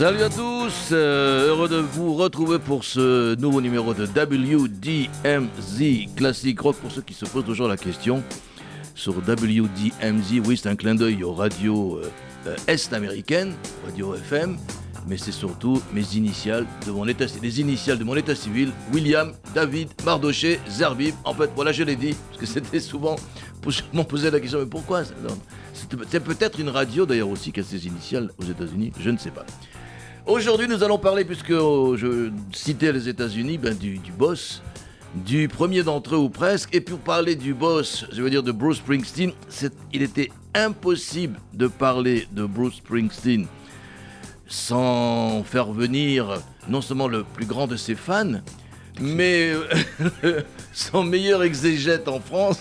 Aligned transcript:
Salut 0.00 0.22
à 0.22 0.30
tous, 0.30 0.92
euh, 0.92 1.48
heureux 1.48 1.68
de 1.68 1.76
vous 1.76 2.14
retrouver 2.14 2.58
pour 2.58 2.84
ce 2.84 3.34
nouveau 3.38 3.60
numéro 3.60 3.92
de 3.92 4.06
WDMZ 4.06 5.04
Classic 6.16 6.58
Rock 6.58 6.76
pour 6.76 6.90
ceux 6.90 7.02
qui 7.02 7.12
se 7.12 7.26
posent 7.26 7.44
toujours 7.44 7.68
la 7.68 7.76
question 7.76 8.22
sur 8.94 9.12
WDMZ. 9.18 10.40
Oui, 10.46 10.56
c'est 10.56 10.70
un 10.70 10.76
clin 10.76 10.94
d'œil 10.94 11.22
aux 11.22 11.34
radios 11.34 11.98
euh, 11.98 12.10
euh, 12.46 12.56
est 12.66 12.90
américaines, 12.94 13.52
radio 13.84 14.14
FM, 14.14 14.56
mais 15.06 15.18
c'est 15.18 15.32
surtout 15.32 15.82
mes 15.92 16.14
initiales 16.14 16.64
de 16.86 16.92
mon 16.92 17.06
état, 17.06 17.26
les 17.42 17.60
initiales 17.60 17.98
de 17.98 18.04
mon 18.04 18.16
état 18.16 18.34
civil, 18.34 18.72
William, 18.94 19.34
David, 19.54 19.90
Mardoché, 20.06 20.60
Zerbib. 20.66 21.14
En 21.24 21.34
fait, 21.34 21.50
voilà, 21.54 21.72
je 21.72 21.82
l'ai 21.82 21.96
dit, 21.96 22.16
parce 22.30 22.40
que 22.40 22.46
c'était 22.46 22.80
souvent, 22.80 23.16
m'ont 23.92 24.04
posé 24.04 24.30
la 24.30 24.40
question, 24.40 24.60
mais 24.60 24.64
pourquoi 24.64 25.02
C'est 25.04 26.20
peut-être 26.20 26.58
une 26.58 26.70
radio 26.70 27.04
d'ailleurs 27.04 27.28
aussi 27.28 27.52
qui 27.52 27.60
a 27.60 27.62
ses 27.62 27.86
initiales 27.86 28.30
aux 28.38 28.44
États-Unis, 28.44 28.94
je 28.98 29.10
ne 29.10 29.18
sais 29.18 29.30
pas. 29.30 29.44
Aujourd'hui, 30.26 30.68
nous 30.68 30.84
allons 30.84 30.98
parler, 30.98 31.24
puisque 31.24 31.50
oh, 31.50 31.96
je 31.96 32.30
citais 32.52 32.92
les 32.92 33.08
États-Unis, 33.08 33.56
ben, 33.56 33.74
du, 33.74 33.98
boss, 34.16 34.62
du 35.14 35.48
premier 35.48 35.82
d'entre 35.82 36.14
eux 36.14 36.18
ou 36.18 36.28
presque. 36.28 36.74
Et 36.74 36.80
pour 36.80 36.98
parler 36.98 37.36
du 37.36 37.54
boss, 37.54 38.06
je 38.12 38.22
veux 38.22 38.28
dire 38.28 38.42
de 38.42 38.52
Bruce 38.52 38.78
Springsteen, 38.78 39.32
il 39.92 40.02
était 40.02 40.30
impossible 40.54 41.38
de 41.54 41.68
parler 41.68 42.26
de 42.32 42.44
Bruce 42.44 42.76
Springsteen 42.76 43.46
sans 44.46 45.44
faire 45.44 45.72
venir 45.72 46.42
non 46.68 46.82
seulement 46.82 47.08
le 47.08 47.22
plus 47.22 47.46
grand 47.46 47.66
de 47.66 47.76
ses 47.76 47.94
fans, 47.94 48.40
mais 49.00 49.52
son 50.72 51.04
meilleur 51.04 51.44
exégète 51.44 52.08
en 52.08 52.20
France, 52.20 52.60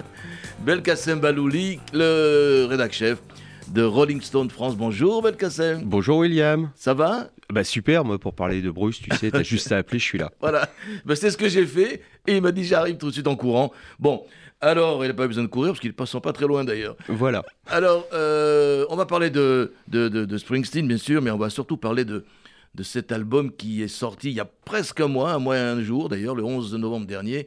Belkacem 0.60 1.18
Balouli, 1.18 1.80
le 1.92 2.66
rédac 2.68 2.92
chef 2.92 3.18
de 3.68 3.82
Rolling 3.82 4.20
Stone 4.20 4.50
France. 4.50 4.76
Bonjour 4.76 5.22
Belkacem. 5.22 5.82
Bonjour 5.84 6.18
William. 6.18 6.70
Ça 6.74 6.94
va? 6.94 7.30
Bah 7.50 7.64
super, 7.64 8.04
moi 8.04 8.18
pour 8.18 8.34
parler 8.34 8.62
de 8.62 8.70
Bruce, 8.70 9.00
tu 9.00 9.14
sais, 9.16 9.30
t'as 9.30 9.42
juste 9.42 9.70
à 9.72 9.78
appeler, 9.78 9.98
je 9.98 10.04
suis 10.04 10.18
là. 10.18 10.30
Voilà, 10.40 10.68
bah, 11.04 11.16
c'est 11.16 11.30
ce 11.30 11.36
que 11.36 11.48
j'ai 11.48 11.66
fait 11.66 12.02
et 12.26 12.36
il 12.36 12.42
m'a 12.42 12.52
dit 12.52 12.64
j'arrive 12.64 12.96
tout 12.96 13.08
de 13.08 13.12
suite 13.12 13.26
en 13.26 13.36
courant. 13.36 13.72
Bon, 13.98 14.24
alors 14.60 15.04
il 15.04 15.08
n'a 15.08 15.14
pas 15.14 15.26
besoin 15.26 15.44
de 15.44 15.48
courir 15.48 15.72
parce 15.72 15.80
qu'il 15.80 15.90
ne 15.90 15.94
passe 15.94 16.16
pas 16.22 16.32
très 16.32 16.46
loin 16.46 16.64
d'ailleurs. 16.64 16.96
Voilà. 17.08 17.44
Alors, 17.66 18.06
euh, 18.12 18.86
on 18.88 18.96
va 18.96 19.06
parler 19.06 19.30
de, 19.30 19.72
de, 19.88 20.38
Springsteen 20.38 20.86
bien 20.86 20.98
sûr, 20.98 21.22
mais 21.22 21.30
on 21.30 21.38
va 21.38 21.50
surtout 21.50 21.76
parler 21.76 22.04
de, 22.04 22.24
de 22.74 22.82
cet 22.82 23.12
album 23.12 23.52
qui 23.52 23.82
est 23.82 23.88
sorti 23.88 24.30
il 24.30 24.34
y 24.34 24.40
a 24.40 24.48
presque 24.64 25.00
un 25.00 25.08
mois, 25.08 25.32
un 25.32 25.38
mois 25.38 25.56
et 25.56 25.60
un 25.60 25.82
jour 25.82 26.08
d'ailleurs, 26.08 26.34
le 26.34 26.44
11 26.44 26.74
novembre 26.74 27.06
dernier, 27.06 27.46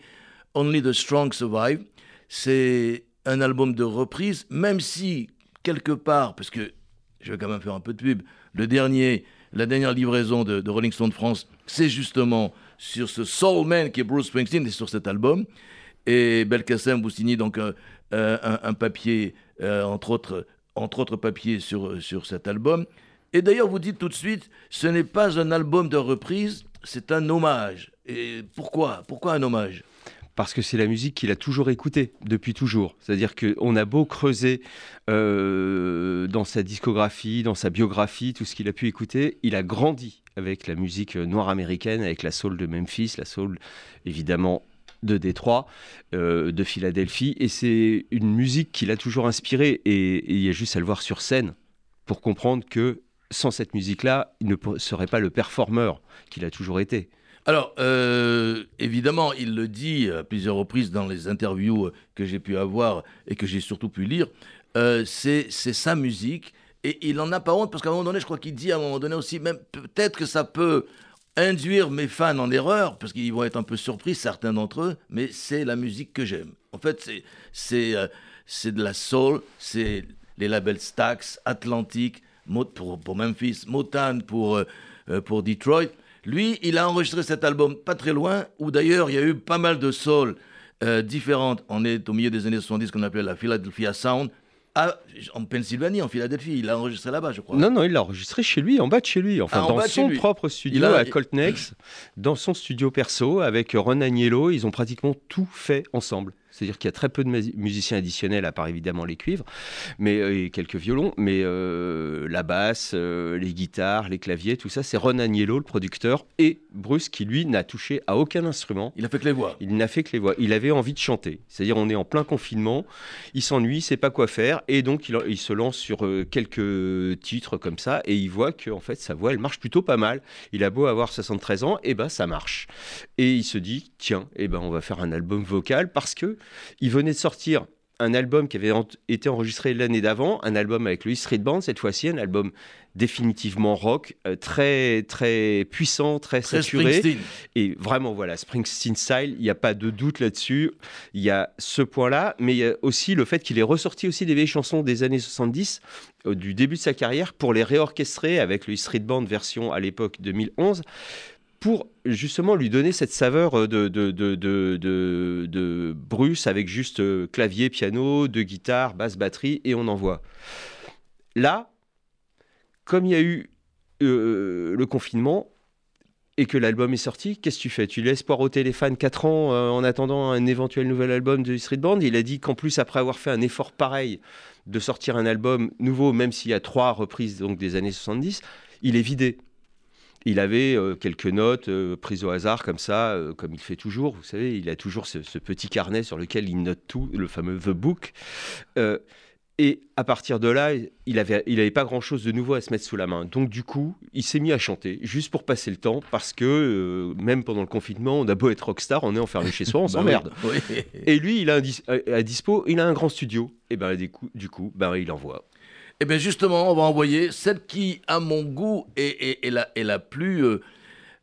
Only 0.54 0.82
the 0.82 0.94
Strong 0.94 1.34
Survive. 1.34 1.84
C'est 2.30 3.04
un 3.26 3.42
album 3.42 3.74
de 3.74 3.84
reprise, 3.84 4.46
même 4.50 4.80
si 4.80 5.30
quelque 5.68 5.92
part, 5.92 6.34
parce 6.34 6.50
que 6.50 6.72
je 7.20 7.34
vais 7.34 7.38
quand 7.38 7.50
même 7.50 7.60
faire 7.60 7.74
un 7.74 7.82
peu 7.82 7.94
de 7.94 8.02
pub, 8.02 8.22
le 8.54 8.68
dernier, 8.68 9.26
la 9.52 9.66
dernière 9.66 9.92
livraison 9.92 10.46
de, 10.46 10.70
Rolling 10.70 10.94
Stone 10.94 11.12
France, 11.12 11.46
c'est 11.66 11.90
justement 11.90 12.54
sur 12.78 13.10
ce 13.10 13.26
Soul 13.26 13.68
Man 13.68 13.92
qui 13.92 14.00
est 14.00 14.06
Bruce 14.06 14.28
Springsteen 14.28 14.66
et 14.66 14.70
sur 14.70 14.88
cet 14.88 15.08
album. 15.08 15.44
Et 16.06 16.46
Belkacem 16.46 17.02
vous 17.02 17.10
signez 17.10 17.36
donc 17.36 17.58
un, 17.58 17.74
un, 18.12 18.74
papier, 18.74 19.36
euh, 19.62 19.84
entre, 19.84 20.12
autres, 20.12 20.48
entre 20.76 21.00
autres 21.00 21.18
papiers 21.18 21.60
sur, 21.60 22.02
sur 22.02 22.26
cet 22.26 22.48
album. 22.48 22.86
Et 23.34 23.42
d'ailleurs, 23.42 23.68
vous 23.68 23.80
dites 23.80 24.00
tout 24.00 24.08
de 24.08 24.14
suite, 24.14 24.50
ce 24.70 24.88
n'est 24.88 25.04
pas 25.04 25.38
un 25.38 25.52
album 25.52 25.90
de 25.90 25.98
reprise, 25.98 26.64
c'est 26.86 27.12
un 27.12 27.28
hommage. 27.28 27.92
Et 28.06 28.42
pourquoi? 28.56 29.04
Pourquoi 29.06 29.34
un 29.34 29.44
hommage? 29.44 29.84
Parce 30.38 30.54
que 30.54 30.62
c'est 30.62 30.78
la 30.78 30.86
musique 30.86 31.16
qu'il 31.16 31.32
a 31.32 31.36
toujours 31.36 31.72
écoutée 31.72 32.14
depuis 32.24 32.54
toujours. 32.54 32.96
C'est-à-dire 33.00 33.34
qu'on 33.34 33.76
a 33.76 33.86
beau 33.86 34.06
creuser 34.06 34.62
euh, 35.10 36.28
dans 36.28 36.44
sa 36.44 36.62
discographie, 36.62 37.42
dans 37.42 37.56
sa 37.56 37.72
biographie, 37.72 38.34
tout 38.34 38.46
ce 38.46 38.54
qu'il 38.54 38.68
a 38.68 38.74
pu 38.74 38.88
écouter, 38.88 39.40
il 39.42 39.56
a 39.56 39.64
grandi 39.64 40.22
avec 40.36 40.68
la 40.68 40.76
musique 40.76 41.16
noire 41.16 41.50
américaine, 41.50 42.04
avec 42.04 42.22
la 42.22 42.30
soul 42.30 42.56
de 42.56 42.68
Memphis, 42.68 43.16
la 43.18 43.26
soul 43.26 43.58
évidemment 44.06 44.64
de 45.02 45.18
Détroit, 45.18 45.66
euh, 46.14 46.52
de 46.52 46.64
Philadelphie, 46.64 47.36
et 47.40 47.48
c'est 47.48 48.06
une 48.12 48.32
musique 48.32 48.72
qui 48.72 48.86
l'a 48.86 48.96
toujours 48.96 49.26
inspiré. 49.26 49.82
Et, 49.86 50.32
il 50.32 50.44
y 50.44 50.50
a 50.50 50.52
juste 50.52 50.76
à 50.76 50.80
le 50.80 50.86
voir 50.86 51.02
sur 51.02 51.22
scène 51.22 51.56
pour 52.06 52.22
comprendre 52.22 52.64
que 52.70 53.02
sans 53.32 53.50
cette 53.50 53.74
musique-là, 53.74 54.36
il 54.40 54.48
ne 54.50 54.56
serait 54.78 55.08
pas 55.08 55.20
le 55.20 55.32
performeur 55.32 56.00
qu'il 56.30 56.46
a 56.46 56.52
toujours 56.52 56.80
été. 56.80 57.10
Alors, 57.48 57.74
euh, 57.80 58.66
évidemment, 58.78 59.32
il 59.32 59.56
le 59.56 59.70
dit 59.70 60.12
à 60.12 60.26
plusieurs 60.26 60.58
reprises 60.58 60.92
dans 60.92 61.08
les 61.08 61.30
interviews 61.30 61.92
que 62.14 62.26
j'ai 62.26 62.40
pu 62.40 62.58
avoir 62.58 63.06
et 63.26 63.38
que 63.38 63.48
j'ai 63.48 63.62
surtout 63.62 63.88
pu 63.88 64.04
lire, 64.04 64.28
euh, 64.76 65.06
c'est 65.06 65.50
sa 65.50 65.96
musique. 65.96 66.54
Et 66.84 67.08
il 67.08 67.16
n'en 67.16 67.32
a 67.32 67.40
pas 67.40 67.54
honte, 67.54 67.72
parce 67.72 67.82
qu'à 67.82 67.88
un 67.88 67.94
moment 67.94 68.04
donné, 68.04 68.20
je 68.20 68.26
crois 68.26 68.38
qu'il 68.38 68.54
dit 68.54 68.74
à 68.74 68.76
un 68.76 68.80
moment 68.80 69.00
donné 69.00 69.16
aussi, 69.16 69.40
même 69.40 69.60
peut-être 69.72 70.18
que 70.18 70.26
ça 70.26 70.44
peut 70.44 70.88
induire 71.38 71.90
mes 71.90 72.10
fans 72.10 72.38
en 72.38 72.52
erreur, 72.52 72.98
parce 72.98 73.14
qu'ils 73.14 73.32
vont 73.32 73.46
être 73.46 73.56
un 73.56 73.64
peu 73.64 73.78
surpris, 73.78 74.14
certains 74.14 74.52
d'entre 74.52 74.82
eux, 74.82 74.98
mais 75.10 75.30
c'est 75.32 75.64
la 75.64 75.78
musique 75.78 76.12
que 76.12 76.26
j'aime. 76.26 76.52
En 76.74 76.80
fait, 76.80 77.10
c'est 77.54 77.96
euh, 77.96 78.08
de 78.66 78.84
la 78.84 78.94
soul, 78.94 79.42
c'est 79.58 80.04
les 80.38 80.50
labels 80.50 80.82
Stax, 80.82 81.40
Atlantic, 81.46 82.24
pour, 82.76 83.00
pour 83.00 83.16
Memphis, 83.16 83.64
Motown 83.68 84.22
pour, 84.22 84.62
pour 85.26 85.44
Detroit. 85.44 85.92
Lui, 86.28 86.60
il 86.62 86.78
a 86.78 86.90
enregistré 86.90 87.24
cet 87.24 87.46
album 87.46 87.78
pas 87.78 87.96
très 87.96 88.12
loin, 88.12 88.48
où 88.60 88.70
d'ailleurs 88.70 89.10
il 89.10 89.16
y 89.16 89.18
a 89.18 89.22
eu 89.22 89.34
pas 89.34 89.58
mal 89.58 89.80
de 89.80 89.92
soul 89.92 90.36
euh, 90.84 91.02
différentes. 91.02 91.64
On 91.70 91.86
est 91.86 92.10
au 92.10 92.14
milieu 92.14 92.30
des 92.30 92.46
années 92.46 92.58
70, 92.58 92.92
qu'on 92.92 93.02
appelait 93.02 93.24
la 93.24 93.38
Philadelphia 93.38 93.94
Sound. 93.94 94.30
en 94.76 95.46
Pennsylvanie, 95.46 96.02
en 96.02 96.10
Philadelphie, 96.10 96.60
il 96.60 96.70
a 96.70 96.78
enregistré 96.78 97.12
là-bas, 97.12 97.32
je 97.32 97.40
crois. 97.40 97.56
Non, 97.56 97.72
non, 97.72 97.84
il 97.84 97.94
l'a 97.94 98.02
enregistré 98.02 98.44
chez 98.44 98.60
lui, 98.60 98.82
en 98.82 98.90
bas 98.90 99.00
de 99.00 99.06
chez 99.06 99.22
lui, 99.22 99.42
enfin 99.42 99.64
ah, 99.64 99.72
dans 99.72 99.82
son 99.88 100.10
propre 100.10 100.50
studio 100.50 100.84
à 100.84 101.06
Coltnex, 101.06 101.76
dans 102.18 102.36
son 102.36 102.54
studio 102.54 102.92
perso 102.92 103.40
avec 103.40 103.72
Ron 103.72 104.02
Agnello. 104.02 104.52
Ils 104.52 104.68
ont 104.68 104.72
pratiquement 104.72 105.16
tout 105.30 105.48
fait 105.50 105.86
ensemble. 105.94 106.34
C'est-à-dire 106.52 106.78
qu'il 106.78 106.88
y 106.88 106.90
a 106.90 106.94
très 106.94 107.10
peu 107.10 107.24
de 107.24 107.30
musiciens 107.30 107.98
additionnels, 107.98 108.46
à 108.46 108.52
part 108.52 108.68
évidemment 108.68 109.06
les 109.06 109.16
cuivres, 109.16 109.46
mais, 110.00 110.20
euh, 110.20 110.46
et 110.46 110.50
quelques 110.50 110.76
violons, 110.76 111.14
mais 111.18 111.42
euh, 111.44 112.28
la 112.30 112.44
basse, 112.44 112.92
euh, 112.94 113.38
les 113.38 113.54
guitares, 113.54 114.10
les 114.10 114.20
claviers, 114.20 114.58
tout 114.58 114.70
ça, 114.70 114.84
c'est 114.84 114.98
Ron 114.98 115.20
Agnello, 115.20 115.58
le 115.58 115.64
producteur, 115.64 116.26
et 116.38 116.60
Bruce, 116.74 117.10
qui 117.10 117.26
lui 117.26 117.46
n'a 117.46 117.64
touché 117.64 118.02
à 118.08 118.18
aucun 118.18 118.46
instrument. 118.46 118.94
Il 118.96 119.06
a 119.06 119.10
fait 119.10 119.20
que 119.20 119.26
les 119.26 119.32
voix. 119.32 119.56
Il 119.60 119.76
n'a 119.76 119.88
fait 119.88 120.04
que 120.04 120.12
les 120.14 120.20
voix. 120.20 120.36
Il 120.40 120.54
avait 120.54 120.72
envie 120.72 120.94
de 120.94 121.00
chanter. 121.00 121.42
C'est-à-dire, 121.48 121.78
on 121.78 121.90
est 121.90 121.96
en 121.96 122.06
plein 122.06 122.24
confinement, 122.24 122.86
il 123.34 123.42
s'ennuie, 123.42 123.78
il 123.78 123.82
sait 123.82 123.98
pas 123.98 124.10
quoi 124.10 124.28
faire, 124.28 124.62
et 124.68 124.82
donc 124.82 125.10
il, 125.10 125.38
se 125.38 125.54
lance 125.54 125.78
sur 125.78 126.00
quelques 126.32 127.20
titres 127.20 127.58
comme 127.58 127.78
ça, 127.78 128.02
et 128.06 128.16
il 128.16 128.30
voit 128.30 128.52
que 128.52 128.72
en 128.72 128.80
fait 128.80 128.96
sa 128.96 129.14
voix, 129.14 129.32
elle 129.32 129.40
marche 129.40 129.60
plutôt 129.60 129.82
pas 129.82 129.98
mal. 129.98 130.22
Il 130.52 130.64
a 130.64 130.70
beau 130.70 130.88
avoir 130.88 131.12
73 131.12 131.64
ans, 131.64 131.78
et 131.84 131.94
ben 131.94 132.10
ça 132.10 132.28
marche. 132.28 132.68
Et 133.18 133.34
il 133.34 133.44
se 133.44 133.58
dit, 133.58 133.92
tiens, 133.98 134.28
et 134.36 134.48
ben 134.48 134.60
on 134.60 134.70
va 134.70 134.82
faire 134.82 135.02
un 135.02 135.12
album 135.12 135.44
vocal 135.44 135.92
parce 135.92 136.16
que 136.16 136.37
il 136.82 136.92
venait 136.92 137.12
de 137.12 137.18
sortir 137.18 137.66
un 138.00 138.14
album 138.14 138.48
qui 138.48 138.58
avait 138.58 138.72
été 139.08 139.30
enregistré 139.30 139.74
l'année 139.74 140.02
d'avant, 140.02 140.40
un 140.44 140.56
album 140.56 140.86
avec 140.88 141.06
le 141.06 141.16
Street 141.16 141.40
Band, 141.40 141.62
cette 141.62 141.80
fois-ci 141.80 142.10
un 142.10 142.18
album 142.18 142.52
définitivement 142.96 143.76
rock, 143.76 144.16
euh, 144.26 144.36
très 144.36 145.04
très 145.04 145.66
puissant, 145.70 146.20
très, 146.20 146.42
saturé. 146.42 147.18
Et 147.56 147.76
vraiment, 147.78 148.14
voilà, 148.14 148.38
Springsteen 148.38 148.96
style, 148.96 149.36
il 149.38 149.42
n'y 149.42 149.50
a 149.50 149.56
pas 149.56 149.74
de 149.74 149.90
doute 149.90 150.20
là-dessus. 150.20 150.72
Il 151.14 151.22
y 151.22 151.30
a 151.30 151.52
ce 151.60 151.82
point-là, 151.84 152.36
mais 152.40 152.54
il 152.54 152.58
y 152.58 152.66
a 152.66 152.76
aussi 152.82 153.14
le 153.16 153.26
fait 153.26 153.40
qu'il 153.40 153.60
ait 153.60 153.64
ressorti 153.64 154.08
aussi 154.08 154.26
des 154.26 154.34
vieilles 154.34 154.48
chansons 154.48 154.82
des 154.82 155.04
années 155.04 155.20
70, 155.20 155.82
euh, 156.26 156.36
du 156.36 156.54
début 156.54 156.76
de 156.76 156.82
sa 156.82 156.94
carrière, 156.94 157.34
pour 157.34 157.54
les 157.54 157.64
réorchestrer 157.64 158.40
avec 158.40 158.68
le 158.68 158.76
Street 158.76 159.00
Band 159.00 159.24
version 159.24 159.72
à 159.72 159.80
l'époque 159.80 160.18
2011 160.20 160.82
pour 161.60 161.88
justement 162.06 162.56
lui 162.56 162.70
donner 162.70 162.92
cette 162.92 163.12
saveur 163.12 163.58
euh, 163.58 163.68
de, 163.68 163.96
Bruce 165.96 166.48
avec 166.48 166.68
juste 166.68 167.00
euh, 167.00 167.28
clavier, 167.28 167.70
piano, 167.70 168.28
deux 168.28 168.44
guitares, 168.44 168.94
basse, 168.94 169.18
batterie, 169.18 169.62
et 169.64 169.76
on 169.76 169.88
envoie. 169.88 170.22
Là, 171.36 171.72
comme 172.86 173.06
il 173.06 173.12
y 173.12 173.16
a 173.16 173.22
eu 173.22 173.50
euh, 174.04 174.76
le 174.76 174.86
confinement 174.86 175.50
et 176.38 176.46
que 176.46 176.58
l'album 176.58 176.94
est 176.94 176.98
sorti, 176.98 177.38
qu'est-ce 177.38 177.58
que 177.58 177.64
tu 177.64 177.70
fais? 177.70 177.88
Tu 177.88 178.04
laisses 178.04 178.22
poire 178.22 178.40
au 178.40 178.50
téléphone 178.50 178.96
4 178.96 179.26
ans 179.26 179.76
en 179.76 179.84
attendant 179.84 180.30
un 180.30 180.46
éventuel 180.46 180.88
nouvel 180.88 181.10
album 181.10 181.42
de 181.42 181.58
Street 181.58 181.78
Band? 181.78 182.00
Il 182.00 182.16
a 182.16 182.22
dit 182.22 182.40
qu'en 182.40 182.54
plus, 182.54 182.78
après 182.78 183.00
avoir 183.00 183.18
fait 183.18 183.32
un 183.32 183.42
effort 183.42 183.72
pareil 183.72 184.22
de 184.68 184.80
sortir 184.80 185.18
un 185.18 185.26
album 185.26 185.72
nouveau, 185.80 186.14
même 186.14 186.32
s'il 186.32 186.52
y 186.52 186.54
a 186.54 186.60
trois 186.60 186.92
reprises 186.92 187.40
donc 187.40 187.58
des 187.58 187.76
années 187.76 187.92
70, 187.92 188.42
il 188.84 188.96
est 188.96 189.02
vidé. 189.02 189.40
Il 190.26 190.40
avait 190.40 190.76
euh, 190.76 190.96
quelques 190.96 191.28
notes 191.28 191.70
euh, 191.70 191.96
prises 191.96 192.24
au 192.24 192.30
hasard 192.30 192.64
comme 192.64 192.78
ça, 192.80 193.12
euh, 193.14 193.34
comme 193.34 193.54
il 193.54 193.60
fait 193.62 193.76
toujours. 193.78 194.14
Vous 194.16 194.24
savez, 194.24 194.58
il 194.58 194.70
a 194.70 194.76
toujours 194.76 195.06
ce, 195.08 195.22
ce 195.24 195.38
petit 195.40 195.70
carnet 195.70 196.04
sur 196.04 196.18
lequel 196.18 196.50
il 196.50 196.62
note 196.62 196.80
tout, 196.88 197.10
le 197.14 197.28
fameux 197.28 197.58
The 197.58 197.70
Book. 197.70 198.14
Et 199.60 199.80
à 199.96 200.04
partir 200.04 200.40
de 200.40 200.50
là, 200.50 200.70
il 201.08 201.18
avait, 201.18 201.42
il 201.48 201.60
avait 201.60 201.72
pas 201.72 201.84
grand 201.84 202.00
chose 202.00 202.24
de 202.24 202.32
nouveau 202.32 202.54
à 202.54 202.62
se 202.62 202.72
mettre 202.72 202.84
sous 202.84 202.96
la 202.96 203.08
main. 203.08 203.26
Donc 203.26 203.50
du 203.50 203.64
coup, 203.64 203.96
il 204.14 204.22
s'est 204.22 204.40
mis 204.40 204.52
à 204.52 204.60
chanter 204.60 205.00
juste 205.02 205.32
pour 205.32 205.44
passer 205.46 205.72
le 205.72 205.78
temps, 205.78 206.02
parce 206.12 206.32
que 206.32 207.12
même 207.20 207.44
pendant 207.44 207.62
le 207.62 207.68
confinement, 207.68 208.20
on 208.20 208.28
a 208.28 208.36
beau 208.36 208.52
être 208.52 208.62
rockstar, 208.62 209.04
on 209.04 209.16
est 209.16 209.20
enfermé 209.20 209.50
chez 209.52 209.66
soi, 209.66 209.80
on 209.82 209.86
Bah 209.86 209.90
s'emmerde. 209.94 210.32
oui. 210.44 210.60
Et 211.08 211.18
lui, 211.18 211.42
il 211.42 211.50
a 211.50 211.56
un 211.56 211.62
dis- 211.62 211.82
à 211.88 211.94
à 212.14 212.22
dispo, 212.22 212.66
il 212.68 212.80
a 212.80 212.86
un 212.86 212.94
grand 212.94 213.10
studio. 213.10 213.50
Et 213.72 213.78
ben 213.78 213.96
du 213.96 214.12
coup, 214.12 214.30
du 214.36 214.48
coup, 214.48 214.72
ben, 214.76 214.96
il 214.96 215.12
envoie. 215.12 215.44
Eh 216.00 216.06
bien 216.06 216.18
justement, 216.18 216.72
on 216.72 216.76
va 216.76 216.84
envoyer 216.84 217.32
celle 217.32 217.66
qui, 217.66 218.02
à 218.08 218.20
mon 218.20 218.44
goût, 218.44 218.86
est, 218.96 219.08
est- 219.30 219.46
est 219.48 219.50
la, 219.50 219.70
est 219.76 219.84
la 219.84 220.00
plus... 220.00 220.44
euh, 220.46 220.62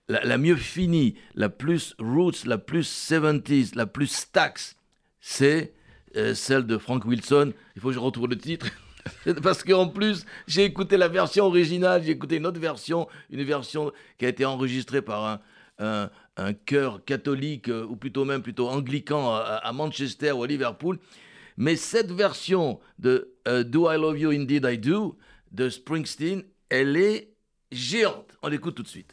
la, 0.09 0.39
mieux 0.39 0.57
finie, 0.57 1.17
la 1.35 1.49
plus 1.49 1.95
roots, 1.99 2.45
la 2.47 2.59
plus 2.59 2.87
70s, 2.89 3.77
la 3.77 3.87
plus 3.87 4.09
Stax, 4.09 4.77
c'est 5.21 5.75
euh, 6.17 6.35
celle 6.35 6.67
de 6.67 6.79
Frank 6.79 7.05
Wilson. 7.07 7.53
Il 7.77 7.83
faut 7.83 7.89
que 7.89 7.95
je 7.95 8.01
retrouve 8.01 8.29
le 8.29 8.39
titre. 8.39 8.67
Parce 9.43 9.65
qu'en 9.65 9.89
plus, 9.89 10.27
j'ai 10.49 10.65
écouté 10.65 10.97
la 10.97 11.09
version 11.09 11.47
originale, 11.47 12.03
j'ai 12.05 12.13
écouté 12.13 12.37
une 12.37 12.47
autre 12.47 12.61
version, 12.61 13.09
une 13.31 13.45
version 13.45 13.93
qui 14.19 14.27
a 14.27 14.29
été 14.31 14.45
enregistrée 14.45 15.03
par 15.03 15.25
un, 15.27 15.41
un, 15.79 16.11
un 16.37 16.53
chœur 16.55 17.05
catholique, 17.05 17.69
euh, 17.69 17.87
ou 17.87 17.97
plutôt 17.97 18.25
même 18.25 18.43
plutôt 18.43 18.69
anglican 18.69 19.35
à 19.37 19.73
Manchester 19.73 20.33
ou 20.33 20.43
à 20.45 20.47
Liverpool. 20.47 20.99
Mais 21.57 21.77
cette 21.77 22.11
version 22.11 22.81
de 22.99 23.35
euh, 23.47 23.63
Do 23.65 23.91
I 23.91 23.97
Love 23.97 24.19
You 24.19 24.31
Indeed 24.31 24.67
I 24.69 24.79
Do 24.79 25.17
de 25.53 25.69
Springsteen, 25.69 26.43
elle 26.69 26.97
est 26.97 27.35
géante. 27.71 28.37
On 28.43 28.49
l'écoute 28.49 28.75
tout 28.75 28.83
de 28.83 28.89
suite. 28.89 29.13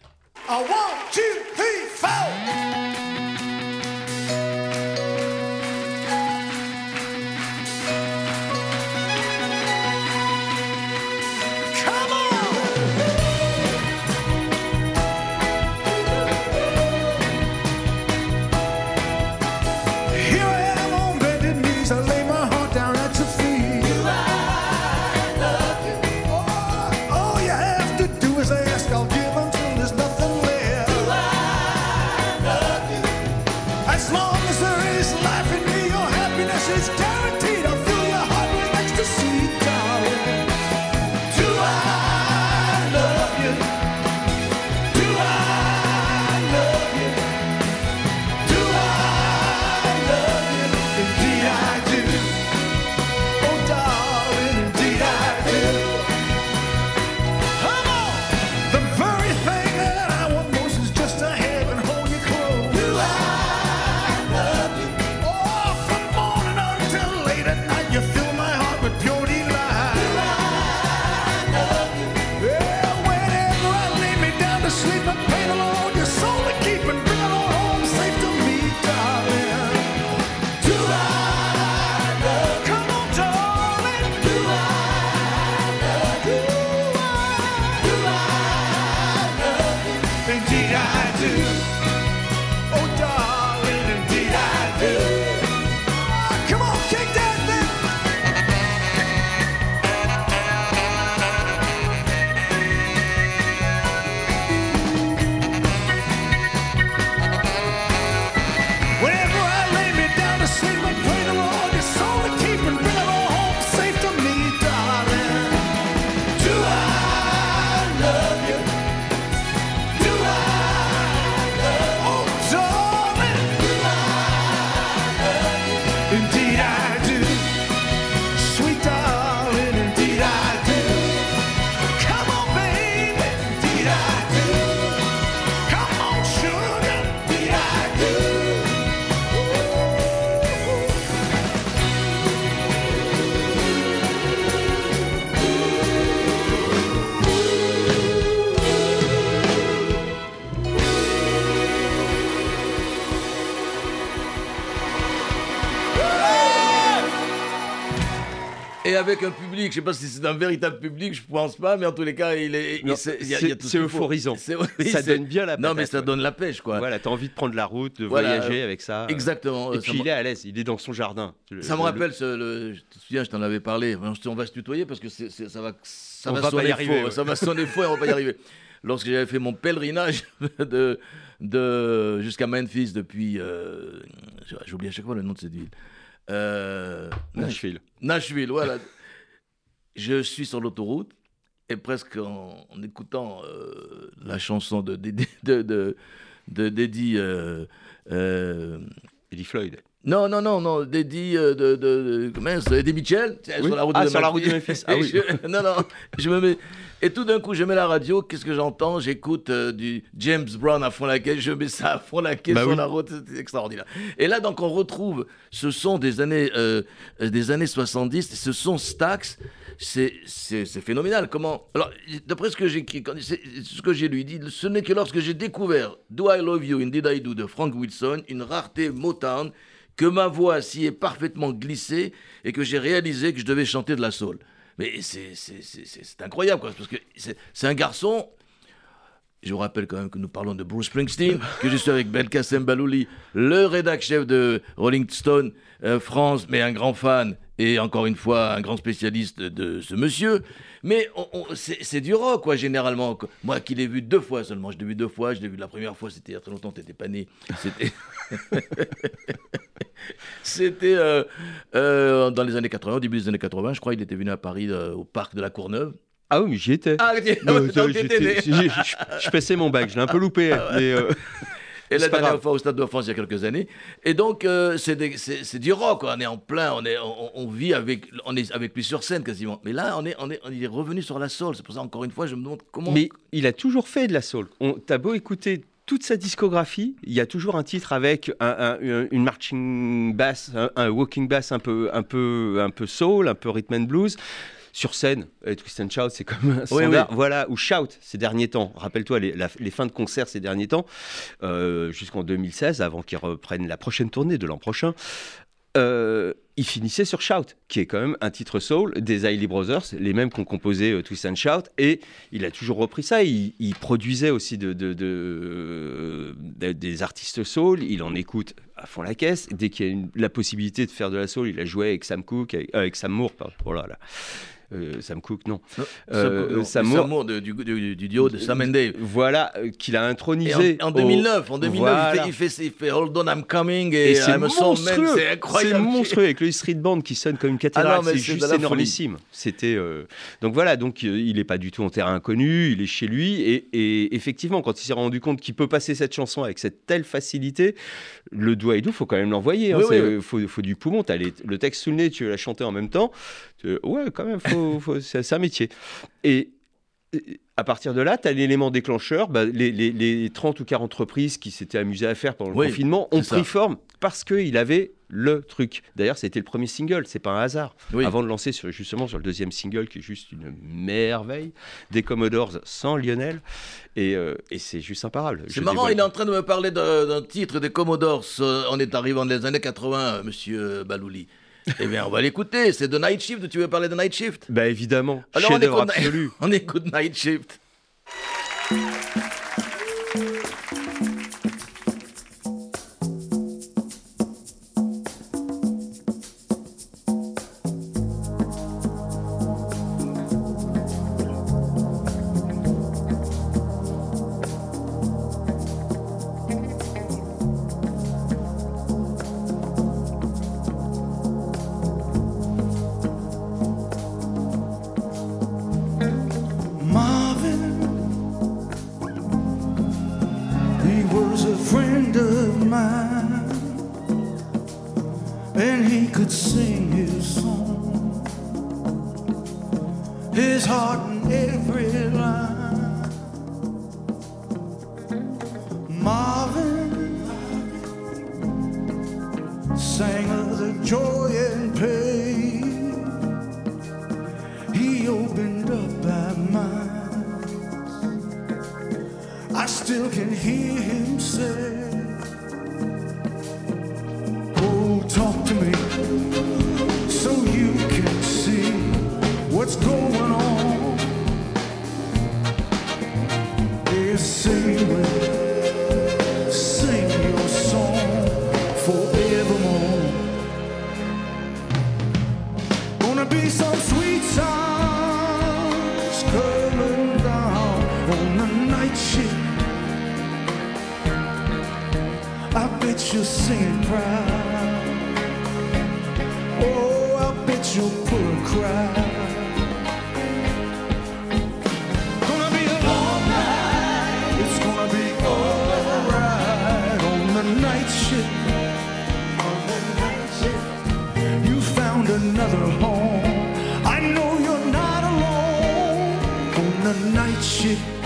Avec 159.12 159.24
un 159.24 159.32
public, 159.32 159.72
je 159.72 159.76
sais 159.76 159.82
pas 159.82 159.94
si 159.94 160.08
c'est 160.08 160.26
un 160.26 160.34
véritable 160.34 160.80
public, 160.80 161.14
je 161.14 161.22
pense 161.30 161.56
pas, 161.58 161.78
mais 161.78 161.86
en 161.86 161.92
tous 161.92 162.04
les 162.04 162.16
cas, 162.16 162.36
il 162.36 162.56
est. 162.56 162.82
C'est- 162.96 163.78
euphorisant. 163.78 164.36
Oui, 164.80 164.86
ça 164.90 165.02
donne 165.02 165.26
bien 165.26 165.46
la 165.46 165.58
Non, 165.58 165.74
mais 165.74 165.86
ça 165.86 166.00
ouais. 166.00 166.06
donne 166.06 166.22
la 166.22 166.32
pêche, 166.32 166.62
quoi. 166.62 166.80
Voilà, 166.80 167.00
t'as 167.00 167.10
envie 167.10 167.30
de 167.30 167.34
prendre 167.34 167.56
la 167.56 167.66
route, 167.66 168.00
de 168.02 168.06
Voilà, 168.06 168.38
voyager 168.38 168.62
avec 168.62 168.82
ça. 168.82 169.08
Exactement. 169.10 169.74
Et 169.74 169.78
euh, 169.78 169.82
puis 169.82 169.94
il 170.00 170.08
est 170.08 170.12
à 170.12 170.22
l'aise, 170.24 170.44
il 170.46 170.58
est 170.60 170.64
dans 170.64 170.78
son 170.78 170.94
jardin. 170.94 171.34
Le- 171.50 171.62
Ça 171.62 171.74
me 171.74 171.80
le- 171.80 171.84
rappelle, 171.86 172.14
ce, 172.14 172.36
le, 172.36 172.74
je 172.74 172.82
te 172.82 173.00
souviens, 173.00 173.24
je 173.24 173.30
t'en 173.30 173.42
avais 173.42 173.60
parlé. 173.60 173.96
On 173.96 174.36
va 174.36 174.46
se 174.46 174.52
tutoyer 174.52 174.86
parce 174.86 175.00
que 175.00 175.10
ça 175.10 175.62
va, 175.62 175.74
ça 175.84 176.32
On 176.32 176.34
va 176.34 176.42
va 176.42 176.50
sonner 176.50 176.70
y 176.70 176.72
arriver, 176.72 177.00
faux. 177.00 177.06
ouais. 177.06 177.12
Ça 177.12 177.24
va 177.24 177.36
sonner 177.36 177.66
faux 177.66 177.84
et 177.84 177.86
on 177.88 177.94
va 177.94 178.00
pas 178.00 178.08
y 178.08 178.12
arriver. 178.12 178.36
Lorsque 178.84 179.06
j'avais 179.08 179.28
fait 179.28 179.38
mon 179.40 179.54
pèlerinage 179.54 180.24
de, 180.60 181.00
de, 181.40 182.20
jusqu'à 182.22 182.48
Memphis 182.48 182.94
depuis. 182.94 183.40
euh, 183.40 184.00
J'oublie 184.66 184.88
à 184.88 184.92
chaque 184.92 185.06
fois 185.06 185.16
le 185.16 185.22
nom 185.22 185.34
de 185.34 185.38
cette 185.40 185.52
ville. 185.54 185.70
Euh, 186.30 187.10
Nashville. 187.36 187.80
Nashville, 188.02 188.50
voilà. 188.50 188.78
Je 189.96 190.22
suis 190.22 190.46
sur 190.46 190.62
l'autoroute 190.62 191.12
et 191.70 191.78
presque 191.78 192.18
en, 192.18 192.68
écoutant 192.84 193.42
euh, 193.46 194.12
la 194.24 194.38
chanson 194.38 194.82
de 194.82 194.96
de, 194.96 195.96
de, 196.48 196.70
euh, 197.18 197.66
euh, 198.12 198.80
Floyd. 199.44 199.82
Non, 200.04 200.28
non, 200.28 200.42
non, 200.42 200.60
non, 200.62 200.84
d'Eddie, 200.84 201.38
euh, 201.38 201.54
de, 201.54 201.76
de, 201.76 202.32
comment 202.34 202.50
Eddie 202.50 202.94
Mitchell, 202.94 203.38
Oui. 203.62 203.68
sur 203.68 203.76
la 203.76 203.84
route 203.84 203.96
Ah, 204.00 204.06
de 204.06 204.10
sur 204.10 204.20
la 204.22 204.28
route 204.30 204.44
de 204.44 204.50
Memphis. 204.52 204.84
Ah 204.88 204.96
oui. 204.96 205.12
je- 205.14 205.48
non, 205.48 205.62
non, 205.62 205.76
je 206.18 206.30
me 206.30 206.40
mets. 206.42 206.58
Et 207.04 207.10
tout 207.12 207.24
d'un 207.24 207.40
coup, 207.40 207.54
je 207.56 207.64
mets 207.64 207.74
la 207.76 207.88
radio, 207.88 208.22
qu'est-ce 208.22 208.46
que 208.46 208.54
j'entends? 208.54 209.00
J'écoute 209.00 209.50
euh, 209.50 209.72
du 209.72 210.04
James 210.18 210.48
Brown 210.60 210.84
à 210.84 210.92
fond 210.92 211.06
la 211.06 211.20
caisse, 211.20 211.40
je 211.40 211.52
mets 211.52 211.68
ça 211.68 211.94
à 211.94 212.00
fond 212.00 212.22
la 212.22 212.36
caisse 212.36 212.54
Bah 212.56 212.62
sur 212.62 212.70
oui. 212.72 212.76
la 212.78 212.86
route, 212.86 213.10
c'est 213.28 213.40
extraordinaire. 213.40 213.86
Et 214.18 214.28
là, 214.28 214.40
donc, 214.40 214.62
on 214.62 214.70
retrouve 214.70 215.26
ce 215.52 215.72
son 215.72 215.98
des 215.98 216.22
années, 216.22 216.52
euh, 216.56 216.84
des 217.20 217.50
années 217.52 217.66
70, 217.68 218.36
ce 218.36 218.52
son 218.52 218.78
Stax, 218.78 219.38
c'est 219.80 220.12
phénoménal. 220.66 221.28
Comment 221.30 221.68
Alors, 221.74 221.90
d'après 222.28 222.50
ce 222.52 222.56
que 222.58 222.68
j'ai 222.68 222.86
ce 222.88 223.82
que 223.82 223.94
j'ai 223.94 224.08
lui 224.08 224.24
dit, 224.26 224.40
ce 224.50 224.68
n'est 224.68 224.82
que 224.84 224.94
lorsque 224.94 225.20
j'ai 225.20 225.34
découvert 225.34 225.96
Do 226.12 226.32
I 226.32 226.40
Love 226.40 226.66
You 226.66 226.80
Indeed 226.80 227.08
I 227.12 227.22
Do 227.22 227.34
de 227.34 227.46
Frank 227.48 227.74
Wilson, 227.76 228.22
une 228.30 228.44
rareté 228.44 228.90
Motown, 228.92 229.52
que 230.02 230.08
ma 230.08 230.28
voix 230.28 230.64
s'y 230.64 230.88
est 230.88 230.92
parfaitement 230.92 231.52
glissée 231.52 232.12
et 232.44 232.54
que 232.54 232.64
j'ai 232.64 232.80
réalisé 232.80 233.34
que 233.34 233.40
je 233.40 233.46
devais 233.46 233.66
chanter 233.66 233.96
de 233.96 234.02
la 234.02 234.10
soul. 234.10 234.40
Mais 234.80 235.00
c'est 235.04 235.36
incroyable, 236.22 236.60
parce 236.60 236.88
que 236.88 236.96
c'est 237.16 237.38
c'est 237.54 237.68
un 237.68 237.76
garçon. 237.76 238.28
Je 239.44 239.54
vous 239.54 239.60
rappelle 239.60 239.86
quand 239.86 239.98
même 239.98 240.10
que 240.10 240.18
nous 240.18 240.28
parlons 240.28 240.56
de 240.56 240.64
Bruce 240.64 240.88
Springsteen, 240.88 241.40
que 241.62 241.70
je 241.70 241.78
suis 241.78 241.92
avec 241.92 242.10
Belkacem 242.10 242.66
Balouli, 242.66 243.08
le 243.36 243.68
rédac 243.68 244.02
chef 244.02 244.26
de 244.26 244.64
Rolling 244.76 245.08
Stone 245.08 245.52
euh, 245.84 246.00
France, 246.00 246.48
mais 246.50 246.64
un 246.64 246.72
grand 246.72 246.96
fan 246.96 247.38
et 247.64 247.80
encore 247.80 248.06
une 248.06 248.16
fois 248.16 248.54
un 248.54 248.62
grand 248.62 248.78
spécialiste 248.78 249.40
de 249.42 249.82
ce 249.82 249.96
monsieur. 249.96 250.42
Mais 250.84 251.10
c'est 251.54 252.02
du 252.02 252.14
rock, 252.16 252.42
quoi, 252.44 252.56
généralement. 252.56 253.16
quoi. 253.16 253.30
Moi 253.44 253.60
qui 253.60 253.76
l'ai 253.76 253.88
vu 253.88 254.02
deux 254.02 254.20
fois 254.22 254.44
seulement, 254.44 254.72
je 254.72 254.78
l'ai 254.80 254.86
vu 254.86 254.96
deux 254.96 255.08
fois, 255.08 255.34
je 255.34 255.42
l'ai 255.42 255.48
vu 255.48 255.58
la 255.58 255.68
première 255.68 255.96
fois, 255.96 256.10
c'était 256.10 256.32
il 256.32 256.36
y 256.36 256.38
a 256.38 256.42
très 256.42 256.52
longtemps, 256.52 256.72
t'étais 256.72 256.94
pas 256.94 257.08
né. 257.08 257.28
C'était. 257.58 257.92
C'était 260.44 260.96
euh, 260.96 261.24
euh, 261.76 262.32
dans 262.32 262.44
les 262.44 262.56
années 262.56 262.70
80, 262.70 262.96
au 262.96 263.00
début 263.00 263.20
des 263.20 263.28
années 263.28 263.38
80, 263.38 263.74
je 263.74 263.80
crois, 263.80 263.94
il 263.94 264.02
était 264.02 264.16
venu 264.16 264.32
à 264.32 264.38
Paris 264.38 264.68
euh, 264.70 264.94
au 264.94 265.04
parc 265.04 265.36
de 265.36 265.42
la 265.42 265.50
Courneuve. 265.52 265.94
Ah 266.30 266.42
oui, 266.42 266.52
mais 266.52 266.58
j'y 266.58 266.74
étais. 266.74 266.96
Ah, 267.00 267.14
Non, 267.46 267.68
j'étais- 267.94 268.42
j'ai- 268.42 268.70
je, 268.70 268.96
je 269.26 269.30
passais 269.30 269.56
mon 269.56 269.70
bac, 269.70 269.90
je 269.90 269.96
l'ai 269.96 270.02
un 270.02 270.08
peu 270.08 270.18
loupé. 270.18 270.50
mais, 270.74 270.94
euh, 270.94 271.10
Et 271.92 271.98
la 271.98 272.08
dernière 272.10 272.30
grave. 272.32 272.42
fois 272.42 272.52
au 272.54 272.58
Stade 272.58 272.76
de 272.76 272.86
France 272.86 273.06
il 273.06 273.10
y 273.10 273.12
a 273.12 273.14
quelques 273.16 273.44
années. 273.44 273.68
Et 274.04 274.14
donc, 274.14 274.46
euh, 274.46 274.78
c'est 274.78 275.60
du 275.60 275.74
rock, 275.74 276.02
quoi. 276.02 276.16
on 276.18 276.20
est 276.20 276.26
en 276.26 276.38
plein, 276.38 276.74
on, 276.74 276.84
est, 276.86 276.98
on, 276.98 277.32
on 277.36 277.48
vit 277.48 277.74
avec, 277.74 278.06
on 278.26 278.36
est 278.36 278.52
avec 278.52 278.74
lui 278.76 278.84
sur 278.84 279.04
scène 279.04 279.24
quasiment. 279.24 279.62
Mais 279.66 279.74
là, 279.74 279.96
on 279.98 280.06
est, 280.06 280.16
on 280.20 280.30
est, 280.32 280.40
on 280.44 280.52
est 280.52 280.68
revenu 280.68 281.02
sur 281.02 281.20
la 281.20 281.30
soul. 281.30 281.56
C'est 281.56 281.64
pour 281.66 281.76
ça, 281.76 281.82
encore 281.82 282.04
une 282.04 282.12
fois, 282.12 282.28
je 282.28 282.36
me 282.36 282.44
demande 282.44 282.62
comment. 282.72 282.92
Mais 282.92 283.10
il 283.32 283.46
a 283.46 283.54
toujours 283.54 283.88
fait 283.88 284.08
de 284.08 284.14
la 284.14 284.22
soul. 284.22 284.48
T'as 284.88 284.98
beau 284.98 285.14
écouter 285.14 285.64
toute 285.88 286.04
sa 286.04 286.16
discographie, 286.16 286.96
il 287.04 287.12
y 287.12 287.20
a 287.20 287.26
toujours 287.26 287.58
un 287.58 287.64
titre 287.64 287.92
avec 287.92 288.32
un- 288.40 288.78
un- 288.82 289.08
une 289.12 289.24
marching 289.24 290.16
bass, 290.16 290.52
un, 290.56 290.70
un 290.78 290.90
walking 290.90 291.28
bass 291.28 291.52
un 291.52 291.60
peu, 291.60 291.90
un 291.92 292.04
peu, 292.04 292.60
un 292.62 292.70
peu 292.70 292.86
soul, 292.86 293.28
un 293.28 293.36
peu 293.36 293.50
rhythm 293.50 293.74
and 293.74 293.80
blues. 293.82 294.16
Sur 294.74 294.96
scène, 294.96 295.28
euh, 295.48 295.56
Twist 295.56 295.80
and 295.82 295.90
Shout, 295.90 296.10
c'est 296.12 296.24
comme 296.24 296.52
un 296.52 296.60
Oui, 296.62 296.66
standard. 296.84 297.08
oui. 297.10 297.16
Voilà, 297.16 297.46
ou 297.50 297.58
Shout 297.58 297.90
ces 298.00 298.18
derniers 298.18 298.48
temps. 298.48 298.72
Rappelle-toi 298.76 299.20
les, 299.20 299.34
la- 299.34 299.50
les 299.60 299.72
fins 299.72 299.86
de 299.86 299.92
concert 299.92 300.28
ces 300.28 300.40
derniers 300.40 300.68
temps, 300.68 300.86
euh, 301.44 301.92
jusqu'en 301.92 302.24
2016, 302.24 302.82
avant 302.82 303.02
qu'ils 303.02 303.18
reprennent 303.18 303.68
la 303.68 303.78
prochaine 303.78 304.10
tournée 304.10 304.38
de 304.38 304.48
l'an 304.48 304.58
prochain. 304.58 304.94
euh, 305.78 306.34
il 306.58 306.66
finissait 306.66 307.06
sur 307.06 307.22
Shout, 307.22 307.56
qui 307.70 307.80
est 307.80 307.86
quand 307.86 308.00
même 308.02 308.18
un 308.20 308.30
titre 308.30 308.60
soul 308.60 308.94
des 309.02 309.26
Hailey 309.26 309.48
Brothers, 309.48 309.84
les 309.98 310.12
mêmes 310.14 310.30
qui 310.30 310.40
ont 310.42 310.46
composé 310.46 310.92
euh, 310.92 311.02
Twist 311.02 311.26
and 311.26 311.36
Shout, 311.36 311.70
et 311.78 312.02
il 312.34 312.44
a 312.44 312.52
toujours 312.52 312.76
repris 312.78 313.04
ça. 313.04 313.24
Il, 313.24 313.54
il 313.58 313.74
produisait 313.76 314.32
aussi 314.32 314.58
de, 314.58 314.74
de- 314.74 314.92
de- 314.94 315.06
euh, 315.06 316.34
de- 316.38 316.74
des 316.74 317.04
artistes 317.04 317.44
soul, 317.46 317.82
il 317.84 318.04
en 318.04 318.14
écoute 318.16 318.54
à 318.76 318.86
fond 318.86 319.02
la 319.02 319.16
caisse. 319.16 319.48
Dès 319.50 319.70
qu'il 319.70 319.86
y 319.86 319.90
a 319.90 319.92
une- 319.94 320.10
la 320.16 320.30
possibilité 320.30 320.86
de 320.86 320.92
faire 320.92 321.10
de 321.10 321.18
la 321.18 321.28
soul, 321.28 321.48
il 321.48 321.60
a 321.60 321.66
joué 321.66 321.88
avec 321.90 322.04
Sam 322.04 322.24
Cooke, 322.24 322.54
avec, 322.54 322.70
avec 322.76 322.96
Sam 322.98 323.12
Moore, 323.14 323.32
pardon. 323.32 323.54
Oh 323.66 323.74
là 323.74 323.86
là. 323.88 323.98
Euh, 324.74 325.02
Sam 325.02 325.22
Cooke, 325.22 325.48
non. 325.48 325.60
Non, 325.78 326.64
Sam- 326.64 326.86
Moore- 326.88 327.26
du, 327.26 327.42
du- 327.54 327.96
du 327.96 328.08
duo 328.08 328.30
de 328.30 328.38
Sam 328.38 328.62
and 328.62 328.68
Dave. 328.68 328.94
Voilà, 329.00 329.52
euh, 329.58 329.70
qu'il 329.70 329.96
a 329.96 330.06
intronisé. 330.06 330.78
en, 330.82 330.88
en 330.88 330.92
au- 330.92 330.94
2009, 330.94 331.52
en 331.52 331.58
2009 331.58 331.80
Voilà. 331.92 332.26
il, 332.26 332.34
fait, 332.34 332.46
il, 332.46 332.50
fait, 332.50 332.66
il 332.66 332.72
fait 332.72 332.92
Hold 332.92 333.16
On 333.18 333.26
I'm 333.28 333.44
Coming 333.44 333.94
Et 333.94 334.12
et, 334.12 334.16
c'est 334.16 334.38
monstrueux, 334.38 335.08
C'est 335.16 335.30
incroyable. 335.30 335.76
C'est 335.76 335.80
monstrueux 335.82 336.24
avec 336.24 336.40
le 336.40 336.52
street 336.52 336.76
band 336.76 337.02
qui 337.02 337.16
sonne 337.16 337.38
comme 337.38 337.52
une 337.52 337.58
cathédrale. 337.58 337.98
Ah 338.00 338.02
mais 338.06 338.12
c'est 338.14 338.18
juste 338.20 338.54
énormissime. 338.54 339.18
C'était 339.32 339.76
euh, 339.76 340.04
donc 340.42 340.54
voilà, 340.54 340.78
donc 340.78 341.04
il 341.04 341.36
n'est 341.36 341.44
pas 341.44 341.58
du 341.58 341.72
tout 341.72 341.84
en 341.84 341.90
terrain 341.90 342.16
inconnu, 342.16 342.72
il 342.72 342.82
est 342.82 342.86
chez 342.88 343.08
lui 343.08 343.42
et, 343.42 343.68
et 343.74 344.16
effectivement 344.16 344.62
quand 344.62 344.82
il 344.82 344.86
s'est 344.86 344.94
rendu 344.94 345.20
compte 345.20 345.42
qu'il 345.42 345.54
peut 345.54 345.68
passer 345.68 345.96
cette 345.96 346.14
chanson 346.14 346.44
avec 346.44 346.60
cette 346.60 346.86
telle 346.86 347.04
facilité, 347.04 347.76
le 348.32 348.56
doigt 348.56 348.78
et 348.78 348.82
doux, 348.82 348.92
faut 348.92 349.06
quand 349.06 349.16
même 349.18 349.32
l'envoyer. 349.32 349.74
hein. 349.74 349.78
Oui, 349.80 349.86
oui, 349.90 349.96
C'est- 349.98 350.22
faut, 350.22 350.48
faut 350.48 350.62
du 350.62 350.76
poumon. 350.76 351.04
Les- 351.10 351.34
le 351.46 351.58
texte 351.58 351.84
sous 351.84 351.90
le 351.90 351.98
nez, 351.98 352.10
tu 352.10 352.24
veux 352.24 352.30
la 352.30 352.38
chanter 352.38 352.64
en 352.64 352.72
même 352.72 352.90
temps. 352.90 353.12
Ouais, 353.84 354.06
quand 354.14 354.26
même, 354.26 354.40
faut, 354.40 354.80
faut- 354.80 355.00
c'est 355.00 355.34
un 355.34 355.40
métier. 355.40 355.70
Et 356.24 356.52
à 357.58 357.64
partir 357.64 357.94
de 357.94 358.02
là, 358.02 358.18
tu 358.18 358.28
as 358.28 358.32
l'élément 358.32 358.72
déclencheur. 358.72 359.28
bah, 359.28 359.44
les, 359.46 359.72
les- 359.72 359.92
les 359.92 360.30
30 360.30 360.60
ou 360.62 360.66
40 360.66 360.94
reprises 360.94 361.38
qui 361.38 361.52
s'étaient 361.52 361.78
amusées 361.78 362.08
à 362.08 362.16
faire 362.16 362.36
pendant 362.36 362.52
le 362.52 362.58
Oui, 362.58 362.68
confinement 362.68 363.08
ont 363.14 363.20
pris 363.20 363.26
ça. 363.26 363.44
forme 363.44 363.78
parce 364.00 364.24
qu'il 364.24 364.56
avait 364.58 364.94
le 365.10 365.42
truc. 365.44 365.84
D'ailleurs, 365.98 366.18
c'était 366.18 366.40
le 366.40 366.46
premier 366.46 366.68
single, 366.68 367.04
c'est 367.06 367.20
pas 367.20 367.32
un 367.32 367.42
hasard. 367.42 367.76
Oui. 367.94 368.06
Avant 368.06 368.24
de 368.24 368.28
lancer 368.28 368.54
sur, 368.54 368.72
justement 368.72 369.08
sur 369.10 369.18
le 369.18 369.24
deuxième 369.26 369.52
single 369.52 369.90
qui 369.90 370.00
est 370.00 370.02
juste 370.02 370.32
une 370.32 370.56
merveille 370.64 371.52
des 371.92 372.02
Commodores 372.02 372.60
sans 372.64 372.96
Lionel. 372.96 373.42
Et, 373.98 374.16
euh, 374.16 374.36
et 374.50 374.58
c'est 374.58 374.80
juste 374.80 375.04
imparable. 375.04 375.44
C'est 375.50 375.60
marrant, 375.60 375.74
dévoile 375.88 375.94
il 375.94 376.00
est 376.00 376.04
en 376.04 376.10
train 376.10 376.24
de 376.26 376.32
me 376.32 376.42
parler 376.42 376.72
d'un 376.72 377.22
titre 377.22 377.60
des 377.60 377.70
Commodores. 377.72 378.26
euh, 378.40 378.64
on 378.72 378.80
est 378.80 378.96
arrivé 378.96 379.16
dans 379.16 379.26
les 379.26 379.46
années 379.46 379.60
80, 379.60 379.98
euh, 380.00 380.24
monsieur 380.24 380.84
Balouli. 380.86 381.28
Eh 381.80 381.88
bien, 381.88 382.06
on 382.06 382.10
va 382.10 382.22
l'écouter. 382.22 382.72
C'est 382.74 382.88
de 382.88 382.98
Night 382.98 383.22
Shift. 383.22 383.50
Tu 383.50 383.60
veux 383.60 383.68
parler 383.68 383.90
de 383.90 383.96
Night 383.96 384.14
Shift? 384.14 384.46
Bah 384.50 384.68
évidemment, 384.68 385.24
Alors, 385.34 385.52
on 385.52 385.60
écoute, 385.60 385.90
absolu. 385.90 386.32
on 386.42 386.52
écoute 386.52 386.92
Night 386.92 387.16
Shift. 387.16 387.60
The 507.42 508.01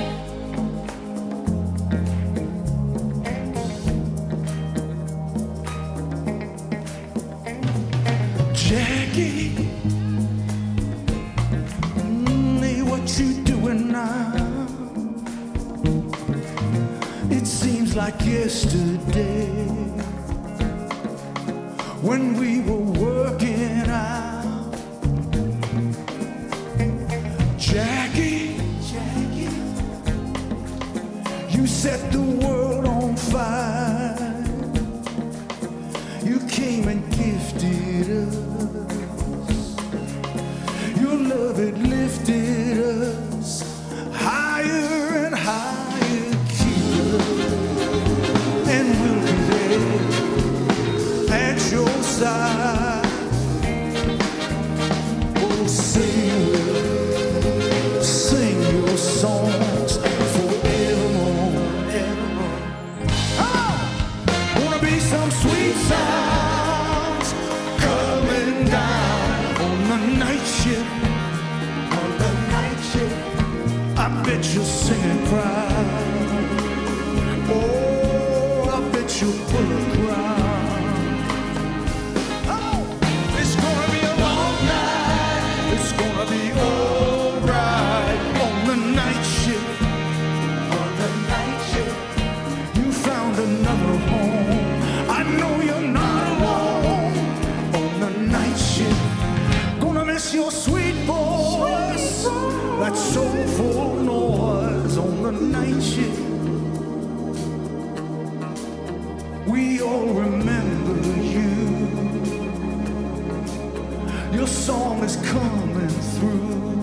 is 115.05 115.17
coming 115.17 115.87
through. 115.87 116.74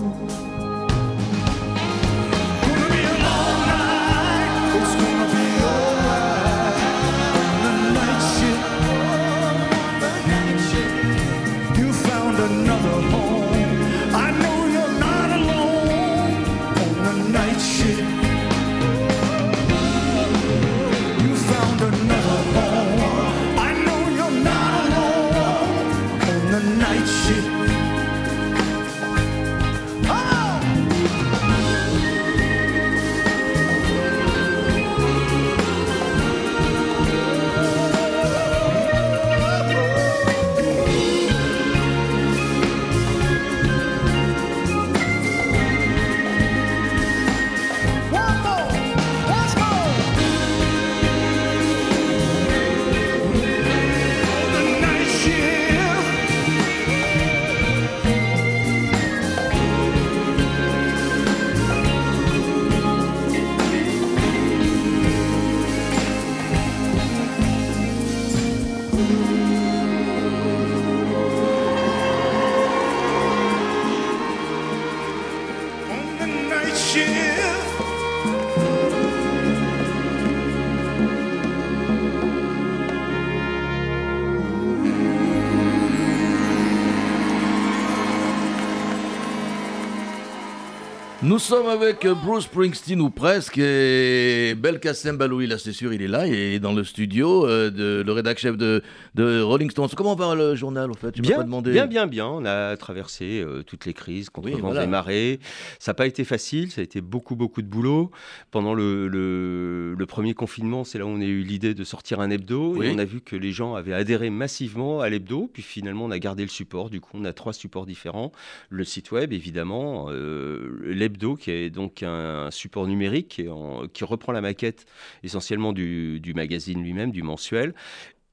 Nous 91.23 91.39
sommes 91.39 91.67
avec 91.67 92.05
Bruce 92.05 92.43
Springsteen 92.43 92.99
ou 92.99 93.09
presque 93.09 93.57
et 93.57 94.55
Belkacem 94.57 95.15
Baloui, 95.15 95.47
là 95.47 95.57
c'est 95.57 95.71
sûr 95.71 95.93
il 95.93 96.01
est 96.01 96.07
là, 96.09 96.27
il 96.27 96.33
est 96.33 96.59
dans 96.59 96.73
le 96.73 96.83
studio 96.83 97.47
euh, 97.47 97.69
de 97.71 98.03
le 98.05 98.11
rédac 98.11 98.37
chef 98.39 98.57
de, 98.57 98.81
de 99.15 99.41
Rolling 99.41 99.71
Stones. 99.71 99.87
Comment 99.95 100.15
va 100.15 100.35
le 100.35 100.53
journal 100.55 100.91
en 100.91 100.95
fait? 100.95 101.17
Bien, 101.21 101.37
pas 101.37 101.43
demandé. 101.43 101.71
bien, 101.71 101.87
bien, 101.87 102.07
bien. 102.07 102.27
On 102.27 102.43
a 102.43 102.75
traversé 102.75 103.39
euh, 103.41 103.63
toutes 103.63 103.85
les 103.85 103.93
crises 103.93 104.29
contre 104.29 104.49
Oui, 104.49 104.55
vents 104.59 104.67
voilà. 104.67 104.83
et 104.83 104.87
marées. 104.87 105.39
Ça 105.79 105.91
n'a 105.91 105.93
pas 105.93 106.07
été 106.07 106.25
facile, 106.25 106.71
ça 106.71 106.81
a 106.81 106.83
été 106.83 106.99
beaucoup, 106.99 107.37
beaucoup 107.37 107.61
de 107.61 107.67
boulot. 107.67 108.11
Pendant 108.51 108.73
le, 108.73 109.07
le- 109.07 109.95
le 109.97 110.05
premier 110.05 110.33
confinement, 110.33 110.83
c'est 110.83 110.97
là 110.99 111.05
où 111.05 111.09
on 111.09 111.21
a 111.21 111.25
eu 111.25 111.41
l'idée 111.43 111.73
de 111.73 111.83
sortir 111.85 112.19
un 112.19 112.31
hebdo. 112.31 112.75
Oui. 112.75 112.87
Et 112.87 112.91
on 112.93 112.97
a 112.97 113.05
vu 113.05 113.21
que 113.21 113.37
les 113.37 113.53
gens 113.53 113.75
avaient 113.75 113.93
adhéré 113.93 114.29
massivement 114.29 114.99
à 114.99 115.07
l'hebdo. 115.07 115.49
Puis 115.53 115.63
finalement, 115.63 116.03
on 116.03 116.11
a 116.11 116.19
gardé 116.19 116.43
le 116.43 116.49
support. 116.49 116.89
Du 116.89 116.99
coup, 116.99 117.11
on 117.13 117.23
a 117.23 117.31
trois 117.31 117.53
supports 117.53 117.85
différents. 117.85 118.33
Le 118.69 118.83
site 118.83 119.11
web, 119.13 119.31
évidemment. 119.31 120.07
euh, 120.09 120.81
L'hebdo, 120.83 121.12
qui 121.39 121.51
est 121.51 121.69
donc 121.69 122.03
un 122.03 122.49
support 122.51 122.87
numérique 122.87 123.27
qui, 123.29 123.49
en- 123.49 123.87
qui 123.87 124.03
reprend 124.03 124.31
la 124.31 124.41
maquette 124.41 124.85
essentiellement 125.23 125.73
du, 125.73 126.19
du 126.19 126.33
magazine 126.33 126.81
lui-même, 126.83 127.11
du 127.11 127.23
mensuel. 127.23 127.73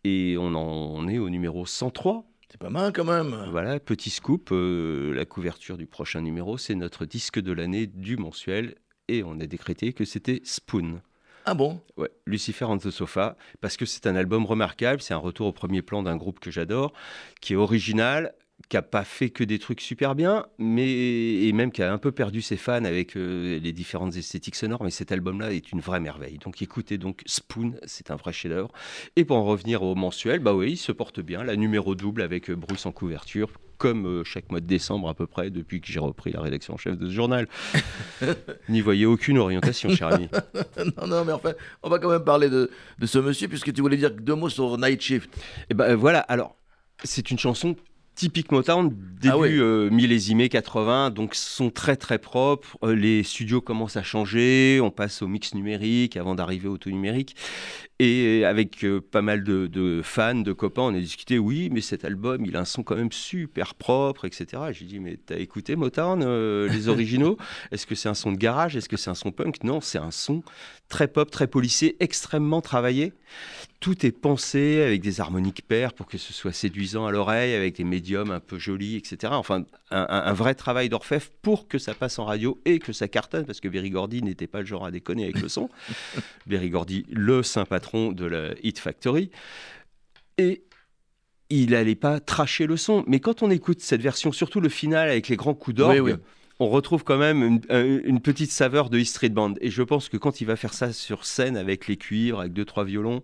Et 0.04 0.36
on 0.38 0.54
en 0.54 1.06
est 1.08 1.18
au 1.18 1.28
numéro 1.30 1.66
103. 1.66 2.24
C'est 2.50 2.58
pas 2.60 2.70
mal 2.70 2.92
quand 2.92 3.04
même. 3.04 3.46
Voilà, 3.50 3.78
petit 3.78 4.10
scoop, 4.10 4.48
euh, 4.52 5.14
la 5.14 5.24
couverture 5.24 5.76
du 5.76 5.86
prochain 5.86 6.20
numéro, 6.20 6.58
c'est 6.58 6.74
notre 6.74 7.04
disque 7.04 7.38
de 7.38 7.52
l'année 7.52 7.86
du 7.86 8.16
mensuel. 8.16 8.74
Et 9.08 9.22
on 9.22 9.38
a 9.40 9.46
décrété 9.46 9.92
que 9.92 10.04
c'était 10.04 10.40
Spoon. 10.44 11.00
Ah 11.44 11.54
bon? 11.54 11.80
Ouais, 11.96 12.10
Lucifer 12.26 12.64
on 12.66 12.76
the 12.78 12.90
Sofa, 12.90 13.36
parce 13.60 13.76
que 13.76 13.86
c'est 13.86 14.06
un 14.06 14.14
album 14.14 14.44
remarquable, 14.46 15.00
c'est 15.00 15.14
un 15.14 15.18
retour 15.18 15.46
au 15.46 15.52
premier 15.52 15.80
plan 15.82 16.02
d'un 16.02 16.16
groupe 16.16 16.38
que 16.38 16.50
j'adore, 16.50 16.92
qui 17.40 17.54
est 17.54 17.56
original, 17.56 18.34
qui 18.70 18.76
a 18.76 18.82
pas 18.82 19.04
fait 19.04 19.30
que 19.30 19.44
des 19.44 19.58
trucs 19.58 19.80
super 19.80 20.14
bien, 20.14 20.46
mais 20.58 20.88
et 21.44 21.52
même 21.52 21.72
qui 21.72 21.82
a 21.82 21.92
un 21.92 21.98
peu 21.98 22.12
perdu 22.12 22.40
ses 22.40 22.56
fans 22.56 22.84
avec 22.84 23.16
euh, 23.16 23.58
les 23.58 23.72
différentes 23.72 24.16
esthétiques 24.16 24.54
sonores. 24.54 24.84
Mais 24.84 24.90
cet 24.90 25.10
album-là 25.12 25.52
est 25.52 25.72
une 25.72 25.80
vraie 25.80 26.00
merveille. 26.00 26.38
Donc 26.38 26.62
écoutez 26.62 26.96
donc 26.96 27.22
Spoon, 27.26 27.74
c'est 27.84 28.12
un 28.12 28.16
vrai 28.16 28.32
chef-d'œuvre. 28.32 28.70
Et 29.16 29.24
pour 29.24 29.36
en 29.36 29.44
revenir 29.44 29.82
au 29.82 29.96
mensuel, 29.96 30.38
bah 30.38 30.54
oui, 30.54 30.72
il 30.72 30.76
se 30.76 30.92
porte 30.92 31.20
bien. 31.20 31.42
La 31.42 31.56
numéro 31.56 31.96
double 31.96 32.22
avec 32.22 32.48
euh, 32.48 32.54
Bruce 32.54 32.86
en 32.86 32.92
couverture, 32.92 33.50
comme 33.76 34.06
euh, 34.06 34.24
chaque 34.24 34.48
mois 34.52 34.60
de 34.60 34.66
décembre 34.66 35.08
à 35.08 35.14
peu 35.14 35.26
près 35.26 35.50
depuis 35.50 35.80
que 35.80 35.88
j'ai 35.88 35.98
repris 35.98 36.30
la 36.30 36.40
rédaction 36.40 36.74
en 36.74 36.76
chef 36.76 36.96
de 36.96 37.08
ce 37.08 37.12
journal. 37.12 37.48
N'y 38.68 38.82
voyez 38.82 39.06
aucune 39.06 39.38
orientation, 39.38 39.90
cher 39.90 40.14
ami. 40.14 40.28
Non, 40.96 41.08
non, 41.08 41.24
mais 41.24 41.32
enfin, 41.32 41.54
on 41.82 41.88
va 41.88 41.98
quand 41.98 42.10
même 42.10 42.24
parler 42.24 42.48
de, 42.48 42.70
de 42.98 43.06
ce 43.06 43.18
monsieur 43.18 43.48
puisque 43.48 43.72
tu 43.72 43.80
voulais 43.80 43.96
dire 43.96 44.12
deux 44.12 44.34
mots 44.36 44.48
sur 44.48 44.78
Night 44.78 45.00
Shift. 45.00 45.30
Et 45.70 45.74
ben 45.74 45.90
euh, 45.90 45.96
voilà, 45.96 46.20
alors 46.20 46.54
c'est 47.02 47.30
une 47.30 47.38
chanson 47.38 47.74
typique 48.20 48.52
Motown, 48.52 48.90
début 48.90 49.32
Ah 49.32 49.38
euh, 49.38 49.88
millésimé 49.88 50.50
80, 50.50 51.08
donc 51.08 51.34
sont 51.34 51.70
très 51.70 51.96
très 51.96 52.18
propres. 52.18 52.76
Euh, 52.82 52.94
les 52.94 53.22
studios 53.22 53.62
commencent 53.62 53.96
à 53.96 54.02
changer, 54.02 54.78
on 54.82 54.90
passe 54.90 55.22
au 55.22 55.26
mix 55.26 55.54
numérique 55.54 56.18
avant 56.18 56.34
d'arriver 56.34 56.68
au 56.68 56.76
tout 56.76 56.90
numérique. 56.90 57.34
Et 58.02 58.46
avec 58.46 58.82
euh, 58.82 59.02
pas 59.02 59.20
mal 59.20 59.44
de, 59.44 59.66
de 59.66 60.00
fans, 60.02 60.34
de 60.34 60.54
copains, 60.54 60.84
on 60.84 60.94
a 60.94 61.00
discuté, 61.00 61.38
oui, 61.38 61.68
mais 61.70 61.82
cet 61.82 62.06
album, 62.06 62.46
il 62.46 62.56
a 62.56 62.60
un 62.60 62.64
son 62.64 62.82
quand 62.82 62.96
même 62.96 63.12
super 63.12 63.74
propre, 63.74 64.24
etc. 64.24 64.46
J'ai 64.72 64.86
dit, 64.86 65.00
mais 65.00 65.18
t'as 65.18 65.36
écouté 65.36 65.76
Motown, 65.76 66.22
euh, 66.24 66.66
les 66.70 66.88
originaux? 66.88 67.36
Est-ce 67.72 67.86
que 67.86 67.94
c'est 67.94 68.08
un 68.08 68.14
son 68.14 68.32
de 68.32 68.38
garage? 68.38 68.74
Est-ce 68.74 68.88
que 68.88 68.96
c'est 68.96 69.10
un 69.10 69.14
son 69.14 69.32
punk? 69.32 69.62
Non, 69.64 69.82
c'est 69.82 69.98
un 69.98 70.12
son 70.12 70.42
très 70.88 71.08
pop, 71.08 71.30
très 71.30 71.46
polissé, 71.46 71.96
extrêmement 72.00 72.62
travaillé. 72.62 73.12
Tout 73.80 74.04
est 74.04 74.12
pensé 74.12 74.82
avec 74.82 75.02
des 75.02 75.20
harmoniques 75.20 75.62
paires 75.66 75.92
pour 75.92 76.06
que 76.06 76.18
ce 76.18 76.32
soit 76.32 76.52
séduisant 76.52 77.06
à 77.06 77.12
l'oreille, 77.12 77.54
avec 77.54 77.76
des 77.76 77.84
médiums 77.84 78.30
un 78.30 78.40
peu 78.40 78.58
jolis, 78.58 78.96
etc. 78.96 79.32
Enfin, 79.36 79.64
un 79.90 80.32
vrai 80.32 80.54
travail 80.54 80.88
d'orfèvre 80.88 81.28
pour 81.42 81.68
que 81.68 81.78
ça 81.78 81.94
passe 81.94 82.18
en 82.18 82.24
radio 82.24 82.60
et 82.64 82.78
que 82.78 82.92
ça 82.92 83.08
cartonne, 83.08 83.46
parce 83.46 83.60
que 83.60 83.68
Berry 83.68 83.90
Gordy 83.90 84.22
n'était 84.22 84.46
pas 84.46 84.60
le 84.60 84.66
genre 84.66 84.84
à 84.84 84.90
déconner 84.90 85.24
avec 85.24 85.40
le 85.40 85.48
son. 85.48 85.70
Berry 86.46 86.70
Gordy, 86.70 87.06
le 87.10 87.42
saint 87.42 87.64
patron 87.64 87.89
de 87.94 88.24
la 88.26 88.50
Hit 88.62 88.78
Factory. 88.78 89.30
Et 90.38 90.62
il 91.50 91.70
n'allait 91.70 91.94
pas 91.96 92.20
tracher 92.20 92.66
le 92.66 92.76
son. 92.76 93.04
Mais 93.06 93.20
quand 93.20 93.42
on 93.42 93.50
écoute 93.50 93.80
cette 93.80 94.02
version, 94.02 94.32
surtout 94.32 94.60
le 94.60 94.68
final 94.68 95.08
avec 95.08 95.28
les 95.28 95.36
grands 95.36 95.54
coups 95.54 95.76
d'orgue, 95.76 96.00
Oui, 96.00 96.12
oui. 96.12 96.18
on 96.60 96.68
retrouve 96.68 97.02
quand 97.04 97.18
même 97.18 97.42
une, 97.42 97.60
un- 97.68 98.00
une 98.04 98.20
petite 98.20 98.50
saveur 98.52 98.88
de 98.88 98.98
E 98.98 99.04
Street 99.04 99.30
Band. 99.30 99.54
Et 99.60 99.70
je 99.70 99.82
pense 99.82 100.08
que 100.08 100.16
quand 100.16 100.40
il 100.40 100.46
va 100.46 100.56
faire 100.56 100.72
ça 100.74 100.92
sur 100.92 101.24
scène 101.24 101.56
avec 101.56 101.88
les 101.88 101.96
cuivres, 101.96 102.40
avec 102.40 102.52
deux, 102.52 102.64
trois 102.64 102.84
violons 102.84 103.22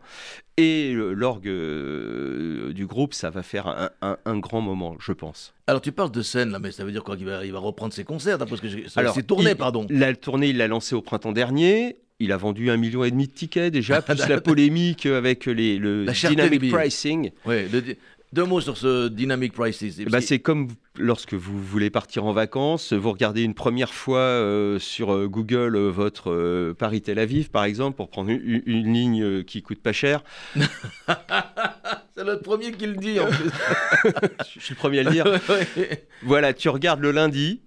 et 0.57 0.93
l'orgue 0.95 1.49
euh, 1.49 2.73
du 2.73 2.87
groupe, 2.87 3.15
ça 3.15 3.31
va 3.31 3.43
faire 3.43 3.69
un, 3.69 3.91
un- 4.03 4.17
un 4.25 4.39
grand 4.39 4.61
moment, 4.61 4.97
je 4.99 5.13
pense. 5.13 5.55
Alors 5.67 5.81
tu 5.81 5.93
parles 5.93 6.11
de 6.11 6.23
scène 6.23 6.51
là, 6.51 6.59
mais 6.59 6.73
ça 6.73 6.85
veut 6.85 6.93
dire 6.93 7.05
quoi 7.05 7.17
qu'il 7.17 7.27
va, 7.27 7.45
il 7.47 7.53
va 7.53 7.59
reprendre 7.61 7.93
ses 7.95 8.05
concerts 8.05 8.39
d'après 8.39 8.57
ce 8.57 8.63
que 8.63 8.69
c'est 9.15 9.27
tourné, 9.27 9.55
pardon. 9.55 9.87
La 9.91 10.15
tournée, 10.17 10.49
il 10.49 10.57
l'a 10.57 10.67
lancée 10.67 10.95
au 10.95 11.03
printemps 11.03 11.33
dernier. 11.33 11.99
Il 12.19 12.33
a 12.33 12.37
vendu 12.39 12.71
un 12.71 12.77
million 12.79 13.05
et 13.05 13.11
demi 13.11 13.27
de 13.27 13.33
tickets 13.33 13.73
déjà, 13.73 14.01
plus 14.03 14.27
la 14.29 14.41
polémique 14.41 15.07
avec 15.07 15.47
les, 15.47 15.79
le 15.79 16.05
La 16.05 16.13
dynamic 16.13 16.71
pricing. 16.71 17.31
Ouais, 17.45 17.69
deux, 17.69 17.97
deux 18.33 18.45
mots 18.45 18.61
sur 18.61 18.77
ce 18.77 19.09
dynamic 19.09 19.53
prices. 19.53 20.01
Bah, 20.11 20.21
c'est 20.21 20.39
comme 20.39 20.69
lorsque 20.99 21.35
vous 21.35 21.63
voulez 21.63 21.91
partir 21.91 22.25
en 22.25 22.33
vacances, 22.33 22.93
vous 22.93 23.11
regardez 23.11 23.43
une 23.43 23.55
première 23.55 23.95
fois 23.95 24.19
euh, 24.19 24.79
sur 24.79 25.13
euh, 25.15 25.27
Google 25.27 25.77
euh, 25.77 25.91
votre 25.91 26.31
euh, 26.31 26.75
Paris-Tel 26.75 27.19
Aviv, 27.19 27.51
par 27.51 27.65
exemple, 27.65 27.97
pour 27.97 28.09
prendre 28.09 28.31
une, 28.31 28.63
une 28.67 28.93
ligne 28.93 29.43
qui 29.45 29.63
coûte 29.63 29.81
pas 29.81 29.93
cher. 29.93 30.23
C'est 32.17 32.25
le 32.25 32.39
premier 32.41 32.73
qui 32.73 32.87
le 32.87 32.97
dit 32.97 33.21
en 33.21 33.27
plus. 33.31 33.51
Je 34.55 34.61
suis 34.61 34.75
le 34.75 34.79
premier 34.79 35.01
à 35.01 35.03
le 35.05 35.11
dire. 35.11 35.27
Ouais. 35.27 36.07
Voilà, 36.23 36.53
tu 36.55 36.69
regardes 36.69 37.01
le 37.01 37.11
lundi. 37.11 37.61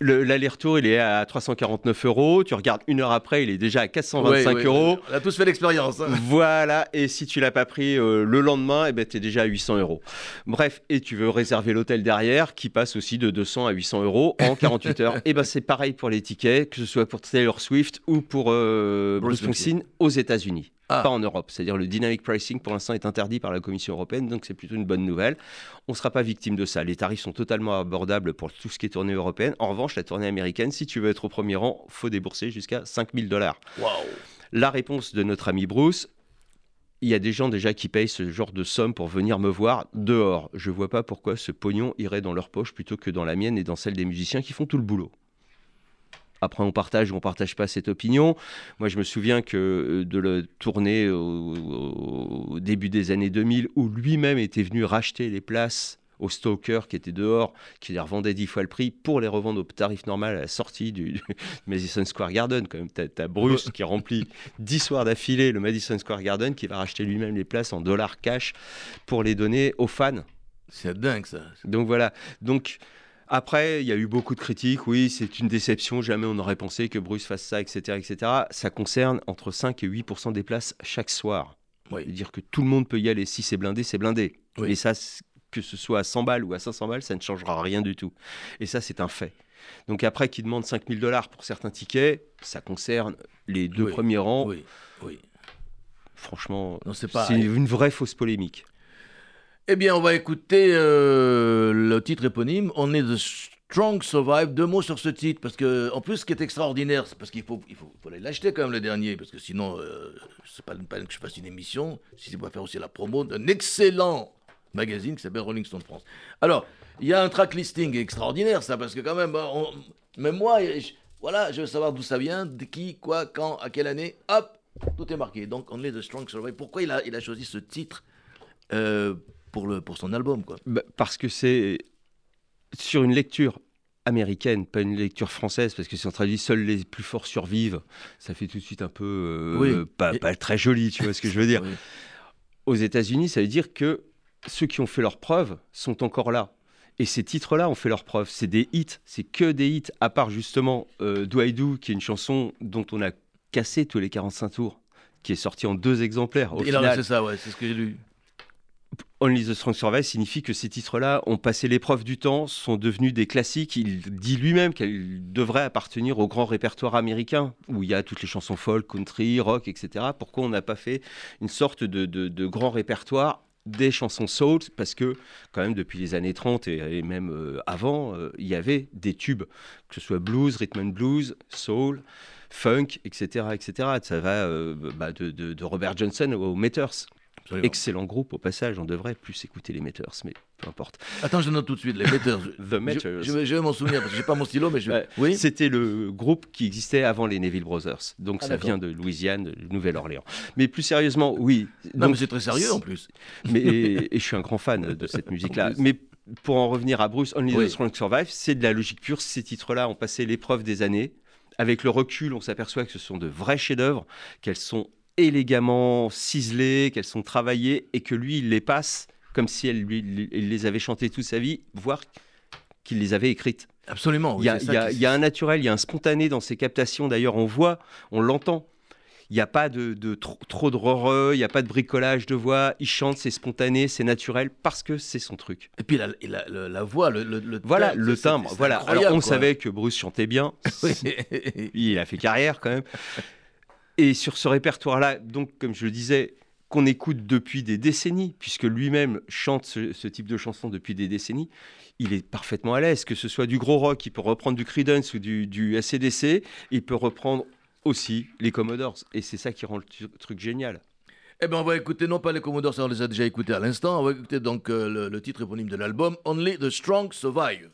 Le- 0.00 0.24
L'aller-retour, 0.24 0.78
il 0.78 0.86
est 0.86 0.98
à 0.98 1.24
349 1.26 2.06
euros. 2.06 2.42
Tu 2.44 2.54
regardes 2.54 2.82
une 2.86 3.00
heure 3.00 3.10
après, 3.12 3.42
il 3.42 3.50
est 3.50 3.58
déjà 3.58 3.82
à 3.82 3.88
425 3.88 4.48
Ouais, 4.50 4.54
ouais, 4.56 4.64
euros. 4.64 4.98
On 5.10 5.14
a 5.14 5.20
tous 5.20 5.36
fait 5.36 5.44
l'expérience. 5.44 6.00
hein. 6.00 6.06
Voilà, 6.26 6.88
et 6.92 7.06
si 7.08 7.26
tu 7.26 7.40
l'as 7.40 7.50
pas 7.50 7.66
pris 7.66 7.98
euh, 7.98 8.24
le 8.24 8.40
lendemain, 8.40 8.86
eh 8.88 8.92
ben, 8.92 9.04
tu 9.04 9.16
es 9.16 9.20
déjà 9.20 9.42
à 9.42 9.44
800 9.44 9.76
euros. 9.78 10.00
Bref, 10.46 10.80
et 10.88 11.00
tu 11.00 11.16
veux 11.16 11.28
réserver 11.28 11.72
l'hôtel 11.72 12.02
derrière 12.02 12.54
qui 12.54 12.68
passe 12.70 12.96
aussi 12.96 13.18
de 13.18 13.30
200 13.30 13.66
à 13.66 13.72
800 13.72 14.02
euros 14.04 14.36
en 14.40 14.54
48 14.56 15.00
heures. 15.00 15.14
Et 15.24 15.34
ben 15.34 15.44
c'est 15.44 15.60
pareil 15.60 15.92
pour 15.92 16.08
les 16.10 16.22
tickets, 16.22 16.70
que 16.70 16.76
ce 16.76 16.86
soit 16.86 17.06
pour 17.06 17.20
Taylor 17.20 17.60
Swift 17.60 18.00
ou 18.06 18.20
pour 18.22 18.46
euh, 18.48 19.18
Bruce 19.20 19.38
Springsteen 19.38 19.82
aux 19.98 20.08
États-Unis. 20.08 20.72
Ah. 20.92 21.02
Pas 21.02 21.08
en 21.08 21.20
Europe. 21.20 21.52
C'est-à-dire 21.52 21.76
le 21.76 21.86
dynamic 21.86 22.20
pricing 22.20 22.58
pour 22.58 22.72
l'instant 22.72 22.94
est 22.94 23.06
interdit 23.06 23.38
par 23.38 23.52
la 23.52 23.60
Commission 23.60 23.94
européenne, 23.94 24.26
donc 24.26 24.44
c'est 24.44 24.54
plutôt 24.54 24.74
une 24.74 24.84
bonne 24.84 25.04
nouvelle. 25.04 25.36
On 25.86 25.92
ne 25.92 25.96
sera 25.96 26.10
pas 26.10 26.22
victime 26.22 26.56
de 26.56 26.64
ça. 26.64 26.82
Les 26.82 26.96
tarifs 26.96 27.20
sont 27.20 27.32
totalement 27.32 27.78
abordables 27.78 28.34
pour 28.34 28.52
tout 28.52 28.68
ce 28.68 28.76
qui 28.76 28.86
est 28.86 28.90
tournée 28.90 29.12
européenne. 29.12 29.54
En 29.60 29.68
revanche, 29.68 29.94
la 29.94 30.02
tournée 30.02 30.26
américaine, 30.26 30.72
si 30.72 30.86
tu 30.86 30.98
veux 30.98 31.10
être 31.10 31.26
au 31.26 31.28
premier 31.28 31.54
rang, 31.54 31.84
faut 31.88 32.10
débourser 32.10 32.50
jusqu'à 32.50 32.84
5000 32.84 33.28
dollars. 33.28 33.60
La 34.50 34.70
réponse 34.70 35.14
de 35.14 35.22
notre 35.22 35.46
ami 35.46 35.66
Bruce, 35.66 36.08
il 37.02 37.08
y 37.08 37.14
a 37.14 37.20
des 37.20 37.32
gens 37.32 37.48
déjà 37.48 37.72
qui 37.72 37.88
payent 37.88 38.08
ce 38.08 38.28
genre 38.28 38.50
de 38.50 38.64
somme 38.64 38.92
pour 38.92 39.06
venir 39.06 39.38
me 39.38 39.48
voir 39.48 39.86
dehors. 39.94 40.50
Je 40.54 40.72
vois 40.72 40.88
pas 40.88 41.04
pourquoi 41.04 41.36
ce 41.36 41.52
pognon 41.52 41.94
irait 41.98 42.20
dans 42.20 42.32
leur 42.32 42.50
poche 42.50 42.74
plutôt 42.74 42.96
que 42.96 43.10
dans 43.10 43.24
la 43.24 43.36
mienne 43.36 43.56
et 43.56 43.64
dans 43.64 43.76
celle 43.76 43.94
des 43.94 44.04
musiciens 44.04 44.42
qui 44.42 44.52
font 44.52 44.66
tout 44.66 44.76
le 44.76 44.82
boulot. 44.82 45.12
Après, 46.40 46.62
on 46.62 46.72
partage 46.72 47.12
ou 47.12 47.16
on 47.16 47.20
partage 47.20 47.56
pas 47.56 47.66
cette 47.66 47.88
opinion. 47.88 48.36
Moi, 48.78 48.88
je 48.88 48.98
me 48.98 49.02
souviens 49.02 49.42
que 49.42 49.56
euh, 49.56 50.04
de 50.04 50.18
la 50.18 50.42
tournée 50.58 51.08
au, 51.08 51.54
au 52.50 52.60
début 52.60 52.88
des 52.88 53.10
années 53.10 53.30
2000, 53.30 53.68
où 53.76 53.88
lui-même 53.88 54.38
était 54.38 54.62
venu 54.62 54.84
racheter 54.84 55.28
les 55.30 55.40
places 55.40 56.00
au 56.20 56.28
Stoker 56.28 56.86
qui 56.88 56.96
était 56.96 57.12
dehors, 57.12 57.52
qui 57.80 57.92
les 57.92 58.00
revendait 58.00 58.34
dix 58.34 58.46
fois 58.46 58.62
le 58.62 58.68
prix 58.68 58.90
pour 58.90 59.20
les 59.20 59.26
revendre 59.26 59.60
au 59.60 59.64
tarif 59.64 60.06
normal 60.06 60.36
à 60.36 60.40
la 60.42 60.48
sortie 60.48 60.92
du, 60.92 61.12
du 61.12 61.22
Madison 61.66 62.04
Square 62.04 62.32
Garden. 62.32 62.68
Quand 62.68 62.78
même, 62.78 62.90
t'as, 62.90 63.08
t'as 63.08 63.26
Bruce 63.26 63.70
qui 63.72 63.82
remplit 63.82 64.28
10 64.58 64.78
soirs 64.78 65.04
d'affilée 65.04 65.50
le 65.50 65.60
Madison 65.60 65.98
Square 65.98 66.22
Garden, 66.22 66.54
qui 66.54 66.66
va 66.66 66.76
racheter 66.76 67.04
lui-même 67.04 67.34
les 67.34 67.44
places 67.44 67.72
en 67.72 67.80
dollars 67.80 68.20
cash 68.20 68.52
pour 69.06 69.22
les 69.22 69.34
donner 69.34 69.74
aux 69.78 69.86
fans. 69.86 70.22
C'est 70.68 70.96
dingue 70.96 71.26
ça. 71.26 71.42
Donc 71.64 71.86
voilà. 71.86 72.12
Donc 72.42 72.78
après, 73.32 73.80
il 73.82 73.86
y 73.86 73.92
a 73.92 73.96
eu 73.96 74.08
beaucoup 74.08 74.34
de 74.34 74.40
critiques. 74.40 74.86
Oui, 74.88 75.08
c'est 75.08 75.38
une 75.38 75.46
déception. 75.46 76.02
Jamais 76.02 76.26
on 76.26 76.34
n'aurait 76.34 76.56
pensé 76.56 76.88
que 76.88 76.98
Bruce 76.98 77.24
fasse 77.24 77.42
ça, 77.42 77.60
etc., 77.60 77.96
etc. 77.96 78.32
Ça 78.50 78.70
concerne 78.70 79.20
entre 79.28 79.52
5 79.52 79.82
et 79.84 79.86
8 79.86 80.32
des 80.32 80.42
places 80.42 80.74
chaque 80.82 81.10
soir. 81.10 81.56
Oui. 81.92 82.02
C'est-à-dire 82.04 82.32
que 82.32 82.40
tout 82.40 82.62
le 82.62 82.68
monde 82.68 82.88
peut 82.88 82.98
y 82.98 83.08
aller. 83.08 83.24
Si 83.26 83.42
c'est 83.42 83.56
blindé, 83.56 83.84
c'est 83.84 83.98
blindé. 83.98 84.40
Oui. 84.58 84.72
Et 84.72 84.74
ça, 84.74 84.92
que 85.52 85.62
ce 85.62 85.76
soit 85.76 86.00
à 86.00 86.04
100 86.04 86.24
balles 86.24 86.44
ou 86.44 86.54
à 86.54 86.58
500 86.58 86.88
balles, 86.88 87.02
ça 87.02 87.14
ne 87.14 87.20
changera 87.20 87.62
rien 87.62 87.82
du 87.82 87.94
tout. 87.94 88.12
Et 88.58 88.66
ça, 88.66 88.80
c'est 88.80 89.00
un 89.00 89.08
fait. 89.08 89.32
Donc 89.86 90.02
après, 90.04 90.28
qui 90.28 90.42
demande 90.42 90.64
5000 90.64 90.98
dollars 90.98 91.28
pour 91.28 91.44
certains 91.44 91.70
tickets, 91.70 92.24
ça 92.42 92.60
concerne 92.60 93.14
les 93.46 93.68
deux 93.68 93.84
Oui. 93.84 93.92
premiers 93.92 94.18
rangs. 94.18 94.46
Oui, 94.46 94.64
oui. 95.02 95.20
Franchement, 96.14 96.80
c'est 96.92 97.34
une 97.34 97.66
vraie 97.66 97.90
fausse 97.90 98.14
polémique. 98.14 98.64
Eh 99.68 99.76
bien, 99.76 99.94
on 99.94 100.00
va 100.00 100.14
écouter 100.14 100.70
euh, 100.72 101.72
le 101.72 102.02
titre 102.02 102.24
éponyme. 102.24 102.72
On 102.74 102.92
est 102.92 103.02
The 103.02 103.16
Strong 103.16 104.02
Survive. 104.02 104.48
Deux 104.52 104.66
mots 104.66 104.82
sur 104.82 104.98
ce 104.98 105.08
titre, 105.08 105.40
parce 105.40 105.56
que 105.56 105.90
en 105.92 106.00
plus, 106.00 106.18
ce 106.18 106.24
qui 106.24 106.32
est 106.32 106.40
extraordinaire, 106.40 107.06
c'est 107.06 107.16
parce 107.16 107.30
qu'il 107.30 107.44
faut, 107.44 107.60
il 107.68 107.76
faut, 107.76 107.92
l'acheter 108.10 108.52
quand 108.52 108.62
même 108.62 108.72
le 108.72 108.80
dernier, 108.80 109.16
parce 109.16 109.30
que 109.30 109.38
sinon, 109.38 109.78
euh, 109.78 110.12
c'est 110.44 110.64
pas 110.64 110.74
que 110.74 111.12
je 111.12 111.18
fasse 111.18 111.36
une 111.36 111.46
émission. 111.46 112.00
Si 112.16 112.30
c'est 112.30 112.36
pour 112.36 112.48
faire 112.50 112.62
aussi 112.62 112.78
la 112.78 112.88
promo 112.88 113.22
d'un 113.24 113.46
excellent 113.46 114.32
magazine 114.74 115.14
qui 115.14 115.22
s'appelle 115.22 115.42
Rolling 115.42 115.64
Stone 115.64 115.82
France. 115.82 116.04
Alors, 116.40 116.66
il 117.00 117.06
y 117.06 117.12
a 117.14 117.22
un 117.22 117.28
track 117.28 117.54
listing 117.54 117.96
extraordinaire, 117.96 118.62
ça, 118.64 118.76
parce 118.76 118.94
que 118.94 119.00
quand 119.00 119.14
même, 119.14 119.36
on- 119.36 119.70
même 120.16 120.36
moi, 120.36 120.58
je- 120.64 120.92
voilà, 121.20 121.52
je 121.52 121.60
veux 121.60 121.66
savoir 121.66 121.92
d'où 121.92 122.02
ça 122.02 122.18
vient, 122.18 122.44
de 122.44 122.64
qui, 122.64 122.96
quoi, 122.96 123.26
quand, 123.26 123.56
à 123.58 123.70
quelle 123.70 123.86
année. 123.86 124.16
Hop, 124.28 124.58
tout 124.96 125.12
est 125.12 125.16
marqué. 125.16 125.46
Donc, 125.46 125.70
On 125.70 125.84
est 125.84 125.92
The 125.92 126.02
Strong 126.02 126.28
Survive. 126.28 126.54
Pourquoi 126.54 126.82
il 126.82 126.90
a, 126.90 127.04
il 127.06 127.14
a 127.14 127.20
choisi 127.20 127.44
ce 127.44 127.58
titre 127.58 128.02
euh, 128.72 129.14
pour, 129.52 129.66
le, 129.66 129.80
pour 129.80 129.96
son 129.98 130.12
album, 130.12 130.44
quoi. 130.44 130.56
Bah, 130.66 130.82
parce 130.96 131.16
que 131.16 131.28
c'est 131.28 131.78
sur 132.78 133.02
une 133.02 133.12
lecture 133.14 133.58
américaine, 134.06 134.66
pas 134.66 134.80
une 134.80 134.96
lecture 134.96 135.30
française, 135.30 135.74
parce 135.74 135.88
que 135.88 135.96
si 135.96 136.06
on 136.06 136.10
traduit 136.10 136.38
seuls 136.38 136.64
les 136.64 136.84
plus 136.84 137.02
forts 137.02 137.26
survivent, 137.26 137.80
ça 138.18 138.34
fait 138.34 138.46
tout 138.46 138.58
de 138.58 138.62
suite 138.62 138.82
un 138.82 138.88
peu 138.88 139.04
euh, 139.04 139.58
Oui. 139.58 139.86
pas, 139.96 140.14
Et- 140.14 140.18
pas 140.18 140.34
très 140.34 140.56
joli, 140.58 140.90
tu 140.90 141.02
vois 141.04 141.12
ce 141.12 141.20
que 141.20 141.28
je 141.28 141.38
veux 141.38 141.46
dire. 141.46 141.62
Oui. 141.64 141.74
Aux 142.66 142.74
États-Unis, 142.74 143.28
ça 143.28 143.40
veut 143.40 143.48
dire 143.48 143.72
que 143.72 144.02
ceux 144.46 144.66
qui 144.66 144.80
ont 144.80 144.86
fait 144.86 145.02
leurs 145.02 145.18
preuves 145.18 145.58
sont 145.72 146.04
encore 146.04 146.30
là. 146.30 146.52
Et 146.98 147.04
ces 147.04 147.24
titres-là 147.24 147.68
ont 147.68 147.74
fait 147.74 147.88
leurs 147.88 148.04
preuves. 148.04 148.28
C'est 148.30 148.46
des 148.46 148.68
hits, 148.72 148.98
c'est 149.04 149.24
que 149.24 149.50
des 149.50 149.68
hits, 149.68 149.84
à 150.00 150.08
part 150.10 150.30
justement 150.30 150.86
euh, 151.00 151.26
Do 151.26 151.40
I 151.42 151.52
Do, 151.52 151.76
qui 151.80 151.90
est 151.90 151.94
une 151.94 152.00
chanson 152.00 152.52
dont 152.60 152.84
on 152.92 153.00
a 153.02 153.10
cassé 153.50 153.86
tous 153.86 153.98
les 153.98 154.10
45 154.10 154.50
tours, 154.50 154.80
qui 155.22 155.32
est 155.32 155.36
sortie 155.36 155.66
en 155.66 155.74
deux 155.74 156.02
exemplaires. 156.02 156.54
Au 156.54 156.60
en 156.60 156.64
final, 156.64 156.94
c'est 156.94 157.02
ça, 157.02 157.24
ouais, 157.24 157.36
c'est 157.38 157.50
ce 157.50 157.56
que 157.56 157.66
j'ai 157.66 157.74
lu. 157.74 157.96
Only 159.22 159.44
the 159.44 159.52
Strong 159.52 159.74
Survive 159.74 160.02
signifie 160.02 160.40
que 160.40 160.54
ces 160.54 160.70
titres-là 160.70 161.20
ont 161.26 161.36
passé 161.36 161.68
l'épreuve 161.68 162.04
du 162.04 162.16
temps, 162.16 162.46
sont 162.46 162.78
devenus 162.78 163.12
des 163.12 163.26
classiques. 163.26 163.76
Il 163.76 164.00
dit 164.00 164.36
lui-même 164.38 164.72
qu'elles 164.72 165.30
devraient 165.30 165.62
appartenir 165.64 166.18
au 166.18 166.26
grand 166.26 166.46
répertoire 166.46 166.94
américain, 166.94 167.52
où 167.68 167.82
il 167.82 167.90
y 167.90 167.94
a 167.94 168.02
toutes 168.02 168.22
les 168.22 168.28
chansons 168.28 168.56
folk, 168.56 168.86
country, 168.86 169.38
rock, 169.38 169.68
etc. 169.68 170.06
Pourquoi 170.18 170.44
on 170.44 170.48
n'a 170.48 170.62
pas 170.62 170.74
fait 170.74 171.02
une 171.42 171.48
sorte 171.48 171.84
de, 171.84 172.46
grand 172.46 172.70
répertoire 172.70 173.44
des 173.66 173.90
chansons 173.90 174.26
soul? 174.26 174.60
Parce 174.74 174.94
que, 174.94 175.12
quand 175.52 175.60
même, 175.60 175.74
depuis 175.74 175.98
les 175.98 176.14
années 176.14 176.32
30 176.32 176.66
et, 176.68 177.02
même 177.02 177.30
euh, 177.30 177.58
avant, 177.66 178.14
euh, 178.14 178.32
il 178.38 178.46
y 178.46 178.54
avait 178.54 178.88
des 178.94 179.12
tubes, 179.12 179.42
que 179.90 179.96
ce 179.96 180.00
soit 180.00 180.18
blues, 180.18 180.56
rhythm 180.56 180.80
and 180.80 180.86
blues, 180.86 181.36
soul, 181.50 182.02
funk, 182.48 182.86
etc. 183.04 183.48
etc. 183.52 183.98
Ça 184.02 184.18
va 184.18 184.46
euh, 184.46 184.74
bah, 184.96 185.12
de, 185.12 185.30
de- 185.30 185.52
de 185.52 185.64
Robert 185.64 185.94
Johnson 185.94 186.32
aux 186.32 186.54
Meters. 186.54 187.04
Absolument. 187.50 187.66
Excellent 187.66 188.04
groupe 188.04 188.32
au 188.32 188.38
passage, 188.38 188.78
on 188.78 188.84
devrait 188.84 189.14
plus 189.14 189.44
écouter 189.44 189.72
les 189.72 189.80
Meters, 189.80 190.12
mais 190.24 190.32
peu 190.58 190.68
importe. 190.68 190.98
Attends, 191.22 191.40
je 191.40 191.50
note 191.50 191.66
tout 191.66 191.74
de 191.74 191.80
suite 191.80 191.96
les 191.96 192.04
Meters. 192.12 192.38
The 192.58 192.74
Meters. 192.74 193.22
Je, 193.22 193.26
je 193.26 193.32
vais, 193.32 193.46
je 193.46 193.54
vais 193.56 193.60
m'en 193.60 193.72
souvenir 193.72 194.00
parce 194.00 194.12
que 194.12 194.16
j'ai 194.16 194.22
pas 194.22 194.34
mon 194.36 194.44
stylo, 194.44 194.70
mais 194.70 194.80
je. 194.80 194.92
Oui. 195.18 195.36
C'était 195.36 195.68
le 195.68 196.12
groupe 196.12 196.46
qui 196.52 196.66
existait 196.66 197.02
avant 197.02 197.26
les 197.26 197.38
Neville 197.40 197.64
Brothers. 197.64 198.14
Donc 198.20 198.40
Ah, 198.42 198.46
ça 198.46 198.56
vient 198.56 198.78
de 198.78 198.86
Louisiane, 198.86 199.44
de 199.44 199.54
Nouvelle-Orléans. 199.72 200.24
Mais 200.56 200.68
plus 200.68 200.82
sérieusement, 200.82 201.34
oui. 201.38 201.66
Non, 201.94 202.08
mais 202.08 202.16
c'est 202.16 202.26
très 202.28 202.40
sérieux 202.40 202.72
en 202.72 202.80
plus. 202.80 203.08
mais, 203.50 203.60
et, 203.60 204.14
et 204.14 204.18
je 204.18 204.24
suis 204.24 204.36
un 204.36 204.40
grand 204.42 204.58
fan 204.58 204.94
de 204.94 205.06
cette 205.06 205.30
musique-là. 205.30 205.72
Mais 205.78 205.94
pour 206.44 206.56
en 206.56 206.68
revenir 206.68 207.00
à 207.00 207.08
Bruce, 207.08 207.34
Only 207.34 207.56
Oui. 207.56 207.66
the 207.66 207.70
Strong 207.70 207.94
Survive, 207.96 208.26
c'est 208.28 208.54
de 208.54 208.62
la 208.62 208.72
logique 208.72 209.00
pure. 209.00 209.20
Ces 209.20 209.42
titres-là 209.42 209.88
ont 209.88 209.96
passé 209.96 210.24
l'épreuve 210.26 210.62
des 210.62 210.82
années. 210.82 211.12
Avec 211.58 211.82
le 211.82 211.90
recul, 211.90 212.32
on 212.32 212.40
s'aperçoit 212.40 212.84
que 212.86 212.92
ce 212.92 212.98
sont 212.98 213.18
de 213.18 213.26
vrais 213.26 213.58
chefs-d'œuvre, 213.58 214.06
qu'elles 214.40 214.56
sont 214.56 214.88
élégamment 215.26 216.10
ciselées, 216.10 216.90
qu'elles 216.92 217.04
sont 217.04 217.22
travaillées 217.22 217.88
et 217.92 218.00
que 218.00 218.14
lui, 218.14 218.38
il 218.38 218.48
les 218.50 218.60
passe 218.60 219.06
comme 219.32 219.46
si 219.48 219.68
elle, 219.68 219.82
lui, 219.82 219.98
il 220.32 220.48
les 220.48 220.66
avait 220.66 220.78
chantées 220.80 221.08
toute 221.08 221.24
sa 221.24 221.38
vie, 221.38 221.60
voire 221.74 222.00
qu'il 222.82 222.98
les 222.98 223.14
avait 223.14 223.30
écrites. 223.30 223.68
Absolument. 223.86 224.36
Il 224.40 224.44
y, 224.46 224.48
a, 224.48 224.58
il 224.58 224.72
y 224.72 224.76
a- 224.76 224.90
il 224.90 224.98
y 224.98 225.06
a 225.06 225.12
un 225.12 225.18
naturel, 225.18 225.60
il 225.60 225.64
y 225.64 225.68
a 225.68 225.72
un 225.72 225.76
spontané 225.76 226.28
dans 226.28 226.40
ses 226.40 226.56
captations. 226.56 227.06
D'ailleurs, 227.08 227.36
on 227.36 227.46
voit, 227.46 227.78
on 228.10 228.20
l'entend. 228.20 228.66
Il 229.30 229.34
n'y 229.34 229.40
a 229.40 229.46
pas 229.46 229.68
de, 229.68 229.94
de 229.94 230.16
trop, 230.16 230.36
trop 230.48 230.72
de 230.72 230.76
roreux, 230.76 231.30
il 231.34 231.38
n'y 231.38 231.44
a 231.44 231.48
pas 231.48 231.62
de 231.62 231.68
bricolage 231.68 232.26
de 232.26 232.34
voix. 232.34 232.74
Il 232.80 232.88
chante, 232.88 233.16
c'est 233.18 233.30
spontané, 233.30 233.86
c'est 233.86 234.02
naturel 234.02 234.50
parce 234.50 234.82
que 234.82 234.98
c'est 234.98 235.20
son 235.20 235.36
truc. 235.36 235.70
Et 235.78 235.84
puis 235.84 235.96
la, 235.98 236.08
et 236.20 236.26
la- 236.26 236.44
la- 236.48 236.68
la 236.68 236.82
voix, 236.82 237.10
le, 237.10 237.22
le, 237.22 237.38
le 237.38 237.60
Voilà, 237.62 237.90
timbre, 237.90 238.00
le 238.04 238.16
timbre. 238.18 238.54
Voilà. 238.58 238.78
Alors, 238.88 239.04
on 239.06 239.20
quoi. 239.20 239.22
savait 239.22 239.54
que 239.54 239.68
Bruce 239.68 239.96
chantait 239.96 240.26
bien. 240.26 240.52
Il 241.74 241.96
a 242.00 242.04
fait 242.06 242.16
carrière 242.18 242.58
quand 242.58 242.70
même. 242.70 242.82
Et 244.00 244.14
sur 244.14 244.38
ce 244.38 244.48
répertoire-là, 244.48 245.18
donc 245.18 245.50
comme 245.58 245.74
je 245.74 245.84
le 245.84 245.90
disais, 245.90 246.32
qu'on 246.70 246.86
écoute 246.86 247.26
depuis 247.26 247.62
des 247.62 247.76
décennies, 247.76 248.34
puisque 248.38 248.62
lui-même 248.62 249.20
chante 249.28 249.66
ce, 249.66 250.08
type 250.08 250.26
de 250.26 250.38
chanson 250.38 250.70
depuis 250.70 250.94
des 250.94 251.06
décennies, 251.06 251.50
il 251.98 252.14
est 252.14 252.26
parfaitement 252.26 252.72
à 252.72 252.80
l'aise. 252.80 253.04
Que 253.04 253.14
ce 253.14 253.28
soit 253.28 253.46
du 253.46 253.58
gros 253.58 253.76
rock, 253.76 254.06
il 254.06 254.10
peut 254.10 254.22
reprendre 254.22 254.56
du 254.56 254.64
Creedence 254.64 255.12
ou 255.12 255.18
du, 255.18 255.46
du 255.46 255.76
ACDC, 255.76 256.42
il 256.70 256.82
peut 256.82 256.94
reprendre 256.94 257.44
aussi 257.84 258.26
les 258.40 258.50
Commodores. 258.50 259.04
Et 259.12 259.20
c'est 259.20 259.36
ça 259.36 259.52
qui 259.52 259.66
rend 259.66 259.76
le 259.76 259.84
truc 260.18 260.40
génial. 260.40 260.80
Eh 261.42 261.46
bien, 261.46 261.58
on 261.58 261.64
va 261.64 261.76
écouter 261.76 262.06
non 262.06 262.20
pas 262.20 262.32
les 262.32 262.40
Commodores, 262.40 262.76
on 262.78 262.88
les 262.88 263.02
a 263.02 263.06
déjà 263.06 263.26
écoutés 263.26 263.52
à 263.52 263.58
l'instant. 263.58 264.00
On 264.00 264.04
va 264.04 264.12
écouter 264.12 264.40
donc 264.40 264.70
euh, 264.70 265.10
le 265.10 265.20
titre 265.20 265.42
éponyme 265.42 265.68
de 265.68 265.76
l'album, 265.76 266.16
Only 266.24 266.56
the 266.56 266.70
Strong 266.70 267.12
Survive. 267.12 267.68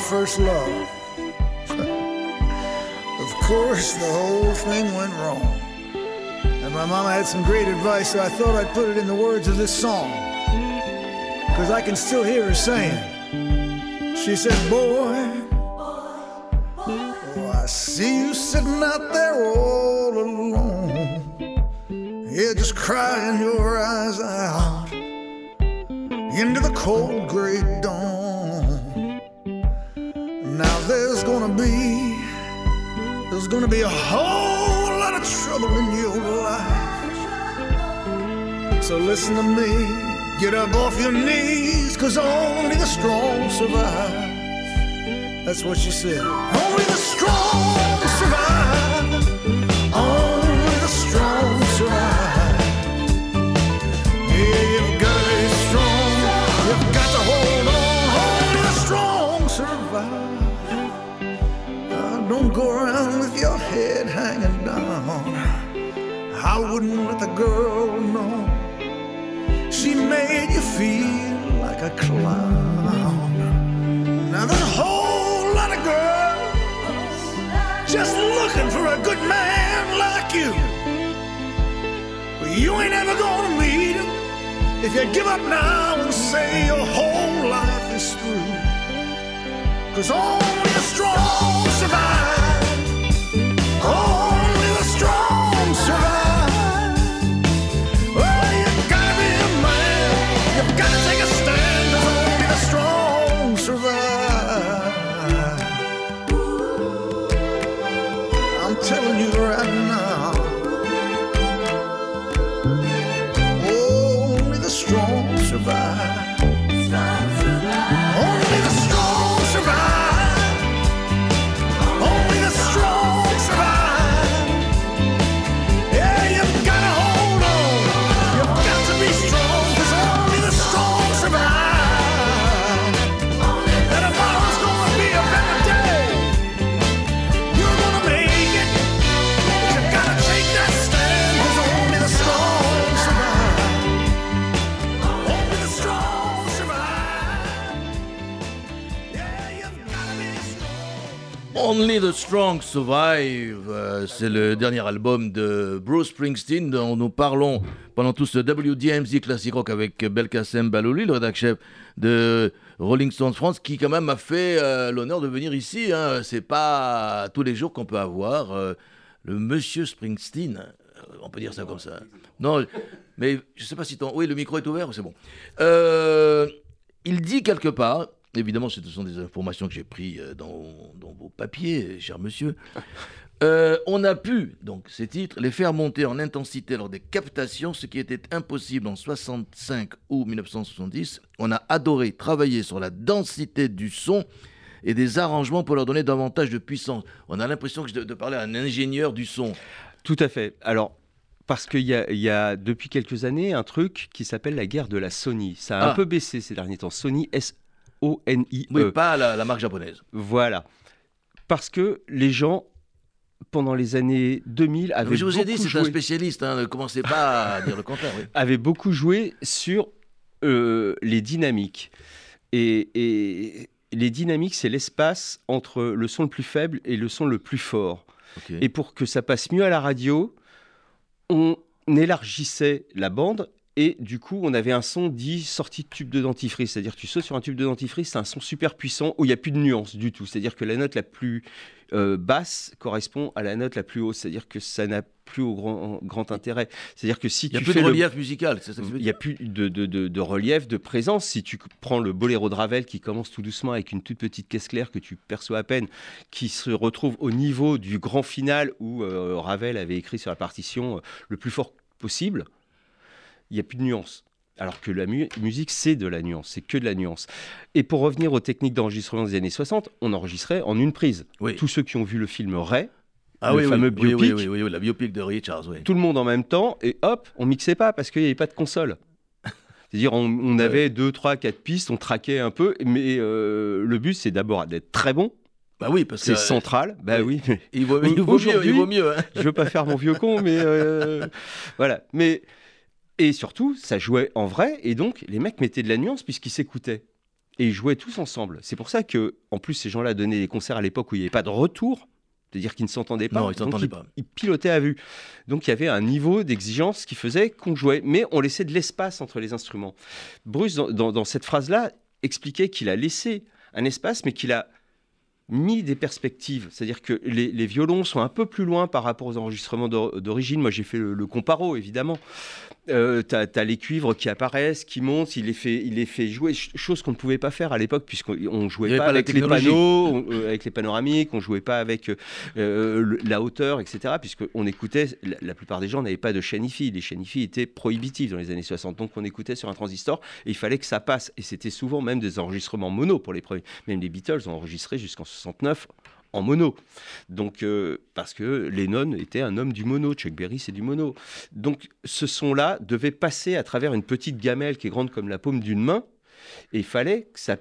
First 0.00 0.38
love. 0.38 0.88
of 3.20 3.34
course, 3.42 3.92
the 3.94 4.10
whole 4.12 4.52
thing 4.54 4.92
went 4.94 5.12
wrong. 5.14 5.42
And 6.44 6.74
my 6.74 6.86
mama 6.86 7.12
had 7.12 7.26
some 7.26 7.44
great 7.44 7.68
advice, 7.68 8.12
so 8.12 8.20
I 8.20 8.28
thought 8.28 8.54
I'd 8.54 8.72
put 8.72 8.88
it 8.88 8.96
in 8.96 9.06
the 9.06 9.14
words 9.14 9.46
of 9.48 9.56
this 9.56 9.72
song. 9.72 10.10
Because 11.48 11.70
I 11.70 11.82
can 11.82 11.96
still 11.96 12.24
hear 12.24 12.46
her 12.46 12.54
saying, 12.54 12.96
She 14.16 14.36
said, 14.36 14.56
Boy, 14.70 15.16
oh, 16.78 17.52
I 17.54 17.66
see 17.66 18.26
you 18.26 18.34
sitting 18.34 18.82
out 18.82 19.12
there 19.12 19.44
all 19.44 20.18
alone. 20.18 21.00
Yeah, 21.88 22.54
just 22.54 22.74
crying 22.74 23.40
your 23.40 23.78
eyes 23.78 24.20
out 24.20 24.88
into 26.32 26.60
the 26.60 26.72
cold 26.74 27.28
gray 27.28 27.60
dawn. 27.82 28.09
There's 30.90 31.22
gonna 31.22 31.54
be, 31.54 32.18
there's 33.30 33.46
gonna 33.46 33.68
be 33.68 33.82
a 33.82 33.88
whole 33.88 34.98
lot 34.98 35.14
of 35.14 35.22
trouble 35.22 35.78
in 35.78 35.94
your 35.94 36.16
life. 36.42 37.14
So 38.82 38.98
listen 38.98 39.36
to 39.36 39.42
me, 39.44 39.70
get 40.40 40.52
up 40.52 40.74
off 40.74 40.98
your 40.98 41.12
knees, 41.12 41.96
cause 41.96 42.18
only 42.18 42.74
the 42.74 42.86
strong 42.86 43.48
survive. 43.50 45.44
That's 45.44 45.62
what 45.62 45.78
she 45.78 45.92
said. 45.92 46.26
Only 46.26 46.84
the 46.84 46.98
strong 47.12 48.00
survive. 48.18 48.99
Don't 62.40 62.54
go 62.54 62.70
around 62.70 63.20
with 63.20 63.38
your 63.38 63.58
head 63.58 64.06
hanging 64.06 64.64
down. 64.64 65.34
I 66.52 66.58
wouldn't 66.58 66.96
let 67.06 67.20
the 67.20 67.32
girl 67.34 68.00
know. 68.00 68.34
She 69.70 69.94
made 69.94 70.48
you 70.50 70.62
feel 70.78 71.60
like 71.60 71.82
a 71.82 71.90
clown. 71.90 73.36
Now 74.32 74.46
there's 74.46 74.60
a 74.60 74.72
whole 74.80 75.54
lot 75.54 75.70
of 75.76 75.80
girls 75.92 76.56
just 77.92 78.16
looking 78.16 78.70
for 78.70 78.86
a 78.86 78.98
good 79.08 79.22
man 79.36 79.82
like 80.04 80.32
you. 80.40 80.50
But 82.40 82.56
you 82.56 82.72
ain't 82.80 82.94
ever 82.94 83.14
gonna 83.18 83.58
meet 83.60 83.96
him 84.00 84.10
if 84.86 84.94
you 84.94 85.04
give 85.12 85.26
up 85.26 85.42
now 85.42 86.00
and 86.00 86.14
say 86.14 86.66
your 86.66 86.86
whole 86.96 87.50
life 87.50 87.88
is 87.92 88.14
through. 88.14 88.50
Cause 89.94 90.10
only 90.10 90.49
the 152.00 152.12
Strong 152.12 152.62
Survive, 152.62 153.68
euh, 153.68 154.06
c'est 154.06 154.30
le 154.30 154.56
dernier 154.56 154.80
album 154.80 155.32
de 155.32 155.78
Bruce 155.84 156.08
Springsteen 156.08 156.70
dont 156.70 156.96
nous 156.96 157.10
parlons 157.10 157.62
pendant 157.94 158.12
tout 158.12 158.24
ce 158.24 158.38
WDMZ 158.38 159.20
Classic 159.20 159.52
Rock 159.52 159.68
avec 159.68 160.02
Belkacem 160.04 160.70
Balouli, 160.70 161.04
le 161.04 161.14
rédacteur 161.14 161.36
chef 161.36 161.58
de 161.98 162.52
Rolling 162.78 163.10
Stones 163.10 163.34
France, 163.34 163.60
qui 163.60 163.76
quand 163.76 163.90
même 163.90 164.08
a 164.08 164.16
fait 164.16 164.58
euh, 164.62 164.92
l'honneur 164.92 165.20
de 165.20 165.28
venir 165.28 165.52
ici. 165.52 165.92
Hein. 165.92 166.22
C'est 166.22 166.40
pas 166.40 167.28
tous 167.34 167.42
les 167.42 167.54
jours 167.54 167.72
qu'on 167.72 167.84
peut 167.84 167.98
avoir 167.98 168.52
euh, 168.52 168.74
le 169.24 169.38
Monsieur 169.38 169.84
Springsteen, 169.84 170.64
on 171.22 171.28
peut 171.28 171.40
dire 171.40 171.52
ça 171.52 171.64
comme 171.64 171.80
ça. 171.80 172.00
Non, 172.38 172.64
mais 173.18 173.40
je 173.56 173.64
sais 173.64 173.76
pas 173.76 173.84
si 173.84 173.98
ton... 173.98 174.12
Oui, 174.14 174.26
le 174.26 174.34
micro 174.34 174.56
est 174.56 174.66
ouvert, 174.66 174.88
c'est 174.94 175.02
bon. 175.02 175.14
Il 177.04 177.20
dit 177.20 177.42
quelque 177.42 177.68
part, 177.68 178.08
évidemment 178.36 178.68
ce 178.68 178.80
sont 178.82 179.04
des 179.04 179.18
informations 179.18 179.66
que 179.68 179.74
j'ai 179.74 179.84
prises 179.84 180.20
euh, 180.20 180.34
dans, 180.34 180.62
dans 180.96 181.12
vos 181.12 181.28
papiers, 181.30 181.98
cher 182.00 182.18
monsieur, 182.18 182.56
euh, 183.42 183.78
on 183.86 184.04
a 184.04 184.14
pu, 184.14 184.56
donc 184.62 184.86
ces 184.88 185.06
titres, 185.08 185.40
les 185.40 185.50
faire 185.50 185.72
monter 185.72 186.04
en 186.04 186.18
intensité 186.18 186.76
lors 186.76 186.88
des 186.90 187.00
captations, 187.00 187.72
ce 187.72 187.86
qui 187.86 187.98
était 187.98 188.20
impossible 188.30 188.86
en 188.86 188.96
65 188.96 189.90
ou 190.10 190.24
1970. 190.26 191.22
On 191.38 191.50
a 191.52 191.62
adoré 191.68 192.12
travailler 192.12 192.62
sur 192.62 192.78
la 192.80 192.90
densité 192.90 193.68
du 193.68 193.88
son 193.90 194.24
et 194.82 194.94
des 194.94 195.18
arrangements 195.18 195.64
pour 195.64 195.76
leur 195.76 195.86
donner 195.86 196.02
davantage 196.02 196.50
de 196.50 196.58
puissance. 196.58 197.04
On 197.28 197.40
a 197.40 197.46
l'impression 197.46 197.82
que 197.82 197.88
je 197.90 197.94
de, 197.94 198.04
de 198.04 198.14
parler 198.14 198.36
à 198.36 198.42
un 198.42 198.54
ingénieur 198.54 199.12
du 199.12 199.26
son. 199.26 199.52
Tout 200.04 200.16
à 200.18 200.28
fait. 200.28 200.56
Alors, 200.62 200.96
parce 201.46 201.66
qu'il 201.66 201.80
y, 201.80 201.94
a- 201.94 202.10
il 202.10 202.18
y 202.18 202.30
a 202.30 202.56
depuis 202.56 202.88
quelques 202.88 203.24
années 203.24 203.52
un 203.54 203.62
truc 203.62 204.08
qui 204.12 204.24
s'appelle 204.24 204.54
la 204.54 204.66
guerre 204.66 204.88
de 204.88 204.96
la 204.98 205.10
Sony. 205.10 205.54
Ça 205.56 205.80
a 205.80 205.82
Ah. 205.88 205.92
un 205.92 205.94
peu 205.94 206.04
baissé 206.04 206.40
ces 206.40 206.54
derniers 206.54 206.78
temps. 206.78 206.90
Sony, 206.90 207.28
S-O-N-I-E. 208.02 208.66
Oui, 208.70 208.92
pas 208.92 209.16
la, 209.16 209.36
la 209.36 209.44
marque 209.44 209.60
japonaise. 209.60 210.02
Voilà. 210.12 210.64
Parce 211.48 211.68
que 211.70 212.02
les 212.08 212.30
gens, 212.30 212.64
pendant 213.50 213.74
les 213.74 213.96
années 213.96 214.42
2000, 214.46 214.92
avaient, 214.92 215.10
Mais 215.10 215.16
je 215.16 215.24
vous 215.24 215.38
ai 215.38 215.44
dit, 215.44 215.58
c'est 215.58 215.78
un 215.78 215.84
spécialiste, 215.84 216.42
hein, 216.42 216.56
ne 216.56 216.66
commencez 216.66 217.02
pas 217.02 217.54
à 217.54 217.62
dire 217.62 217.76
le 217.76 217.82
contraire. 217.82 218.12
oui. 218.18 218.24
avaient 218.34 218.58
beaucoup 218.58 218.92
joué 218.92 219.34
sur 219.42 219.88
euh, 220.44 220.94
les 221.02 221.20
dynamiques. 221.20 221.90
Et, 222.52 222.90
et 222.94 223.70
les 223.92 224.10
dynamiques, 224.10 224.54
c'est 224.54 224.68
l'espace 224.68 225.40
entre 225.48 225.82
le 225.82 226.08
son 226.08 226.22
le 226.24 226.28
plus 226.28 226.42
faible 226.42 226.80
et 226.84 226.96
le 226.96 227.08
son 227.08 227.26
le 227.26 227.38
plus 227.38 227.58
fort. 227.58 228.06
Et 228.60 228.68
pour 228.68 228.94
que 228.94 229.06
ça 229.06 229.22
passe 229.22 229.50
mieux 229.50 229.64
à 229.64 229.68
la 229.68 229.80
radio, 229.80 230.34
on 231.28 231.56
élargissait 231.88 232.86
la 232.94 233.10
bande 233.10 233.50
et 233.76 233.96
du 234.00 234.18
coup, 234.18 234.40
on 234.42 234.52
avait 234.52 234.72
un 234.72 234.82
son 234.82 235.08
dit 235.08 235.42
sorti 235.42 235.84
de 235.84 235.88
tube 235.88 236.10
de 236.10 236.20
dentifrice. 236.20 236.72
C'est-à-dire 236.72 236.94
que 236.94 237.00
tu 237.00 237.06
sautes 237.06 237.24
sur 237.24 237.36
un 237.36 237.40
tube 237.40 237.54
de 237.56 237.64
dentifrice, 237.64 238.10
c'est 238.10 238.18
un 238.18 238.24
son 238.24 238.40
super 238.40 238.74
puissant 238.74 239.14
où 239.16 239.24
il 239.24 239.28
n'y 239.28 239.32
a 239.32 239.36
plus 239.36 239.52
de 239.52 239.58
nuance 239.58 239.96
du 239.96 240.12
tout. 240.12 240.26
C'est-à-dire 240.26 240.56
que 240.56 240.64
la 240.64 240.76
note 240.76 240.94
la 240.96 241.02
plus 241.04 241.44
euh, 241.92 242.16
basse 242.16 242.72
correspond 242.78 243.32
à 243.36 243.42
la 243.42 243.56
note 243.56 243.76
la 243.76 243.82
plus 243.82 244.00
haute. 244.00 244.16
C'est-à-dire 244.16 244.48
que 244.48 244.60
ça 244.60 244.86
n'a 244.86 245.02
plus 245.24 245.42
au 245.42 245.54
grand, 245.54 246.00
grand 246.02 246.32
intérêt. 246.32 246.68
C'est-à-dire 246.96 247.20
que 247.20 247.28
si 247.28 247.46
Il 247.46 247.50
n'y 247.52 247.56
a 247.56 247.58
tu 247.60 247.64
plus 247.66 247.74
de 247.74 247.80
le- 247.80 247.86
relief 247.86 248.14
musical, 248.16 248.58
c'est 248.60 248.72
ça 248.72 248.82
que 248.82 248.86
tu 248.86 248.92
veux 248.94 248.98
il 248.98 249.04
n'y 249.04 249.10
a 249.10 249.14
plus 249.14 249.34
de, 249.40 249.68
de- 249.68 249.86
de- 249.86 250.08
de 250.08 250.20
relief, 250.20 250.66
de 250.66 250.76
présence. 250.76 251.24
Si 251.24 251.42
tu 251.44 251.56
prends 251.80 252.00
le 252.00 252.12
boléro 252.12 252.48
de 252.48 252.54
Ravel 252.56 252.84
qui 252.84 252.98
commence 253.00 253.30
tout 253.30 253.40
doucement 253.42 253.72
avec 253.72 253.92
une 253.92 254.02
toute 254.02 254.18
petite 254.18 254.48
caisse 254.48 254.66
claire 254.66 254.90
que 254.90 254.98
tu 254.98 255.14
perçois 255.16 255.58
à 255.58 255.62
peine, 255.62 255.86
qui 256.32 256.48
se 256.48 256.70
retrouve 256.70 257.16
au 257.20 257.30
niveau 257.30 257.78
du 257.78 258.00
grand 258.00 258.24
final 258.24 258.72
où 258.80 259.04
euh, 259.04 259.36
Ravel 259.38 259.76
avait 259.76 259.96
écrit 259.96 260.18
sur 260.18 260.30
la 260.30 260.36
partition 260.36 260.96
euh, 260.98 261.00
le 261.28 261.36
plus 261.36 261.50
fort 261.52 261.72
possible, 262.00 262.44
il 263.50 263.54
n'y 263.54 263.60
a 263.60 263.62
plus 263.62 263.76
de 263.78 263.82
nuance. 263.82 264.24
Alors 264.58 264.80
que 264.80 264.90
la 264.90 265.06
mu- 265.06 265.28
musique, 265.40 265.70
c'est 265.70 265.96
de 265.96 266.06
la 266.06 266.20
nuance, 266.20 266.48
c'est 266.48 266.60
que 266.60 266.76
de 266.76 266.84
la 266.84 266.94
nuance. 266.94 267.26
Et 267.74 267.82
pour 267.82 268.00
revenir 268.00 268.32
aux 268.32 268.40
techniques 268.40 268.74
d'enregistrement 268.74 269.24
des 269.24 269.34
années 269.34 269.48
60, 269.50 269.88
on 270.02 270.12
enregistrait 270.12 270.60
en 270.60 270.78
une 270.78 270.92
prise. 270.92 271.24
Oui. 271.40 271.56
Tous 271.56 271.68
ceux 271.68 271.82
qui 271.82 271.96
ont 271.96 272.04
vu 272.04 272.18
le 272.18 272.26
film 272.26 272.54
Ray, 272.56 272.88
Ah 273.40 273.52
le 273.52 273.58
oui, 273.58 273.64
fameux 273.68 273.88
oui, 273.88 274.08
biopic. 274.08 274.34
oui, 274.36 274.46
oui, 274.48 274.62
oui, 274.62 274.70
la 274.70 274.78
biopic 274.78 275.12
de 275.12 275.22
Richards, 275.22 275.66
oui. 275.68 275.78
tout 275.82 275.94
le 275.94 276.00
monde 276.00 276.18
en 276.18 276.24
même 276.24 276.44
temps, 276.44 276.76
et 276.82 276.98
hop, 277.00 277.28
on 277.36 277.46
mixait 277.46 277.74
pas 277.74 277.94
parce 277.94 278.10
qu'il 278.10 278.20
n'y 278.20 278.28
avait 278.28 278.34
pas 278.34 278.46
de 278.46 278.52
console. 278.52 278.98
C'est-à-dire, 279.90 280.12
on, 280.12 280.26
on 280.26 280.58
avait 280.58 280.90
deux, 280.90 281.10
trois, 281.10 281.36
quatre 281.36 281.62
pistes, 281.62 281.90
on 281.90 281.96
traquait 281.96 282.38
un 282.38 282.50
peu, 282.50 282.74
mais 282.84 283.16
euh, 283.18 283.84
le 283.86 283.98
but, 283.98 284.12
c'est 284.14 284.30
d'abord 284.30 284.66
d'être 284.66 284.92
très 284.92 285.14
bon. 285.14 285.32
Bah 285.80 285.88
oui, 285.90 286.04
parce 286.04 286.20
que 286.20 286.26
C'est 286.26 286.32
euh, 286.32 286.36
central. 286.36 286.98
Bah 287.02 287.22
oui, 287.22 287.40
il 287.72 287.86
vaut, 287.86 288.02
il 288.04 288.20
vaut 288.20 288.38
mieux, 288.38 288.60
il 288.66 288.74
vaut 288.74 288.86
mieux. 288.86 289.10
hein. 289.16 289.22
je 289.34 289.40
veux 289.40 289.52
pas 289.52 289.64
faire 289.64 289.86
mon 289.86 289.96
vieux 289.96 290.12
con, 290.12 290.42
mais 290.42 290.58
euh, 290.58 291.26
voilà. 291.78 292.02
Mais 292.12 292.42
et 293.28 293.32
surtout, 293.32 293.74
ça 293.76 293.98
jouait 293.98 294.30
en 294.34 294.46
vrai, 294.46 294.78
et 294.82 294.94
donc 294.94 295.24
les 295.28 295.38
mecs 295.38 295.60
mettaient 295.60 295.82
de 295.82 295.88
la 295.88 295.96
nuance 295.96 296.22
puisqu'ils 296.22 296.50
s'écoutaient 296.50 297.04
et 297.58 297.66
ils 297.66 297.72
jouaient 297.72 297.96
tous 297.96 298.18
ensemble. 298.18 298.58
C'est 298.62 298.76
pour 298.76 298.88
ça 298.88 299.02
que, 299.02 299.34
en 299.50 299.58
plus, 299.58 299.74
ces 299.74 299.90
gens-là 299.90 300.14
donnaient 300.14 300.40
des 300.40 300.48
concerts 300.48 300.76
à 300.78 300.82
l'époque 300.82 301.12
où 301.12 301.14
il 301.14 301.18
n'y 301.18 301.24
avait 301.24 301.30
pas 301.30 301.42
de 301.42 301.50
retour. 301.50 302.08
C'est-à-dire 302.52 302.74
qu'ils 302.74 302.86
ne 302.86 302.90
s'entendaient 302.90 303.28
pas. 303.28 303.40
Non, 303.40 303.50
ils 303.52 303.56
s'entendaient 303.56 303.86
pas. 303.86 304.04
Ils 304.16 304.24
pilotaient 304.24 304.70
à 304.70 304.80
vue. 304.80 304.96
Donc 305.46 305.66
il 305.66 305.70
y 305.70 305.72
avait 305.72 305.86
un 305.86 306.00
niveau 306.00 306.42
d'exigence 306.42 307.04
qui 307.06 307.14
faisait 307.14 307.50
qu'on 307.50 307.76
jouait, 307.76 308.00
mais 308.04 308.24
on 308.32 308.40
laissait 308.40 308.64
de 308.64 308.72
l'espace 308.72 309.20
entre 309.20 309.38
les 309.38 309.52
instruments. 309.52 309.94
Bruce, 310.46 310.74
dans, 310.74 310.90
dans- 310.90 311.12
dans 311.12 311.24
cette 311.24 311.44
phrase-là, 311.44 311.92
expliquait 312.22 312.68
qu'il 312.68 312.88
a 312.88 312.96
laissé 312.96 313.44
un 313.72 313.84
espace, 313.84 314.24
mais 314.24 314.32
qu'il 314.32 314.50
a 314.52 314.66
mis 315.50 315.82
des 315.82 315.94
perspectives. 315.94 316.68
C'est-à-dire 316.70 317.02
que 317.02 317.20
les, 317.24 317.50
les 317.52 317.66
violons 317.66 318.04
sont 318.04 318.20
un 318.20 318.28
peu 318.28 318.46
plus 318.46 318.64
loin 318.64 318.86
par 318.86 319.02
rapport 319.04 319.26
aux 319.28 319.36
enregistrements 319.36 319.88
d'or- 319.88 320.20
d'origine. 320.20 320.60
Moi, 320.60 320.70
j'ai 320.70 320.82
fait 320.84 320.98
le, 320.98 321.14
le 321.14 321.26
comparo, 321.26 321.76
évidemment. 321.76 322.18
Euh, 322.88 323.22
tu 323.28 323.34
as, 323.36 323.64
les 323.64 323.76
cuivres 323.76 324.14
qui 324.16 324.28
apparaissent, 324.28 324.84
qui 324.84 325.00
montent, 325.00 325.36
il 325.36 325.44
les 325.46 325.52
fait, 325.52 325.76
il 325.84 325.94
les 325.94 326.06
fait 326.06 326.28
jouer, 326.28 326.54
ch- 326.54 326.70
chose 326.74 327.02
qu'on 327.02 327.10
ne 327.12 327.16
pouvait 327.16 327.38
pas 327.38 327.50
faire 327.50 327.72
à 327.72 327.78
l'époque, 327.78 328.04
puisqu'on 328.06 328.36
on 328.50 328.68
jouait 328.68 328.90
pas, 328.98 329.04
avec 329.10 329.26
les 329.34 329.40
panneaux, 329.64 330.06
on- 330.08 330.32
euh, 330.32 330.48
avec 330.48 330.64
les 330.64 330.70
panoramiques, 330.70 331.32
on 331.32 331.40
jouait 331.40 331.60
pas 331.60 331.78
avec 331.78 332.08
euh, 332.08 332.16
euh, 332.56 333.00
le- 333.02 333.18
la 333.24 333.40
hauteur, 333.42 333.80
etc. 333.80 334.14
Puisqu'on 334.20 334.66
écoutait, 334.66 335.08
la, 335.22 335.36
la 335.42 335.54
plupart 335.54 335.78
des 335.80 335.88
gens 335.88 336.02
n'avaient 336.02 336.16
pas 336.16 336.32
de 336.32 336.40
chaîne 336.40 336.64
IFI. 336.64 336.90
Les 336.90 337.00
chaînes 337.00 337.22
IFI 337.22 337.42
étaient 337.42 337.66
prohibitives 337.66 338.30
dans 338.32 338.38
les 338.38 338.50
années 338.50 338.62
60. 338.62 338.96
Donc 338.96 339.10
on 339.16 339.24
écoutait 339.24 339.56
sur 339.56 339.68
un 339.68 339.74
transistor 339.74 340.20
et 340.46 340.50
il 340.50 340.56
fallait 340.56 340.78
que 340.78 340.86
ça 340.86 341.00
passe. 341.00 341.32
Et 341.36 341.42
c'était 341.42 341.70
souvent 341.70 342.00
même 342.00 342.18
des 342.18 342.38
enregistrements 342.38 342.90
mono 342.90 343.18
pour 343.18 343.34
les 343.34 343.40
premiers. 343.42 343.62
Même 343.86 344.00
les 344.00 344.08
Beatles 344.08 344.40
ont 344.48 344.52
enregistré 344.52 344.98
jusqu'en 344.98 345.24
69 345.40 345.86
en 346.32 346.42
mono. 346.42 346.76
Donc, 347.28 347.62
euh, 347.62 347.98
parce 348.14 348.34
que 348.34 348.68
Lennon 348.68 349.12
était 349.14 349.40
un 349.40 349.56
homme 349.56 349.72
du 349.72 349.84
mono, 349.84 350.14
Chuck 350.14 350.32
Berry 350.32 350.58
c'est 350.58 350.72
du 350.72 350.82
mono. 350.82 351.14
Donc, 351.52 351.88
ce 352.04 352.26
son-là 352.26 352.78
devait 352.80 353.10
passer 353.10 353.56
à 353.56 353.64
travers 353.64 353.94
une 353.94 354.02
petite 354.02 354.38
gamelle 354.38 354.76
qui 354.76 354.86
est 354.86 354.90
grande 354.90 355.10
comme 355.10 355.28
la 355.28 355.38
paume 355.38 355.60
d'une 355.60 355.82
main, 355.82 356.04
et 356.72 356.78
il 356.78 356.84
fallait 356.84 357.28
que 357.32 357.40
ça 357.40 357.56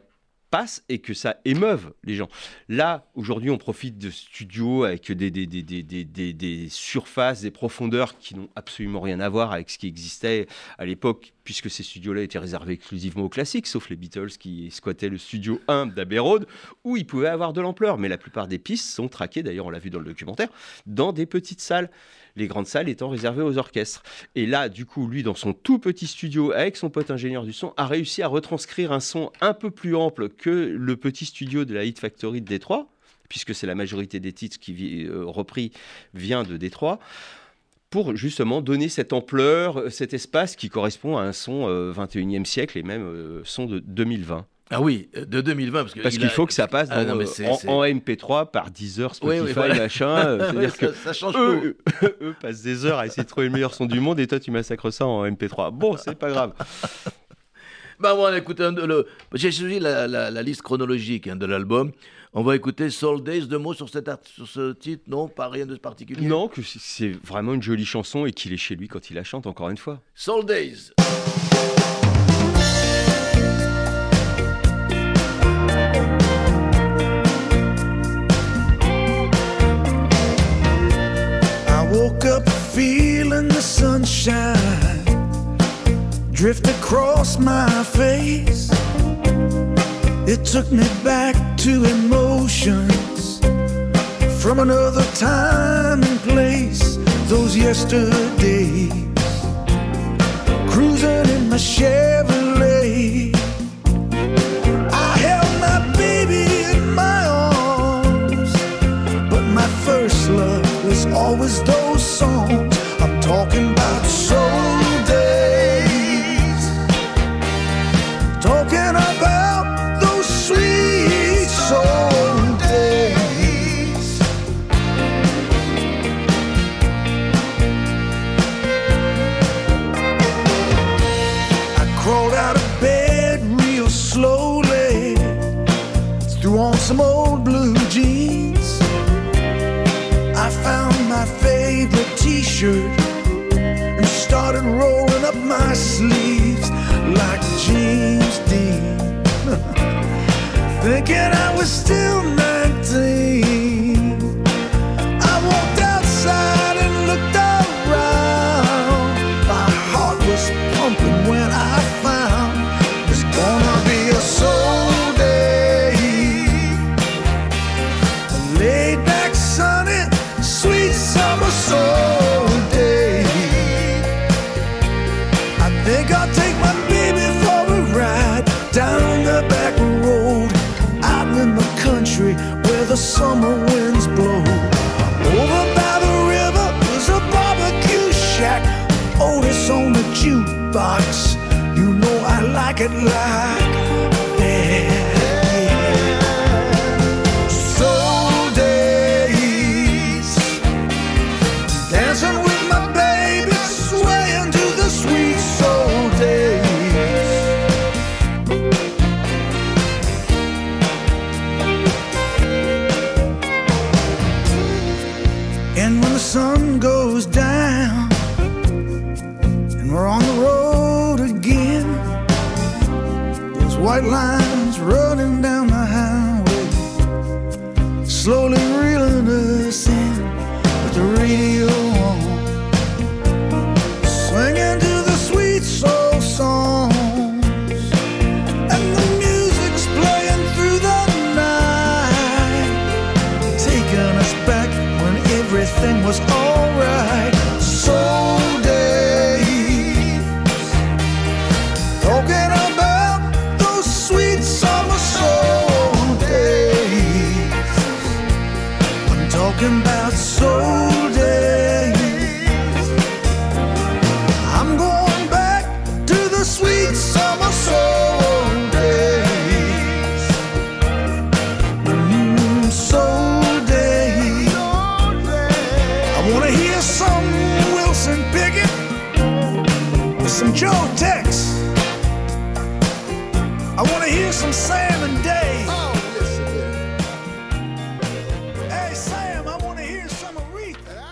et 0.90 1.00
que 1.00 1.14
ça 1.14 1.38
émeuve 1.46 1.94
les 2.04 2.16
gens. 2.16 2.28
Là, 2.70 3.06
aujourd'hui, 3.14 3.50
on 3.52 3.58
profite 3.58 3.98
de 3.98 4.10
studios 4.10 4.84
avec 4.84 5.12
des, 5.12 6.68
surfaces, 6.70 7.42
des 7.42 7.52
profondeurs 7.52 8.18
qui 8.18 8.36
n'ont 8.36 8.50
absolument 8.56 9.00
rien 9.00 9.20
à 9.20 9.30
voir 9.30 9.52
avec 9.52 9.70
ce 9.70 9.78
qui 9.78 9.88
existait 9.88 10.48
à 10.78 10.86
l'époque, 10.86 11.34
puisque 11.44 11.70
ces 11.70 11.84
studios-là 11.84 12.24
étaient 12.24 12.40
réservés 12.40 12.74
exclusivement 12.74 13.24
aux 13.24 13.30
classiques, 13.30 13.68
sauf 13.68 13.90
les 13.90 13.96
Beatles 13.96 14.38
qui 14.40 14.72
squattaient 14.72 15.10
le 15.10 15.18
studio 15.18 15.62
1 15.68 15.88
d'Abbey 15.88 16.20
où 16.84 16.98
ils 16.98 17.06
pouvaient 17.06 17.28
avoir 17.28 17.54
de 17.54 17.62
l'ampleur. 17.62 17.98
Mais 17.98 18.10
la 18.10 18.18
plupart 18.18 18.48
des 18.48 18.60
pistes 18.60 18.90
sont 18.90 19.08
traquées, 19.08 19.44
d'ailleurs 19.44 19.68
on 19.68 19.70
l'a 19.70 19.80
vu 19.80 19.92
dans 19.92 20.00
le 20.00 20.06
documentaire, 20.06 20.50
dans 20.88 21.14
des 21.14 21.26
petites 21.26 21.62
salles. 21.62 21.90
Les 22.40 22.48
grandes 22.48 22.66
salles 22.66 22.90
étant 22.90 23.10
réservées 23.10 23.44
aux 23.44 23.58
orchestres. 23.60 24.02
Et 24.34 24.48
là, 24.48 24.70
du 24.70 24.86
coup, 24.88 25.08
lui, 25.08 25.22
dans 25.22 25.36
son 25.36 25.54
tout 25.54 25.78
petit 25.78 26.08
studio, 26.08 26.52
avec 26.52 26.76
son 26.78 26.90
pote 26.90 27.12
ingénieur 27.12 27.44
du 27.44 27.54
son, 27.54 27.74
a 27.78 27.86
réussi 27.86 28.24
à 28.24 28.28
retranscrire 28.28 28.92
un 28.92 29.00
son 29.00 29.32
un 29.42 29.54
peu 29.54 29.70
plus 29.70 29.96
ample 29.96 30.30
que 30.30 30.50
le 30.50 30.96
petit 30.96 31.26
studio 31.26 31.66
de 31.66 31.74
la 31.76 31.84
Hit 31.84 32.00
Factory 32.00 32.42
de 32.42 32.48
Détroit, 32.48 32.88
puisque 33.28 33.54
c'est 33.54 33.68
la 33.68 33.76
majorité 33.76 34.20
des 34.20 34.34
titres 34.34 34.58
qui 34.58 35.06
euh, 35.06 35.26
repris 35.26 35.72
vient 36.16 36.44
de 36.44 36.58
Détroit, 36.58 37.00
pour 37.90 38.16
justement 38.16 38.62
donner 38.62 38.90
cette 38.90 39.14
ampleur, 39.14 39.80
euh, 39.80 39.90
cet 39.90 40.14
espace 40.14 40.56
qui 40.56 40.70
correspond 40.70 41.18
à 41.18 41.24
un 41.24 41.34
son 41.34 41.68
euh, 41.68 41.92
21e 41.92 42.46
siècle 42.46 42.78
et 42.78 42.84
même 42.84 43.04
euh, 43.04 43.42
son 43.44 43.66
de 43.66 43.80
2020. 43.80 44.46
Ah 44.72 44.82
oui, 44.82 45.10
euh, 45.18 45.26
de 45.26 45.42
2020. 45.42 45.82
Parce 45.84 45.94
Parce 45.96 46.16
qu'il 46.16 46.26
a- 46.26 46.30
faut 46.30 46.46
que 46.46 46.54
ça 46.54 46.68
passe 46.68 46.90
Ah 46.92 47.04
dans, 47.04 47.16
non, 47.16 47.24
en, 47.24 47.26
c'est- 47.26 47.68
en 47.68 47.84
MP3 47.84 48.52
par 48.52 48.70
Deezer, 48.70 49.16
Spotify, 49.16 49.40
Oui, 49.42 49.48
oui, 49.48 49.54
voilà. 49.54 49.76
machin. 49.76 50.08
euh, 50.18 50.40
C'est-à-dire 50.52 50.72
ça, 50.76 50.88
que 50.88 50.94
ça 50.94 51.14
change 51.14 51.34
tout. 51.34 51.40
eux, 51.40 51.78
eux 52.22 52.36
passent 52.40 52.62
des 52.62 52.86
heures 52.86 53.00
à 53.00 53.06
essayer 53.08 53.24
de 53.24 53.28
trouver 53.30 53.48
le 53.48 53.54
meilleur 53.54 53.74
son 53.74 53.86
du 53.88 54.00
monde 54.00 54.20
et 54.20 54.28
toi 54.28 54.40
tu 54.40 54.52
massacres 54.52 54.92
ça 54.94 55.06
en 55.08 55.26
MP3. 55.26 55.72
Bon, 55.72 55.98
c'est 55.98 56.16
pas 56.18 56.30
grave. 56.30 56.54
Bah, 58.02 58.14
on 58.16 58.22
va 58.22 58.38
écouter 58.38 58.64
un 58.64 58.72
de 58.72 58.82
le. 58.84 59.06
J'ai 59.34 59.52
suivi 59.52 59.78
la, 59.78 60.08
la- 60.08 60.32
la 60.32 60.42
liste 60.42 60.62
chronologique 60.62 61.28
hein, 61.28 61.36
de 61.36 61.46
l'album. 61.46 61.92
On 62.32 62.44
va 62.44 62.56
écouter 62.56 62.90
Soul 62.92 63.22
Days. 63.24 63.46
Deux 63.48 63.58
mots 63.58 63.74
sur, 63.74 63.88
art- 64.08 64.20
sur 64.24 64.48
ce 64.48 64.72
titre 64.72 65.04
Non, 65.08 65.28
pas 65.28 65.50
rien 65.50 65.66
de 65.66 65.76
particulier? 65.76 66.26
Non, 66.26 66.48
que 66.48 66.62
c'est 66.64 67.12
vraiment 67.26 67.54
une 67.54 67.62
jolie 67.62 67.84
chanson 67.86 68.26
et 68.26 68.32
qu'il 68.32 68.54
est 68.54 68.58
chez 68.58 68.76
lui 68.78 68.88
quand 68.88 69.10
il 69.10 69.16
la 69.16 69.26
chante, 69.26 69.48
encore 69.48 69.70
une 69.70 69.76
fois. 69.78 70.00
Soul 70.16 70.46
Days. 70.46 70.92
Feeling 82.74 83.48
the 83.48 83.62
sunshine 83.62 85.04
drift 86.32 86.68
across 86.68 87.40
my 87.40 87.84
face. 87.84 88.70
It 90.28 90.46
took 90.46 90.72
me 90.72 90.88
back 91.04 91.36
to 91.58 91.84
emotions 91.86 93.40
from 94.42 94.60
another 94.60 95.04
time 95.16 96.04
and 96.04 96.20
place. 96.20 96.98
Those 97.28 97.58
yesterdays, 97.58 98.94
cruising 100.72 101.28
in 101.36 101.50
my 101.50 101.58
Chevrolet. 101.58 103.34
I 104.92 105.18
held 105.18 105.54
my 105.60 105.80
baby 105.98 106.44
in 106.72 106.94
my 106.94 107.26
arms. 107.26 108.54
But 109.30 109.44
my 109.60 109.68
first 109.86 110.30
love 110.30 110.86
was 110.86 111.06
always 111.08 111.64
those 111.64 111.89
songs. 112.20 112.76
I'm 113.00 113.22
talking 113.22 113.79
t-shirt 142.60 143.00
and 143.58 144.06
started 144.06 144.64
rolling 144.64 145.24
up 145.24 145.36
my 145.36 145.74
sleeves 145.74 146.70
like 147.22 147.42
James 147.58 148.40
Dean. 148.50 148.98
Thinking 150.84 151.16
I 151.16 151.56
was 151.58 151.72
still 151.72 152.22
19. 152.24 152.69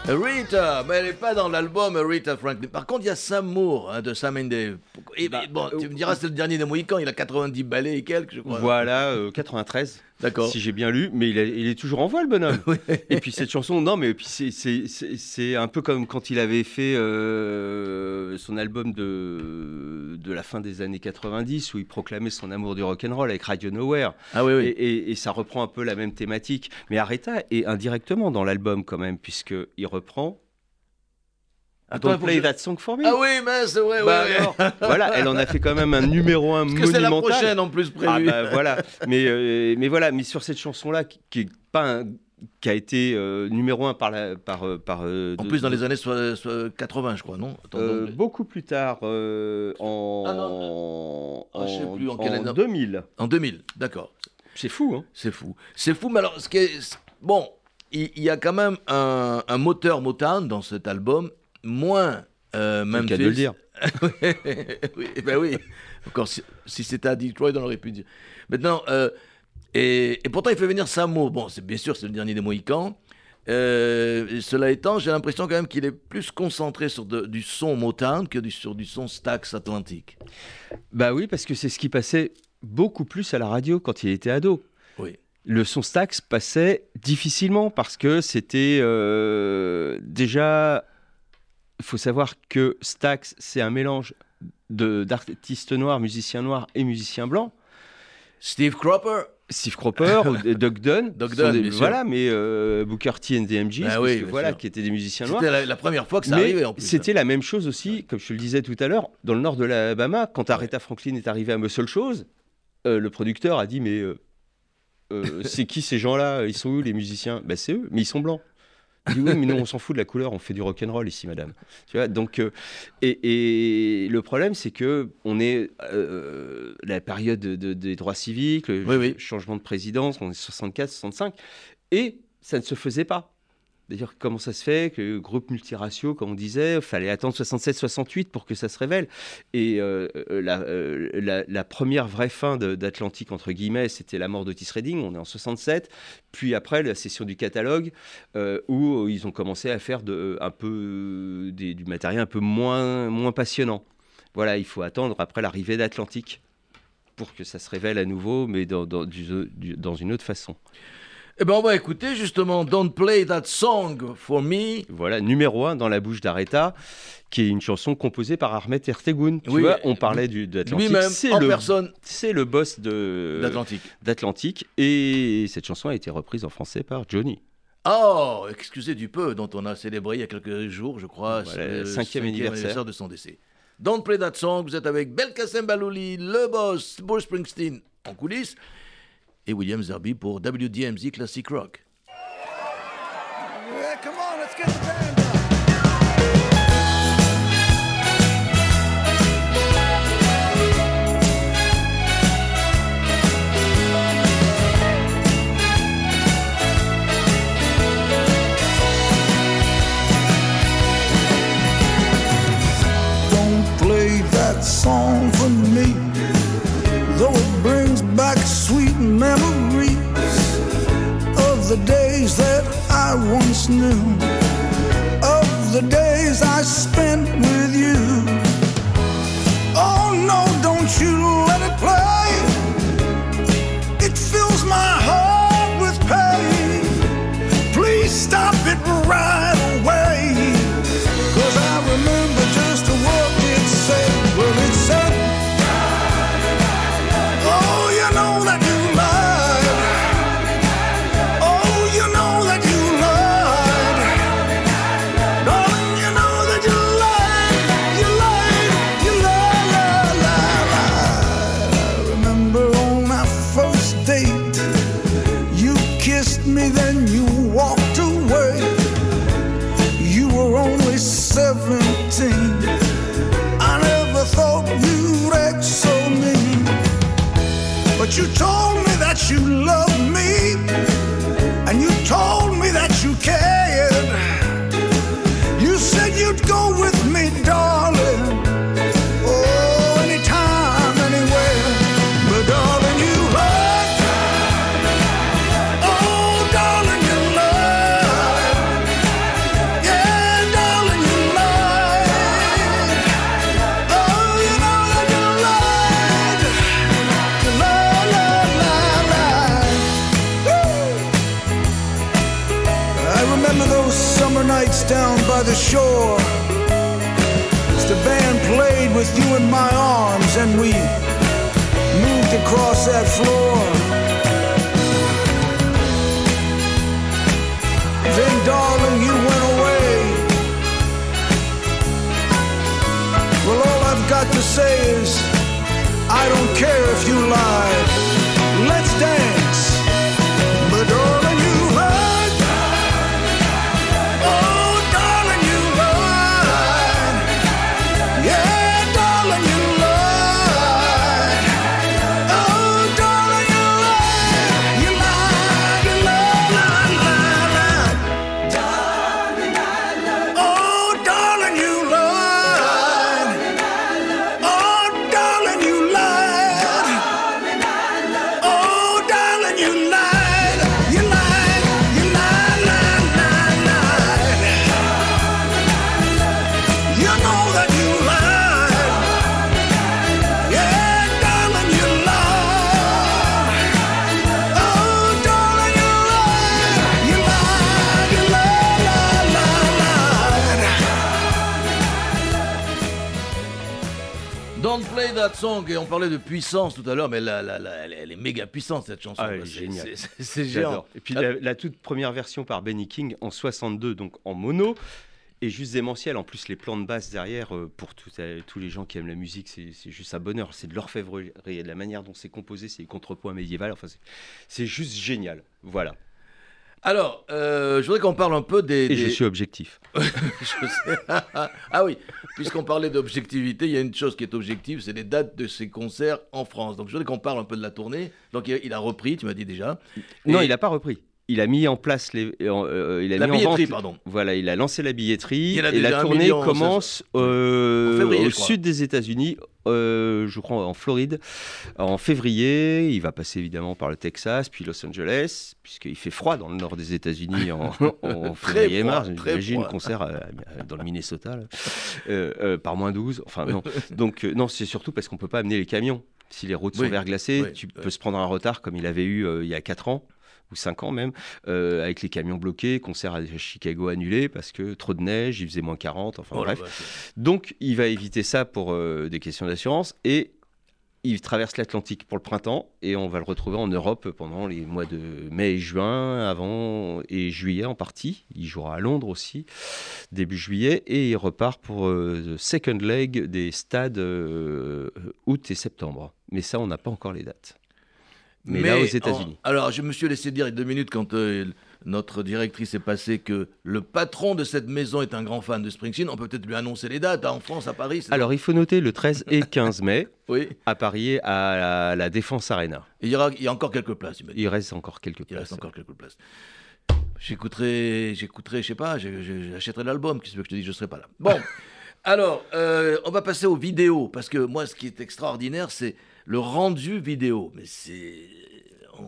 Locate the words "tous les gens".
408.47-408.85